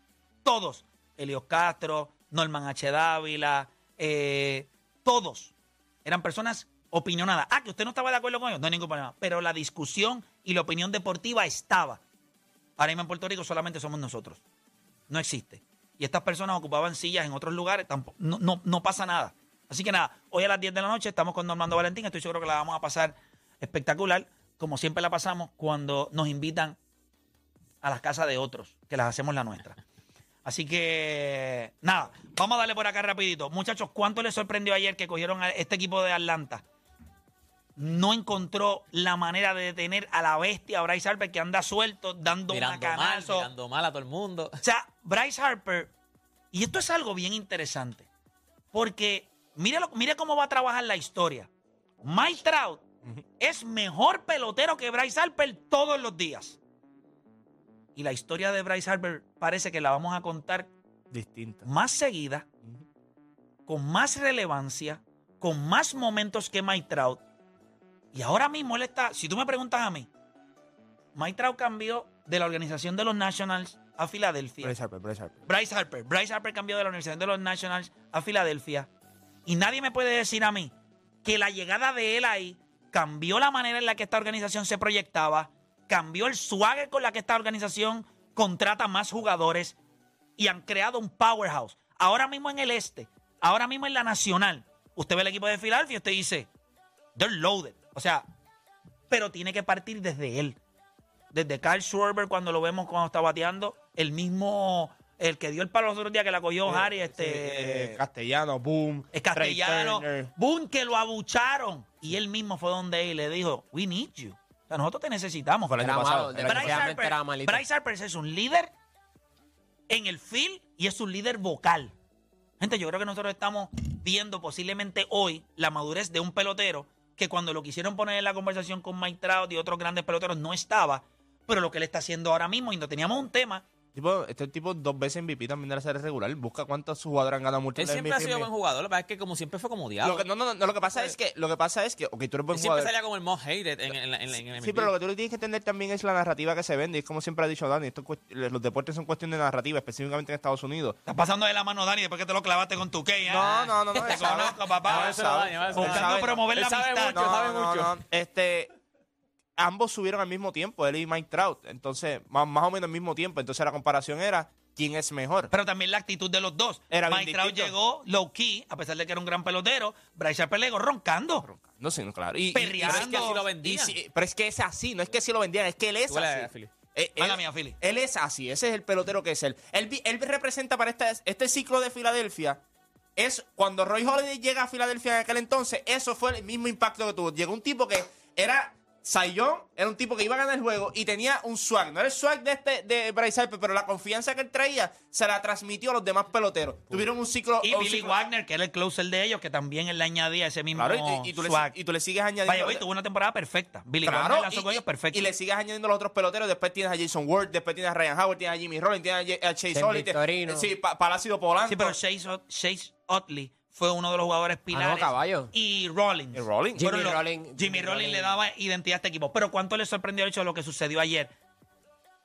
Todos. 0.42 0.84
Elios 1.16 1.44
Castro, 1.44 2.12
Norman 2.30 2.66
H. 2.66 2.90
Dávila, 2.90 3.68
eh, 3.98 4.68
todos 5.02 5.54
eran 6.04 6.22
personas 6.22 6.68
opinionadas. 6.90 7.46
Ah, 7.50 7.62
que 7.62 7.70
usted 7.70 7.84
no 7.84 7.90
estaba 7.90 8.10
de 8.10 8.16
acuerdo 8.16 8.40
con 8.40 8.48
ellos, 8.48 8.60
no 8.60 8.66
hay 8.66 8.70
ningún 8.70 8.88
problema. 8.88 9.14
Pero 9.18 9.40
la 9.40 9.52
discusión 9.52 10.24
y 10.44 10.54
la 10.54 10.62
opinión 10.62 10.92
deportiva 10.92 11.46
estaba. 11.46 12.00
Ahora 12.76 12.90
mismo 12.90 13.02
en 13.02 13.08
Puerto 13.08 13.28
Rico 13.28 13.44
solamente 13.44 13.80
somos 13.80 14.00
nosotros. 14.00 14.42
No 15.08 15.18
existe. 15.18 15.62
Y 16.02 16.04
estas 16.04 16.22
personas 16.22 16.56
ocupaban 16.56 16.96
sillas 16.96 17.24
en 17.24 17.32
otros 17.32 17.54
lugares, 17.54 17.86
tampoco, 17.86 18.16
no, 18.18 18.36
no, 18.40 18.60
no 18.64 18.82
pasa 18.82 19.06
nada. 19.06 19.36
Así 19.68 19.84
que 19.84 19.92
nada, 19.92 20.20
hoy 20.30 20.42
a 20.42 20.48
las 20.48 20.58
10 20.58 20.74
de 20.74 20.82
la 20.82 20.88
noche 20.88 21.08
estamos 21.08 21.32
con 21.32 21.46
Normando 21.46 21.76
Valentín. 21.76 22.04
Estoy 22.04 22.20
seguro 22.20 22.40
que 22.40 22.46
la 22.48 22.54
vamos 22.54 22.74
a 22.74 22.80
pasar 22.80 23.14
espectacular, 23.60 24.26
como 24.58 24.78
siempre 24.78 25.00
la 25.00 25.10
pasamos 25.10 25.50
cuando 25.56 26.08
nos 26.10 26.26
invitan 26.26 26.76
a 27.82 27.90
las 27.90 28.00
casas 28.00 28.26
de 28.26 28.36
otros, 28.36 28.74
que 28.88 28.96
las 28.96 29.06
hacemos 29.06 29.32
la 29.32 29.44
nuestra. 29.44 29.76
Así 30.42 30.66
que, 30.66 31.72
nada, 31.80 32.10
vamos 32.34 32.56
a 32.56 32.58
darle 32.58 32.74
por 32.74 32.88
acá 32.88 33.00
rapidito. 33.02 33.48
Muchachos, 33.50 33.90
¿cuánto 33.92 34.24
les 34.24 34.34
sorprendió 34.34 34.74
ayer 34.74 34.96
que 34.96 35.06
cogieron 35.06 35.40
a 35.40 35.50
este 35.50 35.76
equipo 35.76 36.02
de 36.02 36.10
Atlanta? 36.10 36.64
No 37.76 38.12
encontró 38.12 38.82
la 38.90 39.16
manera 39.16 39.54
de 39.54 39.64
detener 39.64 40.06
a 40.12 40.20
la 40.22 40.36
bestia 40.38 40.82
Bryce 40.82 41.08
Harper 41.08 41.30
que 41.32 41.40
anda 41.40 41.62
suelto, 41.62 42.12
dando 42.14 42.52
Mirando 42.54 42.86
mal, 42.86 43.22
mirando 43.26 43.68
mal 43.68 43.84
a 43.84 43.88
todo 43.90 43.98
el 44.00 44.04
mundo. 44.04 44.50
O 44.52 44.56
sea, 44.58 44.86
Bryce 45.02 45.40
Harper, 45.40 45.90
y 46.50 46.64
esto 46.64 46.78
es 46.80 46.90
algo 46.90 47.14
bien 47.14 47.32
interesante, 47.32 48.06
porque 48.70 49.28
lo- 49.56 49.90
mire 49.94 50.16
cómo 50.16 50.36
va 50.36 50.44
a 50.44 50.48
trabajar 50.48 50.84
la 50.84 50.96
historia. 50.96 51.48
Mike 52.04 52.42
Trout 52.42 52.80
es 53.40 53.64
mejor 53.64 54.24
pelotero 54.24 54.76
que 54.76 54.90
Bryce 54.90 55.18
Harper 55.20 55.56
todos 55.70 55.98
los 56.00 56.16
días. 56.16 56.58
Y 57.94 58.02
la 58.02 58.12
historia 58.12 58.52
de 58.52 58.62
Bryce 58.62 58.90
Harper 58.90 59.22
parece 59.38 59.70
que 59.72 59.80
la 59.80 59.90
vamos 59.90 60.14
a 60.14 60.20
contar 60.20 60.68
Distinta. 61.10 61.64
más 61.66 61.90
seguida, 61.90 62.46
con 63.66 63.84
más 63.86 64.16
relevancia, 64.18 65.02
con 65.38 65.68
más 65.68 65.94
momentos 65.94 66.48
que 66.50 66.62
Mike 66.62 66.88
Trout. 66.88 67.20
Y 68.14 68.22
ahora 68.22 68.48
mismo 68.48 68.76
él 68.76 68.82
está, 68.82 69.14
si 69.14 69.28
tú 69.28 69.36
me 69.36 69.46
preguntas 69.46 69.80
a 69.80 69.90
mí, 69.90 70.08
Mike 71.14 71.36
Trout 71.36 71.56
cambió 71.56 72.06
de 72.26 72.38
la 72.38 72.46
organización 72.46 72.96
de 72.96 73.04
los 73.04 73.14
Nationals 73.14 73.78
a 73.96 74.08
Filadelfia. 74.08 74.66
Bryce 74.66 74.82
Harper, 74.82 75.00
Bryce 75.00 75.22
Harper. 75.22 75.46
Bryce 75.46 75.74
Harper. 75.74 76.04
Bryce 76.04 76.34
Harper 76.34 76.52
cambió 76.52 76.76
de 76.76 76.84
la 76.84 76.88
Universidad 76.90 77.18
de 77.18 77.26
los 77.26 77.38
Nationals 77.38 77.92
a 78.10 78.22
Filadelfia. 78.22 78.88
Y 79.44 79.56
nadie 79.56 79.82
me 79.82 79.90
puede 79.90 80.16
decir 80.16 80.44
a 80.44 80.52
mí 80.52 80.72
que 81.24 81.38
la 81.38 81.50
llegada 81.50 81.92
de 81.92 82.16
él 82.16 82.24
ahí 82.24 82.58
cambió 82.90 83.38
la 83.38 83.50
manera 83.50 83.78
en 83.78 83.86
la 83.86 83.94
que 83.94 84.04
esta 84.04 84.18
organización 84.18 84.66
se 84.66 84.78
proyectaba, 84.78 85.50
cambió 85.88 86.26
el 86.26 86.36
swagger 86.36 86.90
con 86.90 87.02
la 87.02 87.12
que 87.12 87.20
esta 87.20 87.36
organización 87.36 88.06
contrata 88.34 88.88
más 88.88 89.10
jugadores 89.10 89.76
y 90.36 90.48
han 90.48 90.62
creado 90.62 90.98
un 90.98 91.08
powerhouse. 91.08 91.76
Ahora 91.98 92.28
mismo 92.28 92.50
en 92.50 92.58
el 92.58 92.70
este, 92.70 93.08
ahora 93.40 93.66
mismo 93.66 93.86
en 93.86 93.94
la 93.94 94.04
nacional, 94.04 94.64
usted 94.94 95.16
ve 95.16 95.22
el 95.22 95.28
equipo 95.28 95.46
de 95.46 95.58
Filadelfia 95.58 95.94
y 95.94 95.98
usted 95.98 96.10
dice, 96.10 96.48
they're 97.16 97.34
loaded. 97.34 97.74
O 97.94 98.00
sea, 98.00 98.24
pero 99.08 99.30
tiene 99.30 99.52
que 99.52 99.62
partir 99.62 100.00
desde 100.00 100.40
él 100.40 100.56
desde 101.32 101.58
Carl 101.60 101.82
Schwarber 101.82 102.28
cuando 102.28 102.52
lo 102.52 102.60
vemos 102.60 102.86
cuando 102.86 103.06
está 103.06 103.20
bateando, 103.20 103.74
el 103.96 104.12
mismo, 104.12 104.90
el 105.18 105.38
que 105.38 105.50
dio 105.50 105.62
el 105.62 105.70
palo 105.70 105.88
los 105.88 105.98
otros 105.98 106.12
días 106.12 106.24
que 106.24 106.30
la 106.30 106.40
cogió 106.40 106.70
Harry, 106.70 107.00
este, 107.00 107.92
Eh, 107.92 107.96
castellano, 107.96 108.58
boom. 108.60 109.04
es 109.12 109.22
castellano, 109.22 110.00
boom, 110.36 110.68
que 110.68 110.84
lo 110.84 110.96
abucharon. 110.96 111.84
Y 112.00 112.16
él 112.16 112.28
mismo 112.28 112.58
fue 112.58 112.70
donde 112.70 113.10
él 113.10 113.16
le 113.16 113.28
dijo, 113.30 113.64
we 113.72 113.86
need 113.86 114.10
you. 114.14 114.32
O 114.32 114.68
sea, 114.68 114.76
nosotros 114.76 115.02
te 115.02 115.10
necesitamos. 115.10 115.68
Fue 115.68 115.82
el 115.82 115.88
año 115.88 116.02
pasado. 116.02 116.28
Harper. 116.28 117.46
Bryce 117.46 117.74
Harper 117.74 117.94
es 117.94 118.14
un 118.14 118.34
líder 118.34 118.72
en 119.88 120.06
el 120.06 120.18
field 120.18 120.60
y 120.76 120.86
es 120.86 121.00
un 121.00 121.12
líder 121.12 121.38
vocal. 121.38 121.92
Gente, 122.60 122.78
yo 122.78 122.88
creo 122.88 123.00
que 123.00 123.06
nosotros 123.06 123.32
estamos 123.32 123.68
viendo 123.72 124.40
posiblemente 124.40 125.06
hoy 125.10 125.44
la 125.56 125.70
madurez 125.70 126.12
de 126.12 126.20
un 126.20 126.32
pelotero 126.32 126.86
que 127.22 127.28
cuando 127.28 127.54
lo 127.54 127.62
quisieron 127.62 127.94
poner 127.94 128.18
en 128.18 128.24
la 128.24 128.34
conversación 128.34 128.80
con 128.80 128.98
Mike 128.98 129.20
Trout 129.20 129.52
y 129.52 129.56
otros 129.56 129.78
grandes 129.78 130.02
peloteros 130.02 130.36
no 130.36 130.52
estaba, 130.52 131.04
pero 131.46 131.60
lo 131.60 131.70
que 131.70 131.78
él 131.78 131.84
está 131.84 131.98
haciendo 131.98 132.32
ahora 132.32 132.48
mismo, 132.48 132.72
y 132.72 132.76
no 132.76 132.88
teníamos 132.88 133.16
un 133.16 133.30
tema, 133.30 133.64
Tipo, 133.94 134.24
este 134.26 134.48
tipo 134.48 134.72
dos 134.72 134.98
veces 134.98 135.22
MVP 135.22 135.46
también 135.48 135.68
de 135.68 135.74
la 135.74 135.82
serie 135.82 136.00
regular. 136.00 136.34
Busca 136.34 136.64
cuántos 136.64 137.02
jugadores 137.02 137.36
han 137.36 137.42
ganado 137.42 137.58
Él 137.58 137.64
múltiples 137.64 137.90
siempre 137.90 138.10
ha 138.12 138.16
MVP. 138.16 138.26
sido 138.26 138.38
buen 138.38 138.50
jugador. 138.50 138.82
Lo 138.82 138.88
que 138.88 138.90
pasa 138.90 139.00
es 139.00 139.06
que 139.06 139.18
como 139.18 139.36
siempre 139.36 139.58
fue 139.58 139.68
como 139.68 139.88
diablo. 139.90 140.14
Lo 140.14 140.18
que, 140.22 140.24
no, 140.26 140.34
no, 140.34 140.54
no, 140.54 140.66
lo 140.66 140.72
que 140.72 140.80
pasa 140.80 141.04
es 141.04 141.14
que, 141.16 141.32
lo 141.36 141.46
que 141.48 141.56
pasa 141.58 141.84
es 141.84 141.94
que, 141.94 142.06
ok, 142.06 142.18
tú 142.30 142.36
eres 142.38 142.46
buen 142.46 142.56
Él 142.56 142.62
siempre 142.62 142.82
salía 142.84 143.02
como 143.02 143.16
el 143.16 143.20
most 143.20 143.42
hated 143.44 143.80
en, 143.80 143.94
en, 143.94 144.14
en, 144.14 144.34
en, 144.34 144.48
en 144.54 144.62
Sí, 144.62 144.72
pero 144.72 144.86
lo 144.86 144.92
que 144.94 145.00
tú 145.00 145.08
le 145.08 145.14
tienes 145.16 145.28
que 145.28 145.34
entender 145.36 145.62
también 145.62 145.90
es 145.90 146.02
la 146.04 146.14
narrativa 146.14 146.54
que 146.54 146.62
se 146.62 146.74
vende. 146.76 146.96
Y 146.96 147.00
es 147.00 147.04
como 147.04 147.20
siempre 147.20 147.44
ha 147.44 147.48
dicho 147.48 147.68
Dani, 147.68 147.88
esto 147.88 148.02
los 148.30 148.62
deportes 148.62 148.94
son 148.94 149.04
cuestión 149.04 149.30
de 149.30 149.36
narrativa, 149.38 149.78
específicamente 149.78 150.32
en 150.32 150.36
Estados 150.36 150.62
Unidos. 150.62 150.94
está 150.98 151.14
pasando 151.14 151.44
de 151.44 151.52
la 151.52 151.62
mano 151.62 151.84
Dani 151.84 152.00
después 152.00 152.18
que 152.18 152.26
te 152.26 152.32
lo 152.32 152.42
clavaste 152.42 152.76
con 152.76 152.90
tu 152.90 153.04
Key. 153.04 153.28
No, 153.30 153.66
no, 153.66 153.84
no, 153.84 153.92
no. 153.92 154.04
Te 154.04 154.12
él 154.14 154.18
sabe. 154.18 154.40
conozco, 154.42 154.66
papá. 154.68 155.08
Buscando 155.08 155.44
Él 155.44 155.92
sabe. 155.94 156.20
promover 156.22 156.56
Él 156.56 156.64
la 156.64 156.70
sabe 156.70 156.90
amistad. 156.92 157.14
mucho, 157.14 157.30
sabe 157.30 157.52
mucho. 157.92 158.06
Este, 158.10 158.68
ambos 159.56 159.92
subieron 159.92 160.20
al 160.20 160.28
mismo 160.28 160.52
tiempo, 160.52 160.86
él 160.86 160.96
y 160.96 161.06
Mike 161.06 161.28
Trout. 161.30 161.66
Entonces, 161.66 162.20
más, 162.28 162.46
más 162.46 162.64
o 162.64 162.70
menos 162.70 162.88
al 162.88 162.92
mismo 162.92 163.14
tiempo. 163.14 163.40
Entonces, 163.40 163.64
la 163.64 163.72
comparación 163.72 164.20
era 164.20 164.50
quién 164.74 164.94
es 164.94 165.12
mejor. 165.12 165.48
Pero 165.50 165.64
también 165.66 165.90
la 165.90 165.98
actitud 165.98 166.30
de 166.30 166.40
los 166.40 166.56
dos. 166.56 166.80
Era 166.88 167.10
Mike 167.10 167.32
Trout 167.32 167.54
llegó 167.54 168.02
low 168.06 168.32
key, 168.32 168.64
a 168.68 168.76
pesar 168.76 168.96
de 168.96 169.04
que 169.06 169.12
era 169.12 169.20
un 169.20 169.26
gran 169.26 169.44
pelotero. 169.44 169.94
Bryce 170.14 170.42
Harper 170.42 170.60
llegó 170.60 170.78
roncando. 170.78 171.58
No 171.78 171.90
sé, 171.90 172.04
no, 172.04 172.12
claro. 172.12 172.38
Y, 172.38 172.48
y- 172.48 172.52
Perreando. 172.52 172.94
Pero 172.94 173.04
es 173.04 173.10
que 173.10 173.16
así 173.18 173.34
lo 173.34 173.44
vendían. 173.44 173.86
sí, 173.86 174.10
pero 174.14 174.24
es 174.24 174.34
que 174.34 174.46
es 174.46 174.60
así, 174.60 174.94
no 174.94 175.02
es 175.02 175.10
que 175.10 175.18
así 175.18 175.32
lo 175.32 175.40
vendían, 175.40 175.66
es 175.66 175.74
que 175.74 175.88
él 175.90 175.96
es 175.96 176.16
así. 176.16 176.44
a 176.44 176.48
Philly. 176.48 176.68
Eh, 176.94 177.10
Mala 177.18 177.34
él, 177.34 177.38
mía, 177.38 177.52
Philly. 177.52 177.74
él 177.80 177.96
es 177.98 178.16
así, 178.18 178.50
ese 178.50 178.68
es 178.68 178.74
el 178.74 178.82
pelotero 178.82 179.22
que 179.22 179.30
es 179.30 179.42
él. 179.42 179.56
Él, 179.72 179.88
él 180.04 180.20
representa 180.20 180.76
para 180.76 180.90
este, 180.90 181.06
este 181.24 181.48
ciclo 181.48 181.80
de 181.80 181.90
Filadelfia. 181.90 182.60
Es 183.16 183.44
cuando 183.54 183.84
Roy 183.84 184.04
Holiday 184.06 184.38
llega 184.38 184.62
a 184.64 184.68
Filadelfia 184.68 185.14
en 185.16 185.20
aquel 185.22 185.36
entonces, 185.38 185.82
eso 185.86 186.14
fue 186.14 186.36
el 186.36 186.44
mismo 186.44 186.68
impacto 186.68 187.06
que 187.06 187.14
tuvo. 187.14 187.32
Llegó 187.32 187.52
un 187.52 187.62
tipo 187.62 187.88
que 187.88 188.02
era 188.36 188.74
Sayón, 189.02 189.62
era 189.76 189.88
un 189.88 189.96
tipo 189.96 190.16
que 190.16 190.22
iba 190.24 190.36
a 190.36 190.38
ganar 190.38 190.54
el 190.54 190.60
juego 190.62 190.92
y 190.94 191.04
tenía 191.04 191.40
un 191.42 191.56
swag. 191.56 191.92
No 191.92 191.98
era 192.00 192.06
el 192.06 192.12
swag 192.12 192.42
de 192.44 192.52
este 192.52 192.82
de 192.84 193.10
Bryce 193.10 193.40
Harper, 193.40 193.58
pero 193.58 193.74
la 193.74 193.84
confianza 193.84 194.34
que 194.34 194.42
él 194.42 194.50
traía 194.50 194.92
se 195.10 195.26
la 195.26 195.42
transmitió 195.42 195.90
a 195.90 195.94
los 195.94 196.04
demás 196.04 196.26
peloteros. 196.32 196.76
Tuvieron 196.88 197.18
un 197.18 197.26
ciclo. 197.26 197.60
Y 197.64 197.74
un 197.74 197.80
Billy 197.80 197.98
ciclo- 198.02 198.08
Wagner, 198.10 198.46
que 198.46 198.54
era 198.54 198.62
el 198.64 198.70
closer 198.70 199.06
de 199.06 199.24
ellos, 199.24 199.40
que 199.40 199.50
también 199.50 199.88
él 199.88 199.98
le 199.98 200.04
añadía 200.04 200.46
ese 200.46 200.62
mismo 200.62 200.84
Claro, 200.86 201.22
y, 201.24 201.30
y 201.30 201.32
tú 201.32 201.42
le, 201.42 201.48
swag. 201.48 201.72
y 201.76 201.84
tú 201.84 201.92
le 201.92 201.98
sigues 202.00 202.22
añadiendo. 202.22 202.52
Vaya, 202.52 202.64
hoy 202.66 202.76
tuvo 202.76 202.92
una 202.92 203.02
temporada 203.02 203.32
perfecta. 203.32 203.82
Billy 203.84 204.06
Claro, 204.06 204.22
Wagner 204.22 204.40
lanzó 204.42 204.60
y, 204.60 204.62
con 204.62 204.72
ellos 204.72 204.82
y- 204.82 204.86
perfecto. 204.86 205.18
y 205.18 205.22
le 205.22 205.32
sigues 205.32 205.54
añadiendo 205.54 205.88
los 205.88 205.96
otros 205.96 206.12
peloteros. 206.12 206.46
Después 206.46 206.72
tienes 206.72 206.92
a 206.92 207.02
Jason 207.02 207.24
Ward, 207.26 207.48
después 207.48 207.74
tienes 207.74 207.90
a 207.90 207.94
Ryan 207.94 208.20
Howard, 208.20 208.38
tienes 208.38 208.56
a 208.56 208.60
Jimmy 208.60 208.78
Rollins, 208.80 209.02
tienes 209.02 209.24
a 209.24 209.34
J- 209.34 209.48
a 209.48 209.54
Chase 209.54 209.82
Victorino. 209.94 210.56
Sí, 210.56 210.76
Pa- 210.76 210.96
Palacio 210.96 211.40
Polanco. 211.40 211.68
Sí, 211.68 211.76
pero 211.76 211.90
Chase, 211.92 212.20
Chase 212.48 212.94
Utley 213.08 213.52
fue 213.72 213.90
uno 213.90 214.10
de 214.10 214.16
los 214.18 214.24
jugadores 214.24 214.58
pilares. 214.58 214.98
caballo. 214.98 215.48
Y 215.52 215.88
Rollins. 215.88 216.36
Y 216.36 216.40
Rollins. 216.40 216.78
Jimmy 216.78 217.02
Rollins- 217.02 217.44
Jimmy 217.44 217.54
Jimmy 217.58 217.82
Rollins 217.82 218.12
le 218.12 218.20
daba 218.20 218.46
identidad 218.58 218.94
a 218.94 218.96
este 218.96 219.08
equipo. 219.08 219.32
Pero 219.32 219.50
¿cuánto 219.50 219.76
le 219.76 219.86
sorprendió 219.86 220.24
el 220.24 220.28
hecho 220.30 220.40
de 220.40 220.44
lo 220.44 220.54
que 220.54 220.62
sucedió 220.62 221.00
ayer? 221.00 221.28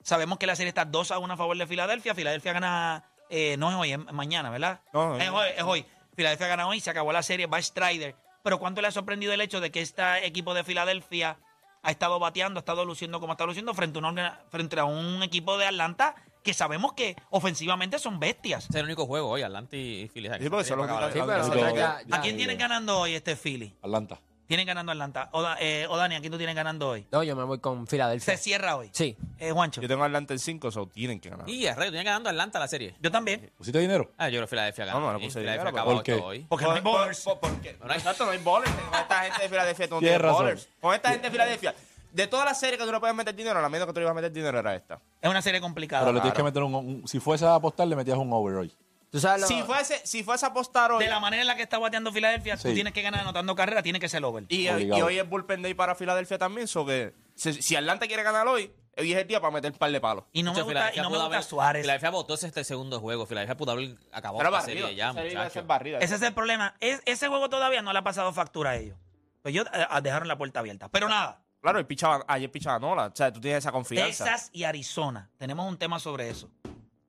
Sabemos 0.04 0.38
que 0.38 0.48
la 0.48 0.56
serie 0.56 0.70
está 0.70 0.86
2 0.86 1.12
a 1.12 1.20
1 1.20 1.34
a 1.34 1.38
favor 1.38 1.58
de 1.58 1.68
Filadelfia. 1.68 2.16
Filadelfia 2.16 2.54
gana, 2.54 3.04
eh, 3.30 3.56
no 3.58 3.70
es 3.70 3.76
hoy, 3.76 3.92
es 3.92 4.00
mañana, 4.14 4.50
¿verdad? 4.50 4.82
No, 4.94 5.18
es 5.18 5.30
hoy, 5.30 5.48
es 5.56 5.64
hoy. 5.64 5.86
Filadelfia 6.16 6.48
gana 6.48 6.68
hoy, 6.68 6.80
se 6.80 6.90
acabó 6.90 7.12
la 7.12 7.24
serie, 7.24 7.46
va 7.46 7.62
Strider. 7.62 8.16
Pero 8.44 8.60
¿cuánto 8.60 8.82
le 8.82 8.88
ha 8.88 8.92
sorprendido 8.92 9.34
el 9.34 9.42
hecho 9.42 9.60
de 9.60 9.72
que 9.72 9.82
este 9.82 10.26
equipo 10.26 10.54
de 10.54 10.64
Filadelfia 10.64 11.38
ha 11.84 11.92
estado 11.92 12.20
bateando, 12.20 12.60
ha 12.60 12.62
estado 12.62 12.86
luciendo 12.86 13.20
como 13.20 13.34
ha 13.34 13.36
estado 13.36 13.48
luciendo 13.48 13.74
frente 13.74 14.00
a, 14.00 14.02
un, 14.02 14.16
orga- 14.16 14.40
frente 14.50 14.80
a 14.80 14.86
un 14.86 15.22
equipo 15.24 15.58
de 15.58 15.66
Atlanta 15.68 16.16
que 16.44 16.54
sabemos 16.54 16.94
que 16.94 17.16
ofensivamente 17.30 18.00
son 18.00 18.20
bestias? 18.20 18.68
Es 18.70 18.76
el 18.76 18.86
único 18.86 19.06
juego 19.06 19.30
hoy, 19.30 19.42
Atlanta 19.42 19.76
y 19.76 20.10
Philly. 20.14 20.30
Sí, 20.40 20.50
porque 20.50 20.66
son 20.66 20.78
los 20.80 20.88
Acaba 20.88 21.08
Sí, 21.12 21.20
pero 21.20 21.26
Sí, 21.44 21.50
nosotros 21.50 21.64
pero- 21.64 21.76
ya- 21.76 22.02
ya- 22.06 22.16
¿A 22.16 22.22
quién 22.22 22.38
tienen 22.38 22.58
ganando 22.58 23.00
hoy 23.00 23.14
este 23.16 23.36
Philly? 23.36 23.76
Atlanta. 23.82 24.20
Tienen 24.48 24.66
ganando 24.66 24.94
Atlanta. 24.94 25.28
O, 25.34 25.46
eh, 25.60 25.86
o 25.90 25.98
Dani, 25.98 26.16
¿a 26.16 26.22
quién 26.22 26.32
tú 26.32 26.38
tienes 26.38 26.56
ganando 26.56 26.88
hoy? 26.88 27.06
No, 27.12 27.22
yo 27.22 27.36
me 27.36 27.44
voy 27.44 27.60
con 27.60 27.86
Filadelfia. 27.86 28.38
Se 28.38 28.42
cierra 28.42 28.78
hoy. 28.78 28.90
Sí. 28.94 29.18
Eh, 29.40 29.52
Juancho. 29.52 29.82
Yo 29.82 29.90
tengo 29.90 30.06
Atlanta 30.06 30.32
en 30.34 30.40
5, 30.40 30.72
so 30.72 30.88
tienen 30.88 31.20
que 31.20 31.30
ganar. 31.30 31.50
Y 31.50 31.68
a 31.68 31.76
Rey, 31.76 31.90
tiene 31.90 32.06
ganando 32.06 32.30
Atlanta 32.30 32.58
la 32.58 32.70
serie. 32.70 32.96
Yo 33.02 33.12
también. 33.12 33.52
¿Pusiste 33.58 33.78
dinero? 33.80 34.10
Ah, 34.18 34.30
yo 34.30 34.38
creo 34.38 34.44
que 34.44 34.50
Filadelfia 34.52 34.86
gana. 34.86 35.00
No, 35.02 35.12
no, 35.12 35.20
Sí, 35.20 35.26
puse 35.26 35.40
Filadelfia 35.42 35.64
dinero, 35.66 35.78
acabó 35.78 35.96
¿por 35.96 36.04
qué? 36.04 36.14
hoy. 36.14 36.46
Porque 36.48 36.64
no 36.64 36.72
hay 36.72 36.80
bowlers. 36.82 37.20
por- 37.26 37.40
por- 37.42 37.50
¿por 37.52 37.62
qué? 37.62 37.72
Exacto, 37.72 38.24
no 38.26 38.32
hay 38.32 38.38
bowlers. 38.38 38.72
Con 38.72 39.00
esta 39.02 39.20
gente 39.24 39.42
de 39.42 39.50
Filadelfia 39.50 39.88
tú 39.90 40.00
no 40.02 40.18
razón. 40.18 40.32
bowlers. 40.38 40.70
Con 40.80 40.94
esta 40.96 41.10
gente 41.10 41.28
de 41.28 41.32
Filadelfia. 41.32 41.76
De 42.12 42.28
todas 42.28 42.46
las 42.46 42.60
series 42.60 42.80
que 42.80 42.86
tú 42.86 42.92
no 42.92 43.00
puedes 43.00 43.16
meter 43.16 43.36
dinero, 43.36 43.62
la 43.62 43.70
menos 43.70 43.88
que 43.88 43.94
tú 43.94 44.00
le 44.00 44.04
ibas 44.06 44.12
a 44.12 44.16
meter 44.16 44.32
dinero 44.32 44.58
era 44.60 44.76
esta. 44.76 45.00
Es 45.22 45.30
una 45.30 45.42
serie 45.42 45.62
complicada. 45.62 46.04
Pero 46.06 46.14
le 46.14 46.22
tienes 46.22 46.36
que 46.38 46.44
meter 46.44 46.64
un, 46.64 46.74
un- 46.76 47.08
Si 47.08 47.20
fuese 47.20 47.46
a 47.46 47.56
apostar, 47.56 47.88
le 47.88 47.96
metías 47.96 48.18
un 48.18 48.32
over 48.34 48.56
hoy. 48.56 48.74
¿Tú 49.10 49.20
sabes 49.20 49.42
lo- 49.42 49.48
Si 49.48 49.62
fuese, 49.64 50.02
si 50.06 50.24
fuese 50.24 50.46
a 50.46 50.50
apostar 50.50 50.92
hoy. 50.92 51.04
De 51.04 51.10
la 51.10 51.20
manera 51.20 51.42
en 51.42 51.48
la 51.48 51.56
que 51.56 51.62
está 51.64 51.78
bateando 51.78 52.12
Filadelfia, 52.12 52.58
tú 52.58 52.68
Sí. 52.70 52.74
tienes 52.74 52.92
que 52.94 53.02
ganar 53.02 53.22
anotando 53.22 53.56
carrera, 53.56 53.82
tiene 53.84 54.00
que 54.00 54.10
ser 54.10 54.24
over. 54.26 54.44
Y, 54.50 54.64
y 54.64 54.70
Obligado. 54.70 55.06
hoy 55.06 55.20
es 55.20 55.30
bullpen 55.30 55.62
day 55.62 55.74
para 55.74 55.96
Filadelfia 55.96 56.38
también, 56.38 56.68
so 56.68 56.86
que 56.86 57.14
si, 57.36 57.54
si 57.62 57.76
Atlanta 57.76 58.06
quiere 58.08 58.24
ganar 58.24 58.48
hoy, 58.48 58.72
hoy 58.98 59.14
es 59.14 59.18
el 59.20 59.28
día 59.28 59.40
para 59.40 59.52
meter 59.54 59.72
un 59.72 59.78
par 59.78 59.92
de 59.92 60.02
palos. 60.02 60.26
Y 60.34 60.44
no 60.44 60.52
me 60.52 60.56
Mucho 60.56 60.66
gusta, 60.66 60.72
y 60.72 60.82
Filadelfia 60.92 61.04
no 61.04 61.10
me 61.10 61.16
pudo 61.16 61.24
gusta 61.26 61.38
haber- 61.38 61.48
Suárez. 61.48 61.82
Filadelfia 61.84 62.10
votó 62.10 62.34
ese 62.34 62.48
este 62.48 62.64
segundo 62.66 63.00
juego. 63.00 63.26
Filadelfia 63.26 63.56
pudo 63.56 63.72
haber 63.72 63.96
acabado 64.12 64.40
Pero 64.40 64.52
la 64.52 64.60
barrido. 64.60 64.82
serie 64.88 64.96
ya, 64.98 65.06
Esa 65.12 65.14
serie 65.14 65.32
iba 65.32 65.42
a 65.42 65.44
ser 65.46 65.64
muchacho. 65.64 65.68
barrida. 65.68 65.98
Ese 66.00 66.16
es 66.16 66.22
el 66.24 66.34
problema. 66.34 66.76
Es- 66.82 67.02
ese 67.06 67.28
juego 67.30 67.48
todavía 67.50 67.82
no 67.82 67.94
le 67.94 68.00
ha 68.00 68.04
pasado 68.04 68.34
factura 68.34 68.72
a 68.72 68.76
ellos. 68.76 68.98
Pues 69.42 69.54
ellos 69.54 69.68
eh, 69.74 69.86
dejaron 70.02 70.28
la 70.28 70.38
puerta 70.38 70.60
abierta. 70.60 70.90
Pero 70.90 71.08
nada, 71.08 71.40
Claro, 71.62 71.80
el 71.80 71.86
pichaba, 71.86 72.24
ayer 72.28 72.52
pichaba 72.52 72.80
Nola. 72.80 73.08
O 73.08 73.16
sea, 73.16 73.32
tú 73.32 73.40
tienes 73.42 73.60
esa 73.60 73.72
confianza. 73.72 74.24
Texas 74.26 74.50
y 74.54 74.64
Arizona. 74.64 75.30
Tenemos 75.38 75.68
un 75.68 75.78
tema 75.78 76.00
sobre 76.00 76.30
eso. 76.30 76.50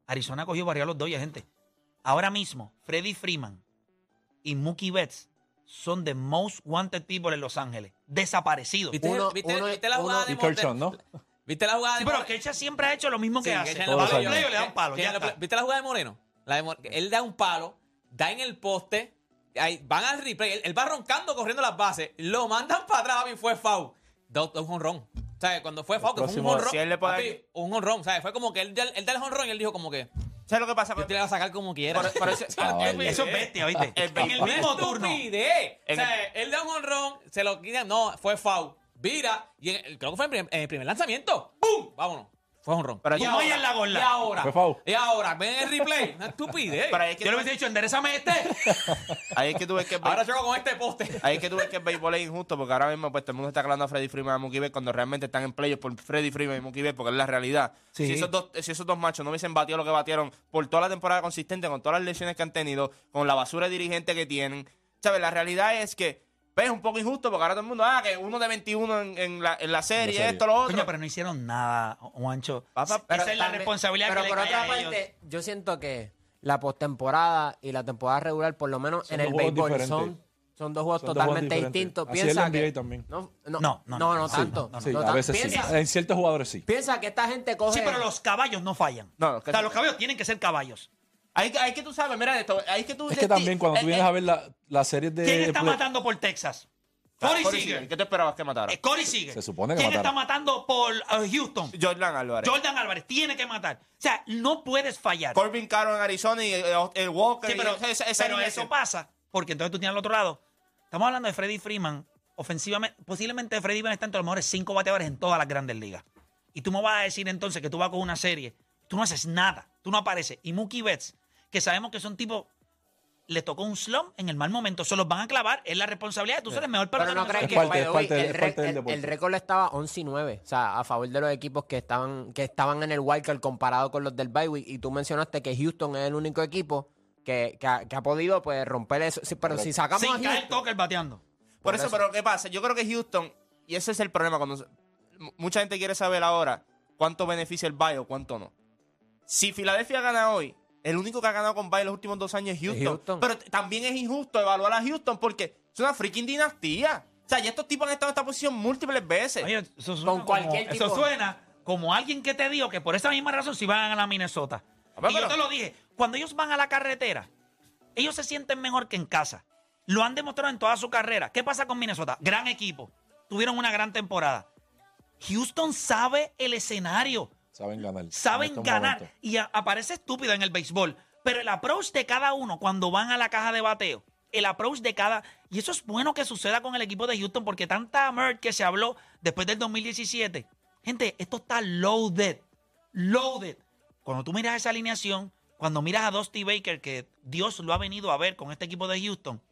Arizona 0.06 0.46
cogió 0.46 0.64
barrio 0.64 0.84
a 0.84 0.86
los 0.86 0.96
Dodgers, 0.98 1.20
gente. 1.20 1.46
Ahora 2.02 2.30
mismo, 2.30 2.72
Freddie 2.84 3.14
Freeman 3.14 3.62
y 4.42 4.54
Mookie 4.54 4.90
Betts 4.90 5.28
son 5.66 6.04
the 6.04 6.14
most 6.14 6.60
wanted 6.64 7.04
people 7.04 7.32
en 7.34 7.40
Los 7.40 7.56
Ángeles. 7.58 7.92
Desaparecidos. 8.06 8.92
¿Viste, 8.92 9.08
Uno- 9.08 9.30
viste- 9.32 9.54
uno- 9.56 9.66
viste 9.66 9.88
la 9.88 9.96
jugada 9.96 10.20
uno- 10.20 10.26
de 10.26 10.32
Y 10.32 10.36
Kershaw, 10.36 10.74
¿no? 10.74 10.92
¿Viste 11.44 11.66
la 11.66 11.74
jugada 11.74 11.94
de 11.96 12.00
Sí, 12.00 12.04
pero 12.06 12.18
Moreno? 12.18 12.26
Kershaw 12.26 12.54
siempre 12.54 12.86
ha 12.86 12.94
hecho 12.94 13.10
lo 13.10 13.18
mismo 13.18 13.42
que 13.42 13.50
Sí, 13.50 13.56
hace. 13.56 13.74
Kershaw 13.74 13.94
Le 13.96 14.00
los 14.02 14.10
play 14.10 14.44
le 14.50 14.50
dan 14.56 14.72
palo. 14.74 14.96
Ya 14.96 15.12
está. 15.12 15.32
¿Viste 15.32 15.56
la 15.56 15.62
jugada 15.62 15.80
de 15.82 15.86
Moreno? 15.86 16.18
La 16.46 16.56
de 16.56 16.62
Mor- 16.62 16.78
él 16.82 17.10
da 17.10 17.22
un 17.22 17.34
palo, 17.34 17.76
da 18.10 18.30
en 18.32 18.40
el 18.40 18.56
poste, 18.56 19.14
ahí 19.60 19.82
van 19.86 20.04
al 20.04 20.22
replay, 20.22 20.52
él, 20.52 20.60
él 20.64 20.76
va 20.78 20.86
roncando 20.86 21.34
corriendo 21.36 21.60
las 21.60 21.76
bases, 21.76 22.12
lo 22.16 22.48
mandan 22.48 22.86
para 22.86 23.00
atrás 23.00 23.24
y 23.32 23.36
fue 23.36 23.54
foul. 23.56 23.92
Da 24.28 24.42
un 24.44 24.66
jonrón. 24.66 24.96
O 25.14 25.40
sea, 25.40 25.62
cuando 25.62 25.84
fue 25.84 25.98
foul, 26.00 26.14
que 26.14 26.18
fue 26.20 26.26
un 26.26 26.26
próximo- 26.34 26.50
jonrón. 26.50 26.70
si 26.70 26.76
él 26.78 26.88
le 26.88 26.98
puede- 26.98 27.32
papi, 27.34 27.46
un 27.54 27.70
jonrón. 27.70 28.00
O 28.00 28.04
sea, 28.04 28.20
fue 28.20 28.32
como 28.32 28.52
que 28.52 28.60
él, 28.60 28.74
él 28.94 29.04
da 29.06 29.12
el 29.12 29.18
jonrón 29.18 29.46
y 29.46 29.50
él 29.50 29.58
dijo 29.58 29.72
como 29.72 29.90
que 29.90 30.08
¿Sabes 30.46 30.60
lo 30.60 30.66
que 30.66 30.74
pasa? 30.74 30.94
yo 30.96 31.06
te 31.06 31.12
la 31.14 31.20
voy 31.20 31.26
a 31.26 31.28
sacar 31.28 31.50
como 31.52 31.74
quiera. 31.74 32.00
Por- 32.00 32.12
por 32.12 32.28
eso- 32.30 32.46
es 32.46 33.32
bestia, 33.32 33.66
¿viste? 33.66 33.92
En 33.96 34.30
el 34.30 34.42
mismo 34.42 34.76
turno. 34.76 35.06
Estupidez. 35.06 35.78
En 35.86 36.00
O 36.00 36.02
sea, 36.02 36.24
él 36.34 36.50
da 36.50 36.62
un 36.62 36.68
honrón, 36.68 37.14
se 37.30 37.44
lo 37.44 37.60
quitan, 37.60 37.86
no, 37.88 38.16
fue 38.18 38.36
foul. 38.36 38.74
Vira, 38.94 39.52
y 39.60 39.70
en 39.70 39.98
creo 39.98 40.10
que 40.12 40.16
fue 40.16 40.26
en 40.26 40.32
el 40.32 40.38
primer, 40.38 40.54
en 40.54 40.60
el 40.62 40.68
primer 40.68 40.86
lanzamiento. 40.86 41.54
¡Pum! 41.60 41.94
Vámonos. 41.96 42.26
Fue 42.68 42.74
honrón. 42.76 43.00
Pero 43.02 43.16
y 43.16 43.20
ya- 43.20 43.32
la 43.56 43.72
y 43.72 43.76
gorla. 43.78 44.06
ahora, 44.06 44.42
Fue 44.42 44.52
foul. 44.52 44.76
y 44.84 44.92
ahora, 44.92 45.34
ven 45.36 45.54
el 45.62 45.70
replay. 45.70 46.12
Una 46.16 46.26
estupidez. 46.26 46.88
Pero 46.90 47.02
ahí 47.02 47.12
es 47.12 47.16
que 47.16 47.24
Yo 47.24 47.30
le 47.30 47.36
tú- 47.38 47.42
hubiese 47.42 47.52
dicho, 47.52 47.64
enderezame 47.66 48.14
este. 48.16 48.30
ahí 49.36 49.52
es 49.52 49.56
que 49.56 49.66
tú 49.66 49.74
ves 49.76 49.86
que 49.86 49.94
el 49.94 50.00
Ahora 50.04 50.26
choco 50.26 50.44
con 50.44 50.54
este 50.54 50.76
poste. 50.76 51.08
Ahí 51.22 51.36
es 51.36 51.40
que 51.40 51.48
tú 51.48 51.56
ves 51.56 51.68
que 51.68 51.76
el 51.76 51.82
béisbol 51.82 52.14
es 52.16 52.26
injusto 52.28 52.58
porque 52.58 52.72
ahora 52.74 52.88
mismo 52.90 53.10
pues 53.10 53.24
todo 53.24 53.32
el 53.32 53.36
mundo 53.36 53.48
está 53.48 53.60
hablando 53.60 53.86
a 53.86 53.88
Freddy 53.88 54.08
Freeman 54.08 54.34
y 54.34 54.36
a 54.36 54.38
Mookie 54.38 54.58
Betts 54.60 54.72
cuando 54.72 54.92
realmente 54.92 55.24
están 55.24 55.44
en 55.44 55.54
playoffs 55.54 55.80
por 55.80 55.96
Freddy 55.98 56.30
Freeman 56.30 56.58
y 56.58 56.60
Mookie 56.60 56.82
Betts 56.82 56.94
porque 56.94 57.10
es 57.10 57.16
la 57.16 57.24
realidad. 57.26 57.72
Sí. 57.92 58.06
Si, 58.06 58.12
esos 58.12 58.30
dos, 58.30 58.50
si 58.60 58.70
esos 58.72 58.84
dos 58.84 58.98
machos 58.98 59.24
no 59.24 59.30
hubiesen 59.30 59.54
batido 59.54 59.78
lo 59.78 59.84
que 59.84 59.90
batieron 59.90 60.30
por 60.50 60.66
toda 60.66 60.82
la 60.82 60.88
temporada 60.90 61.22
consistente, 61.22 61.68
con 61.68 61.80
todas 61.80 61.98
las 62.00 62.04
lesiones 62.06 62.36
que 62.36 62.42
han 62.42 62.52
tenido, 62.52 62.90
con 63.12 63.26
la 63.26 63.32
basura 63.34 63.66
de 63.68 63.72
dirigente 63.72 64.14
que 64.14 64.26
tienen, 64.26 64.68
¿sabes? 65.02 65.22
La 65.22 65.30
realidad 65.30 65.74
es 65.80 65.96
que 65.96 66.27
pues, 66.58 66.66
es 66.66 66.72
un 66.72 66.80
poco 66.82 66.98
injusto 66.98 67.30
porque 67.30 67.42
ahora 67.42 67.54
todo 67.54 67.60
el 67.62 67.66
mundo, 67.68 67.84
ah, 67.84 68.02
que 68.02 68.16
uno 68.16 68.38
de 68.38 68.48
21 68.48 69.00
en, 69.02 69.18
en 69.18 69.42
la, 69.42 69.56
en 69.60 69.70
la 69.70 69.82
serie, 69.82 70.28
esto, 70.28 70.46
lo 70.46 70.54
otro. 70.54 70.74
Coño, 70.74 70.86
pero 70.86 70.98
no 70.98 71.04
hicieron 71.04 71.46
nada, 71.46 71.96
Juancho. 72.00 72.64
Papá, 72.74 73.02
Pero 73.06 73.22
Esa 73.22 73.32
es 73.32 73.38
la 73.38 73.44
también- 73.44 73.60
responsabilidad 73.60 74.08
pero 74.08 74.20
que 74.22 74.26
le 74.26 74.34
por 74.34 74.38
cae 74.38 74.46
otra 74.48 74.62
a 74.62 74.78
ellos. 74.78 74.92
parte, 74.92 75.16
yo 75.22 75.42
siento 75.42 75.78
que 75.78 76.12
la 76.40 76.58
postemporada 76.60 77.58
y 77.62 77.72
la 77.72 77.84
temporada 77.84 78.20
regular, 78.20 78.56
por 78.56 78.70
lo 78.70 78.78
menos 78.80 79.06
Son 79.06 79.20
en 79.20 79.26
dos 79.26 79.26
el 79.28 79.32
juegos 79.34 79.52
béisbol, 79.54 79.68
diferentes. 79.70 79.88
son, 79.88 80.28
son 80.56 80.72
dos 80.72 80.82
juegos 80.84 81.00
Son 81.02 81.14
dos 81.14 81.14
juegos 81.14 81.28
totalmente 81.28 81.54
diferentes. 81.54 81.72
distintos. 81.72 82.08
Así 82.08 82.18
es 82.18 82.24
Piensa 82.24 82.40
la 82.40 82.48
NBA 82.48 82.60
que, 82.60 82.72
también. 82.72 83.06
No, 83.08 83.20
no, 83.46 83.60
No, 83.60 83.82
no, 83.86 83.98
no, 83.98 83.98
no, 83.98 84.14
no. 84.22 84.28
tanto. 84.28 84.64
Sí, 84.66 84.70
no, 84.72 84.78
no, 84.78 84.80
Sí, 84.80 84.92
no 84.92 84.98
a 85.00 85.04
tan- 85.04 85.14
veces 85.14 85.36
piensa, 85.40 85.62
sí. 85.68 85.74
En 85.76 85.86
ciertos 85.86 86.16
jugadores 86.16 86.48
sí. 86.48 86.60
piensa 86.60 86.98
que 87.00 87.06
esta 87.06 87.28
gente 87.28 87.56
coge... 87.56 87.78
Sí, 87.78 87.84
pero 87.84 87.98
los 87.98 88.18
caballos 88.20 88.62
no 88.62 88.74
fallan. 88.74 89.12
No, 89.18 89.40
que- 89.40 89.50
o 89.50 89.52
sea, 89.52 89.62
los 89.62 89.72
caballos 89.72 89.96
tienen 89.96 90.16
que 90.16 90.24
ser 90.24 90.38
caballos. 90.40 90.90
Ahí, 91.34 91.52
ahí 91.60 91.72
que 91.72 91.82
tú 91.82 91.92
sabes, 91.94 92.18
mira 92.18 92.38
esto, 92.40 92.60
ahí 92.66 92.84
que 92.84 92.94
tú... 92.94 93.10
Es 93.10 93.18
que 93.18 93.28
también 93.28 93.58
cuando 93.58 93.78
tú 93.78 93.86
eh, 93.86 93.88
vienes 93.88 94.04
eh, 94.04 94.08
a 94.08 94.10
ver 94.10 94.22
la, 94.24 94.48
la 94.68 94.84
serie 94.84 95.10
de... 95.10 95.24
¿Quién 95.24 95.40
está 95.42 95.62
matando 95.62 96.02
por 96.02 96.16
Texas? 96.16 96.68
ah, 97.20 97.28
Corey 97.28 97.44
Seager. 97.44 97.88
¿Qué 97.88 97.96
te 97.96 98.02
esperabas 98.02 98.34
que 98.34 98.44
matara? 98.44 98.72
Eh, 98.72 98.80
Corey 98.80 99.04
Seager. 99.04 99.34
Se 99.34 99.42
supone 99.42 99.74
que 99.74 99.78
¿Quién 99.80 99.90
matara. 99.90 100.08
está 100.08 100.12
matando 100.12 100.66
por 100.66 100.92
uh, 100.94 101.30
Houston? 101.30 101.70
Jordan 101.80 102.16
Álvarez. 102.16 102.48
Jordan 102.48 102.76
Álvarez. 102.78 103.06
Tiene 103.06 103.36
que 103.36 103.46
matar. 103.46 103.80
O 103.82 103.86
sea, 103.98 104.22
no 104.26 104.64
puedes 104.64 104.98
fallar. 104.98 105.34
Corbin 105.34 105.66
Caro 105.66 105.94
en 105.94 106.02
Arizona 106.02 106.44
y 106.44 106.54
eh, 106.54 106.64
el 106.94 107.08
Walker. 107.08 107.50
Sí, 107.50 107.56
pero, 107.56 107.76
y 107.80 107.90
esa- 107.90 108.04
esa 108.04 108.24
pero 108.24 108.36
línea 108.36 108.48
eso 108.48 108.68
pasa 108.68 109.08
porque 109.30 109.52
entonces 109.52 109.70
tú 109.70 109.78
tienes 109.78 109.92
al 109.92 109.98
otro 109.98 110.12
lado. 110.12 110.40
Estamos 110.84 111.06
hablando 111.06 111.26
de 111.28 111.34
Freddie 111.34 111.58
Freeman. 111.58 112.06
Ofensivamente, 112.36 112.96
posiblemente 113.04 113.60
Freddie 113.60 113.80
Freeman 113.80 113.92
está 113.92 114.06
entre 114.06 114.18
los 114.20 114.24
mejores 114.24 114.46
cinco 114.46 114.72
bateadores 114.74 115.06
en 115.08 115.16
todas 115.18 115.38
las 115.38 115.48
grandes 115.48 115.76
ligas. 115.76 116.04
Y 116.54 116.62
tú 116.62 116.72
me 116.72 116.80
vas 116.80 117.00
a 117.00 117.02
decir 117.02 117.28
entonces 117.28 117.60
que 117.62 117.68
tú 117.70 117.78
vas 117.78 117.90
con 117.90 118.00
una 118.00 118.16
serie. 118.16 118.54
Tú 118.88 118.96
no 118.96 119.02
haces 119.02 119.26
nada. 119.26 119.68
Tú 119.88 119.92
no 119.92 119.96
apareces. 119.98 120.38
Y 120.42 120.52
Mookie 120.52 120.82
Betts, 120.82 121.14
que 121.50 121.62
sabemos 121.62 121.90
que 121.90 121.98
son 121.98 122.14
tipos 122.14 122.44
le 123.26 123.40
tocó 123.40 123.62
un 123.62 123.74
slump 123.74 124.12
en 124.18 124.28
el 124.28 124.36
mal 124.36 124.50
momento. 124.50 124.84
Se 124.84 124.96
los 124.96 125.08
van 125.08 125.20
a 125.20 125.26
clavar. 125.28 125.62
Es 125.64 125.78
la 125.78 125.86
responsabilidad. 125.86 126.42
Tú 126.42 126.50
eres 126.50 126.64
el 126.64 126.68
mejor 126.70 126.90
Pero 126.90 127.04
pelotero. 127.04 127.22
no 127.24 127.28
crees 127.30 127.48
que 127.48 127.54
parte- 127.56 127.68
by 127.68 127.82
way, 127.90 128.06
parte- 128.06 128.68
el, 128.68 128.76
el- 128.78 128.90
el 128.90 129.02
récord 129.02 129.34
estaba 129.34 129.68
11 129.68 130.00
y 130.00 130.04
9, 130.04 130.40
o 130.44 130.46
sea, 130.46 130.78
a 130.78 130.84
favor 130.84 131.08
de 131.08 131.18
los 131.22 131.30
equipos 131.30 131.64
que 131.64 131.78
estaban 131.78 132.34
que 132.34 132.44
estaban 132.44 132.82
en 132.82 132.92
el 132.92 133.00
wildcard 133.00 133.40
comparado 133.40 133.90
con 133.90 134.04
los 134.04 134.14
del 134.14 134.28
bye 134.28 134.48
week 134.48 134.64
y 134.68 134.78
tú 134.78 134.90
mencionaste 134.90 135.40
que 135.40 135.56
Houston 135.56 135.96
es 135.96 136.06
el 136.08 136.14
único 136.14 136.42
equipo 136.42 136.90
que, 137.24 137.56
que 137.58 137.66
ha, 137.66 137.86
que 137.86 137.96
ha 137.96 138.02
podido 138.02 138.42
pues 138.42 138.66
romper 138.68 139.00
eso. 139.00 139.22
Sí, 139.24 139.36
pero 139.36 139.56
si 139.56 139.72
sacamos 139.72 140.02
a 140.02 140.06
Sin 140.14 140.22
caer 140.22 140.40
Houston, 140.40 140.58
Tucker 140.58 140.74
bateando. 140.74 141.22
Por 141.62 141.74
eso, 141.74 141.88
pero 141.90 142.10
¿qué 142.10 142.22
pasa? 142.22 142.48
Yo 142.48 142.60
creo 142.60 142.74
que 142.74 142.86
Houston, 142.86 143.32
y 143.66 143.74
ese 143.76 143.92
es 143.92 144.00
el 144.00 144.10
problema, 144.10 144.36
cuando 144.36 144.66
mucha 145.38 145.60
gente 145.60 145.76
quiere 145.78 145.94
saber 145.94 146.22
ahora 146.22 146.64
cuánto 146.96 147.26
beneficia 147.26 147.66
el 147.66 147.72
bye 147.74 147.98
o 147.98 148.06
cuánto 148.06 148.38
no. 148.38 148.52
Si 149.28 149.52
Filadelfia 149.52 150.00
gana 150.00 150.30
hoy, 150.30 150.56
el 150.82 150.96
único 150.96 151.20
que 151.20 151.26
ha 151.26 151.32
ganado 151.32 151.54
con 151.54 151.68
bye 151.68 151.84
los 151.84 151.92
últimos 151.92 152.18
dos 152.18 152.34
años 152.34 152.56
es 152.56 152.62
Houston. 152.62 152.86
Houston. 152.86 153.20
Pero 153.20 153.38
también 153.38 153.84
es 153.84 153.94
injusto 153.94 154.40
evaluar 154.40 154.72
a 154.72 154.82
Houston 154.82 155.18
porque 155.18 155.54
es 155.70 155.78
una 155.80 155.92
freaking 155.92 156.24
dinastía. 156.24 157.04
O 157.26 157.28
sea, 157.28 157.38
ya 157.38 157.50
estos 157.50 157.68
tipos 157.68 157.86
han 157.86 157.92
estado 157.92 158.08
en 158.08 158.12
esta 158.14 158.24
posición 158.24 158.54
múltiples 158.54 159.06
veces. 159.06 159.44
Oye, 159.44 159.58
eso 159.76 159.96
suena 159.96 160.12
Con 160.12 160.24
cualquier 160.24 160.62
como, 160.62 160.72
tipo. 160.72 160.84
Eso 160.86 160.94
suena 160.94 161.44
como 161.62 161.92
alguien 161.92 162.22
que 162.22 162.32
te 162.32 162.48
dijo 162.48 162.70
que 162.70 162.80
por 162.80 162.94
esa 162.94 163.10
misma 163.10 163.30
razón 163.30 163.54
si 163.54 163.66
van 163.66 163.80
a 163.80 163.88
ganar 163.90 164.08
Minnesota. 164.08 164.64
Hombre, 164.96 165.12
y 165.12 165.16
yo 165.16 165.28
te 165.28 165.36
lo 165.36 165.48
dije, 165.50 165.76
cuando 165.94 166.16
ellos 166.16 166.34
van 166.34 166.50
a 166.50 166.56
la 166.56 166.70
carretera, 166.70 167.28
ellos 167.96 168.14
se 168.14 168.24
sienten 168.24 168.62
mejor 168.62 168.88
que 168.88 168.96
en 168.96 169.04
casa. 169.04 169.44
Lo 169.84 170.04
han 170.04 170.14
demostrado 170.14 170.48
en 170.48 170.58
toda 170.58 170.74
su 170.78 170.88
carrera. 170.88 171.32
¿Qué 171.32 171.44
pasa 171.44 171.66
con 171.66 171.78
Minnesota? 171.78 172.16
Gran 172.22 172.48
equipo. 172.48 172.90
Tuvieron 173.28 173.58
una 173.58 173.70
gran 173.70 173.92
temporada. 173.92 174.48
Houston 175.28 175.74
sabe 175.74 176.32
el 176.38 176.54
escenario. 176.54 177.30
Saben 177.58 177.82
ganar. 177.82 178.06
saben 178.10 178.54
ganar. 178.62 178.98
momentos. 179.00 179.18
Y 179.20 179.36
a- 179.36 179.50
aparece 179.52 179.94
estúpido 179.94 180.32
en 180.32 180.42
el 180.42 180.50
béisbol. 180.50 180.96
Pero 181.24 181.40
el 181.40 181.48
approach 181.48 181.90
de 181.92 182.06
cada 182.06 182.32
uno 182.32 182.58
cuando 182.60 182.90
van 182.92 183.10
a 183.10 183.18
la 183.18 183.28
caja 183.28 183.50
de 183.52 183.60
bateo, 183.60 184.04
el 184.30 184.44
approach 184.44 184.78
de 184.78 184.94
cada. 184.94 185.24
Y 185.50 185.58
eso 185.58 185.72
es 185.72 185.84
bueno 185.84 186.14
que 186.14 186.24
suceda 186.24 186.60
con 186.62 186.76
el 186.76 186.82
equipo 186.82 187.06
de 187.08 187.18
Houston 187.18 187.44
porque 187.44 187.66
tanta 187.66 188.10
merch 188.12 188.38
que 188.38 188.52
se 188.52 188.62
habló 188.62 188.96
después 189.20 189.46
del 189.46 189.58
2017. 189.58 190.46
Gente, 190.84 191.16
esto 191.18 191.38
está 191.38 191.60
loaded. 191.60 192.38
Loaded. 192.92 193.56
Cuando 194.04 194.22
tú 194.24 194.32
miras 194.32 194.54
esa 194.56 194.70
alineación, 194.70 195.32
cuando 195.56 195.82
miras 195.82 196.04
a 196.04 196.10
Dusty 196.12 196.44
Baker, 196.44 196.80
que 196.80 197.08
Dios 197.24 197.58
lo 197.58 197.74
ha 197.74 197.78
venido 197.78 198.12
a 198.12 198.16
ver 198.16 198.36
con 198.36 198.52
este 198.52 198.64
equipo 198.66 198.86
de 198.86 199.00
Houston, 199.02 199.42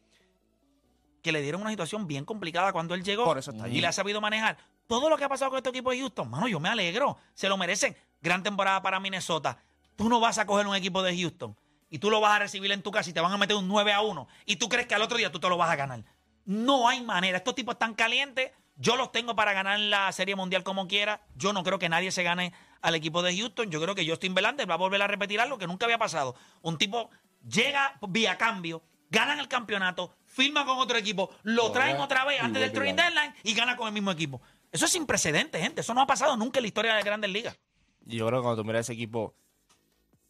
que 1.21 1.31
le 1.33 1.41
dieron 1.41 1.61
una 1.61 1.69
situación 1.71 2.07
bien 2.07 2.23
complicada 2.23 2.71
cuando 2.71 2.95
él 2.95 3.03
llegó 3.03 3.25
Por 3.25 3.37
eso 3.37 3.51
está 3.51 3.67
y 3.67 3.71
allí. 3.71 3.81
le 3.81 3.87
ha 3.87 3.91
sabido 3.91 4.21
manejar. 4.21 4.57
Todo 4.87 5.09
lo 5.09 5.17
que 5.17 5.25
ha 5.25 5.29
pasado 5.29 5.51
con 5.51 5.57
este 5.57 5.69
equipo 5.69 5.91
de 5.91 5.99
Houston, 5.99 6.29
mano, 6.29 6.47
yo 6.47 6.59
me 6.59 6.69
alegro. 6.69 7.17
Se 7.33 7.49
lo 7.49 7.57
merecen. 7.57 7.95
Gran 8.21 8.41
temporada 8.41 8.81
para 8.81 8.99
Minnesota. 8.99 9.59
Tú 9.95 10.09
no 10.09 10.19
vas 10.19 10.37
a 10.37 10.45
coger 10.45 10.65
un 10.65 10.75
equipo 10.75 11.03
de 11.03 11.17
Houston 11.17 11.55
y 11.89 11.99
tú 11.99 12.09
lo 12.09 12.19
vas 12.19 12.35
a 12.35 12.39
recibir 12.39 12.71
en 12.71 12.81
tu 12.81 12.91
casa 12.91 13.09
y 13.09 13.13
te 13.13 13.21
van 13.21 13.31
a 13.31 13.37
meter 13.37 13.55
un 13.55 13.67
9 13.67 13.93
a 13.93 14.01
1 14.01 14.27
y 14.45 14.57
tú 14.57 14.69
crees 14.69 14.87
que 14.87 14.95
al 14.95 15.01
otro 15.01 15.17
día 15.17 15.31
tú 15.31 15.39
te 15.39 15.49
lo 15.49 15.57
vas 15.57 15.69
a 15.69 15.75
ganar. 15.75 16.03
No 16.45 16.87
hay 16.87 17.01
manera. 17.01 17.37
Estos 17.37 17.55
tipos 17.55 17.75
están 17.75 17.93
calientes. 17.93 18.51
Yo 18.75 18.95
los 18.95 19.11
tengo 19.11 19.35
para 19.35 19.53
ganar 19.53 19.79
la 19.79 20.11
Serie 20.11 20.35
Mundial 20.35 20.63
como 20.63 20.87
quiera. 20.87 21.21
Yo 21.35 21.51
no 21.51 21.63
creo 21.63 21.79
que 21.79 21.89
nadie 21.89 22.11
se 22.11 22.23
gane 22.23 22.53
al 22.81 22.95
equipo 22.95 23.21
de 23.21 23.35
Houston. 23.35 23.69
Yo 23.71 23.81
creo 23.81 23.95
que 23.95 24.07
Justin 24.07 24.33
Verlander 24.33 24.69
va 24.69 24.75
a 24.75 24.77
volver 24.77 25.01
a 25.01 25.07
repetir 25.07 25.41
algo 25.41 25.57
que 25.57 25.67
nunca 25.67 25.85
había 25.85 25.97
pasado. 25.97 26.35
Un 26.61 26.77
tipo 26.77 27.09
llega 27.47 27.97
vía 28.07 28.37
cambio, 28.37 28.83
ganan 29.09 29.39
el 29.39 29.47
campeonato, 29.47 30.15
firma 30.25 30.65
con 30.65 30.77
otro 30.77 30.97
equipo, 30.97 31.29
lo 31.43 31.71
traen 31.71 31.97
otra 31.97 32.25
vez 32.25 32.41
antes 32.41 32.61
del 32.61 32.71
trading 32.71 32.95
deadline 32.95 33.33
y 33.43 33.53
gana 33.53 33.75
con 33.75 33.87
el 33.87 33.93
mismo 33.93 34.11
equipo. 34.11 34.41
Eso 34.71 34.85
es 34.85 34.91
sin 34.91 35.05
precedentes, 35.05 35.61
gente. 35.61 35.81
Eso 35.81 35.93
no 35.93 36.01
ha 36.01 36.07
pasado 36.07 36.35
nunca 36.37 36.59
en 36.59 36.63
la 36.63 36.67
historia 36.67 36.91
de 36.91 36.97
las 36.97 37.05
grandes 37.05 37.31
ligas. 37.31 37.57
Y 38.05 38.17
yo 38.17 38.27
creo 38.27 38.39
que 38.39 38.43
cuando 38.43 38.61
tú 38.61 38.65
miras 38.65 38.81
ese 38.81 38.93
equipo, 38.93 39.35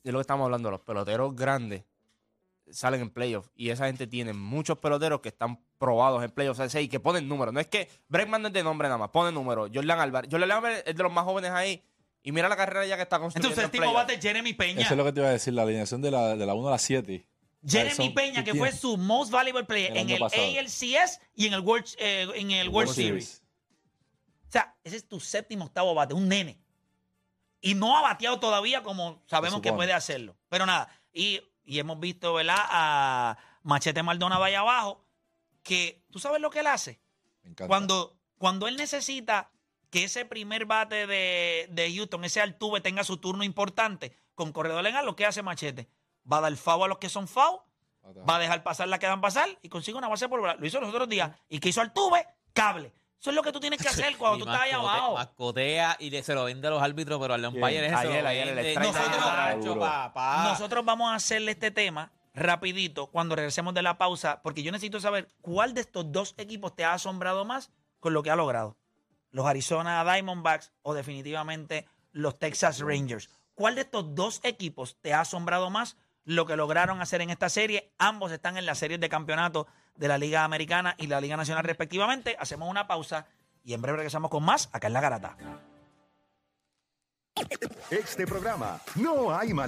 de 0.03 0.11
lo 0.11 0.19
que 0.19 0.21
estamos 0.21 0.45
hablando, 0.45 0.71
los 0.71 0.81
peloteros 0.81 1.35
grandes 1.35 1.83
salen 2.71 3.01
en 3.01 3.09
playoffs. 3.09 3.49
Y 3.55 3.69
esa 3.69 3.85
gente 3.85 4.07
tiene 4.07 4.33
muchos 4.33 4.77
peloteros 4.79 5.21
que 5.21 5.29
están 5.29 5.59
probados 5.77 6.23
en 6.23 6.31
playoffs. 6.31 6.59
o 6.59 6.69
sea, 6.69 6.81
y 6.81 6.87
que 6.87 6.99
ponen 6.99 7.27
números. 7.27 7.53
No 7.53 7.59
es 7.59 7.67
que 7.67 7.89
Bregman 8.07 8.41
no 8.41 8.47
es 8.47 8.53
de 8.53 8.63
nombre 8.63 8.87
nada 8.87 8.97
más, 8.97 9.09
pone 9.09 9.31
números. 9.31 9.69
Jordan 9.73 9.99
Álvarez. 9.99 10.29
Jordan 10.31 10.51
Álvarez 10.51 10.83
es 10.85 10.95
de 10.95 11.03
los 11.03 11.11
más 11.11 11.23
jóvenes 11.25 11.51
ahí. 11.51 11.83
Y 12.23 12.31
mira 12.31 12.49
la 12.49 12.57
carrera 12.57 12.85
ya 12.85 12.97
que 12.97 13.03
está 13.03 13.19
construyendo. 13.19 13.47
Entonces, 13.49 13.71
el 13.73 13.77
en 13.77 13.83
tipo 13.83 13.93
bate 13.93 14.19
Jeremy 14.19 14.53
Peña. 14.53 14.81
Eso 14.81 14.93
es 14.93 14.97
lo 14.97 15.05
que 15.05 15.13
te 15.13 15.21
iba 15.21 15.29
a 15.29 15.33
decir, 15.33 15.53
la 15.53 15.61
alineación 15.63 16.01
de 16.01 16.11
la, 16.11 16.35
de 16.35 16.45
la 16.45 16.53
1 16.53 16.67
a 16.67 16.71
la 16.71 16.77
7. 16.77 17.25
Jeremy 17.65 18.09
Peña, 18.09 18.43
que 18.43 18.53
fue 18.53 18.71
su 18.71 18.97
most 18.97 19.31
valuable 19.31 19.65
player 19.65 19.91
El 19.91 19.97
en 19.97 20.09
el 20.09 20.19
pasado. 20.19 20.43
ALCS 20.59 21.19
y 21.35 21.47
en 21.47 21.53
el 21.53 21.61
World, 21.61 21.85
eh, 21.99 22.27
en 22.35 22.51
el 22.51 22.69
World 22.69 22.91
Series. 22.91 23.41
O 24.47 24.51
sea, 24.51 24.75
ese 24.83 24.97
es 24.97 25.07
tu 25.07 25.19
séptimo 25.19 25.65
octavo 25.65 25.93
bate, 25.93 26.13
un 26.13 26.27
nene. 26.29 26.59
Y 27.59 27.75
no 27.75 27.97
ha 27.97 28.01
bateado 28.01 28.39
todavía 28.39 28.83
como 28.83 29.23
sabemos 29.27 29.61
que 29.61 29.73
puede 29.73 29.93
hacerlo. 29.93 30.37
Pero 30.47 30.65
nada, 30.65 30.89
y, 31.11 31.41
y 31.65 31.79
hemos 31.79 31.99
visto, 31.99 32.33
¿verdad? 32.33 32.55
A 32.59 33.37
Machete 33.63 34.03
Maldonado 34.03 34.43
allá 34.43 34.59
abajo, 34.59 35.03
que 35.63 36.05
tú 36.11 36.19
sabes 36.19 36.39
lo 36.39 36.49
que 36.49 36.59
él 36.59 36.67
hace. 36.67 37.01
Me 37.43 37.49
encanta. 37.49 37.67
Cuando, 37.67 38.17
cuando 38.37 38.67
él 38.67 38.77
necesita 38.77 39.51
que 39.89 40.05
ese 40.05 40.25
primer 40.25 40.65
bate 40.65 41.07
de, 41.07 41.67
de 41.71 41.93
Houston, 41.95 42.23
ese 42.23 42.41
Altuve, 42.41 42.81
tenga 42.81 43.03
su 43.03 43.17
turno 43.17 43.43
importante 43.43 44.15
con 44.35 44.51
corredor 44.53 44.83
legal, 44.83 45.05
lo 45.05 45.15
que 45.15 45.25
hace 45.25 45.41
Machete. 45.41 45.89
Va 46.31 46.37
a 46.37 46.41
dar 46.41 46.55
FAO 46.55 46.83
a 46.85 46.87
los 46.87 46.99
que 46.99 47.09
son 47.09 47.27
FAO, 47.27 47.65
va 48.29 48.35
a 48.35 48.39
dejar 48.39 48.63
pasar 48.63 48.87
las 48.87 48.99
que 48.99 49.07
dan 49.07 49.21
pasar 49.21 49.49
y 49.61 49.69
consigue 49.69 49.97
una 49.97 50.07
base 50.07 50.29
por 50.29 50.39
bola. 50.39 50.55
Lo 50.55 50.65
hizo 50.65 50.79
los 50.79 50.89
otros 50.89 51.09
días. 51.09 51.31
¿Y 51.49 51.59
que 51.59 51.69
hizo 51.69 51.81
Altuve? 51.81 52.27
Cable. 52.53 52.93
Eso 53.19 53.31
es 53.31 53.35
lo 53.35 53.41
que 53.41 53.51
tú 53.51 53.59
tienes 53.59 53.81
que 53.81 53.87
hacer 53.89 54.15
cuando 54.17 54.37
Y 54.37 54.41
tú 54.43 54.45
estás 54.49 54.61
ahí 54.63 54.71
abajo. 54.71 55.13
Mascotea 55.15 55.95
y 55.99 56.09
le- 56.09 56.23
se 56.23 56.33
lo 56.35 56.43
vende 56.45 56.67
a 56.67 56.71
los 56.71 56.81
árbitros, 56.81 57.19
pero 57.19 57.33
al 57.33 57.45
umpire 57.45 57.89
se 57.89 57.95
Ayer, 57.95 58.23
lo 58.23 58.29
ayer, 58.29 58.47
el 58.49 58.55
vende. 58.55 58.71
strike 58.73 58.93
Nosotros- 58.93 59.25
Nacho, 59.25 59.59
Duro. 59.59 59.79
papá. 59.81 60.43
Nosotros 60.49 60.85
vamos 60.85 61.11
a 61.11 61.15
hacerle 61.15 61.51
este 61.51 61.71
tema 61.71 62.11
rapidito 62.33 63.07
cuando 63.07 63.35
regresemos 63.35 63.73
de 63.73 63.81
la 63.81 63.97
pausa, 63.97 64.41
porque 64.43 64.61
yo 64.63 64.71
necesito 64.71 64.99
saber 64.99 65.27
cuál 65.41 65.73
de 65.73 65.81
estos 65.81 66.11
dos 66.11 66.35
equipos 66.37 66.75
te 66.75 66.85
ha 66.85 66.93
asombrado 66.93 67.45
más 67.45 67.71
con 67.99 68.13
lo 68.13 68.21
que 68.21 68.29
ha 68.29 68.35
logrado. 68.35 68.77
Los 69.31 69.45
Arizona 69.47 70.03
Diamondbacks 70.03 70.71
o 70.83 70.93
definitivamente 70.93 71.87
los 72.11 72.37
Texas 72.37 72.79
Rangers. 72.79 73.29
¿Cuál 73.55 73.73
de 73.75 73.81
estos 73.81 74.13
dos 74.13 74.39
equipos 74.43 74.97
te 75.01 75.13
ha 75.15 75.21
asombrado 75.21 75.69
más 75.71 75.97
lo 76.27 76.45
que 76.45 76.57
lograron 76.57 77.01
hacer 77.01 77.21
en 77.21 77.29
esta 77.29 77.47
serie? 77.47 77.93
Ambos 77.97 78.33
están 78.33 78.57
en 78.57 78.65
las 78.65 78.77
series 78.77 78.99
de 78.99 79.07
campeonato 79.07 79.65
de 79.95 80.09
la 80.09 80.17
Liga 80.17 80.43
Americana 80.43 80.93
y 80.97 81.07
la 81.07 81.21
Liga 81.21 81.37
Nacional 81.37 81.63
respectivamente. 81.63 82.35
Hacemos 82.37 82.69
una 82.69 82.85
pausa 82.85 83.27
y 83.63 83.73
en 83.73 83.81
breve 83.81 83.97
regresamos 83.99 84.29
con 84.29 84.43
más 84.43 84.69
acá 84.73 84.87
en 84.87 84.93
La 84.93 85.01
Garata. 85.01 85.37
Este 87.89 88.27
programa 88.27 88.81
no 88.95 89.33
hay 89.33 89.53
manera 89.53 89.65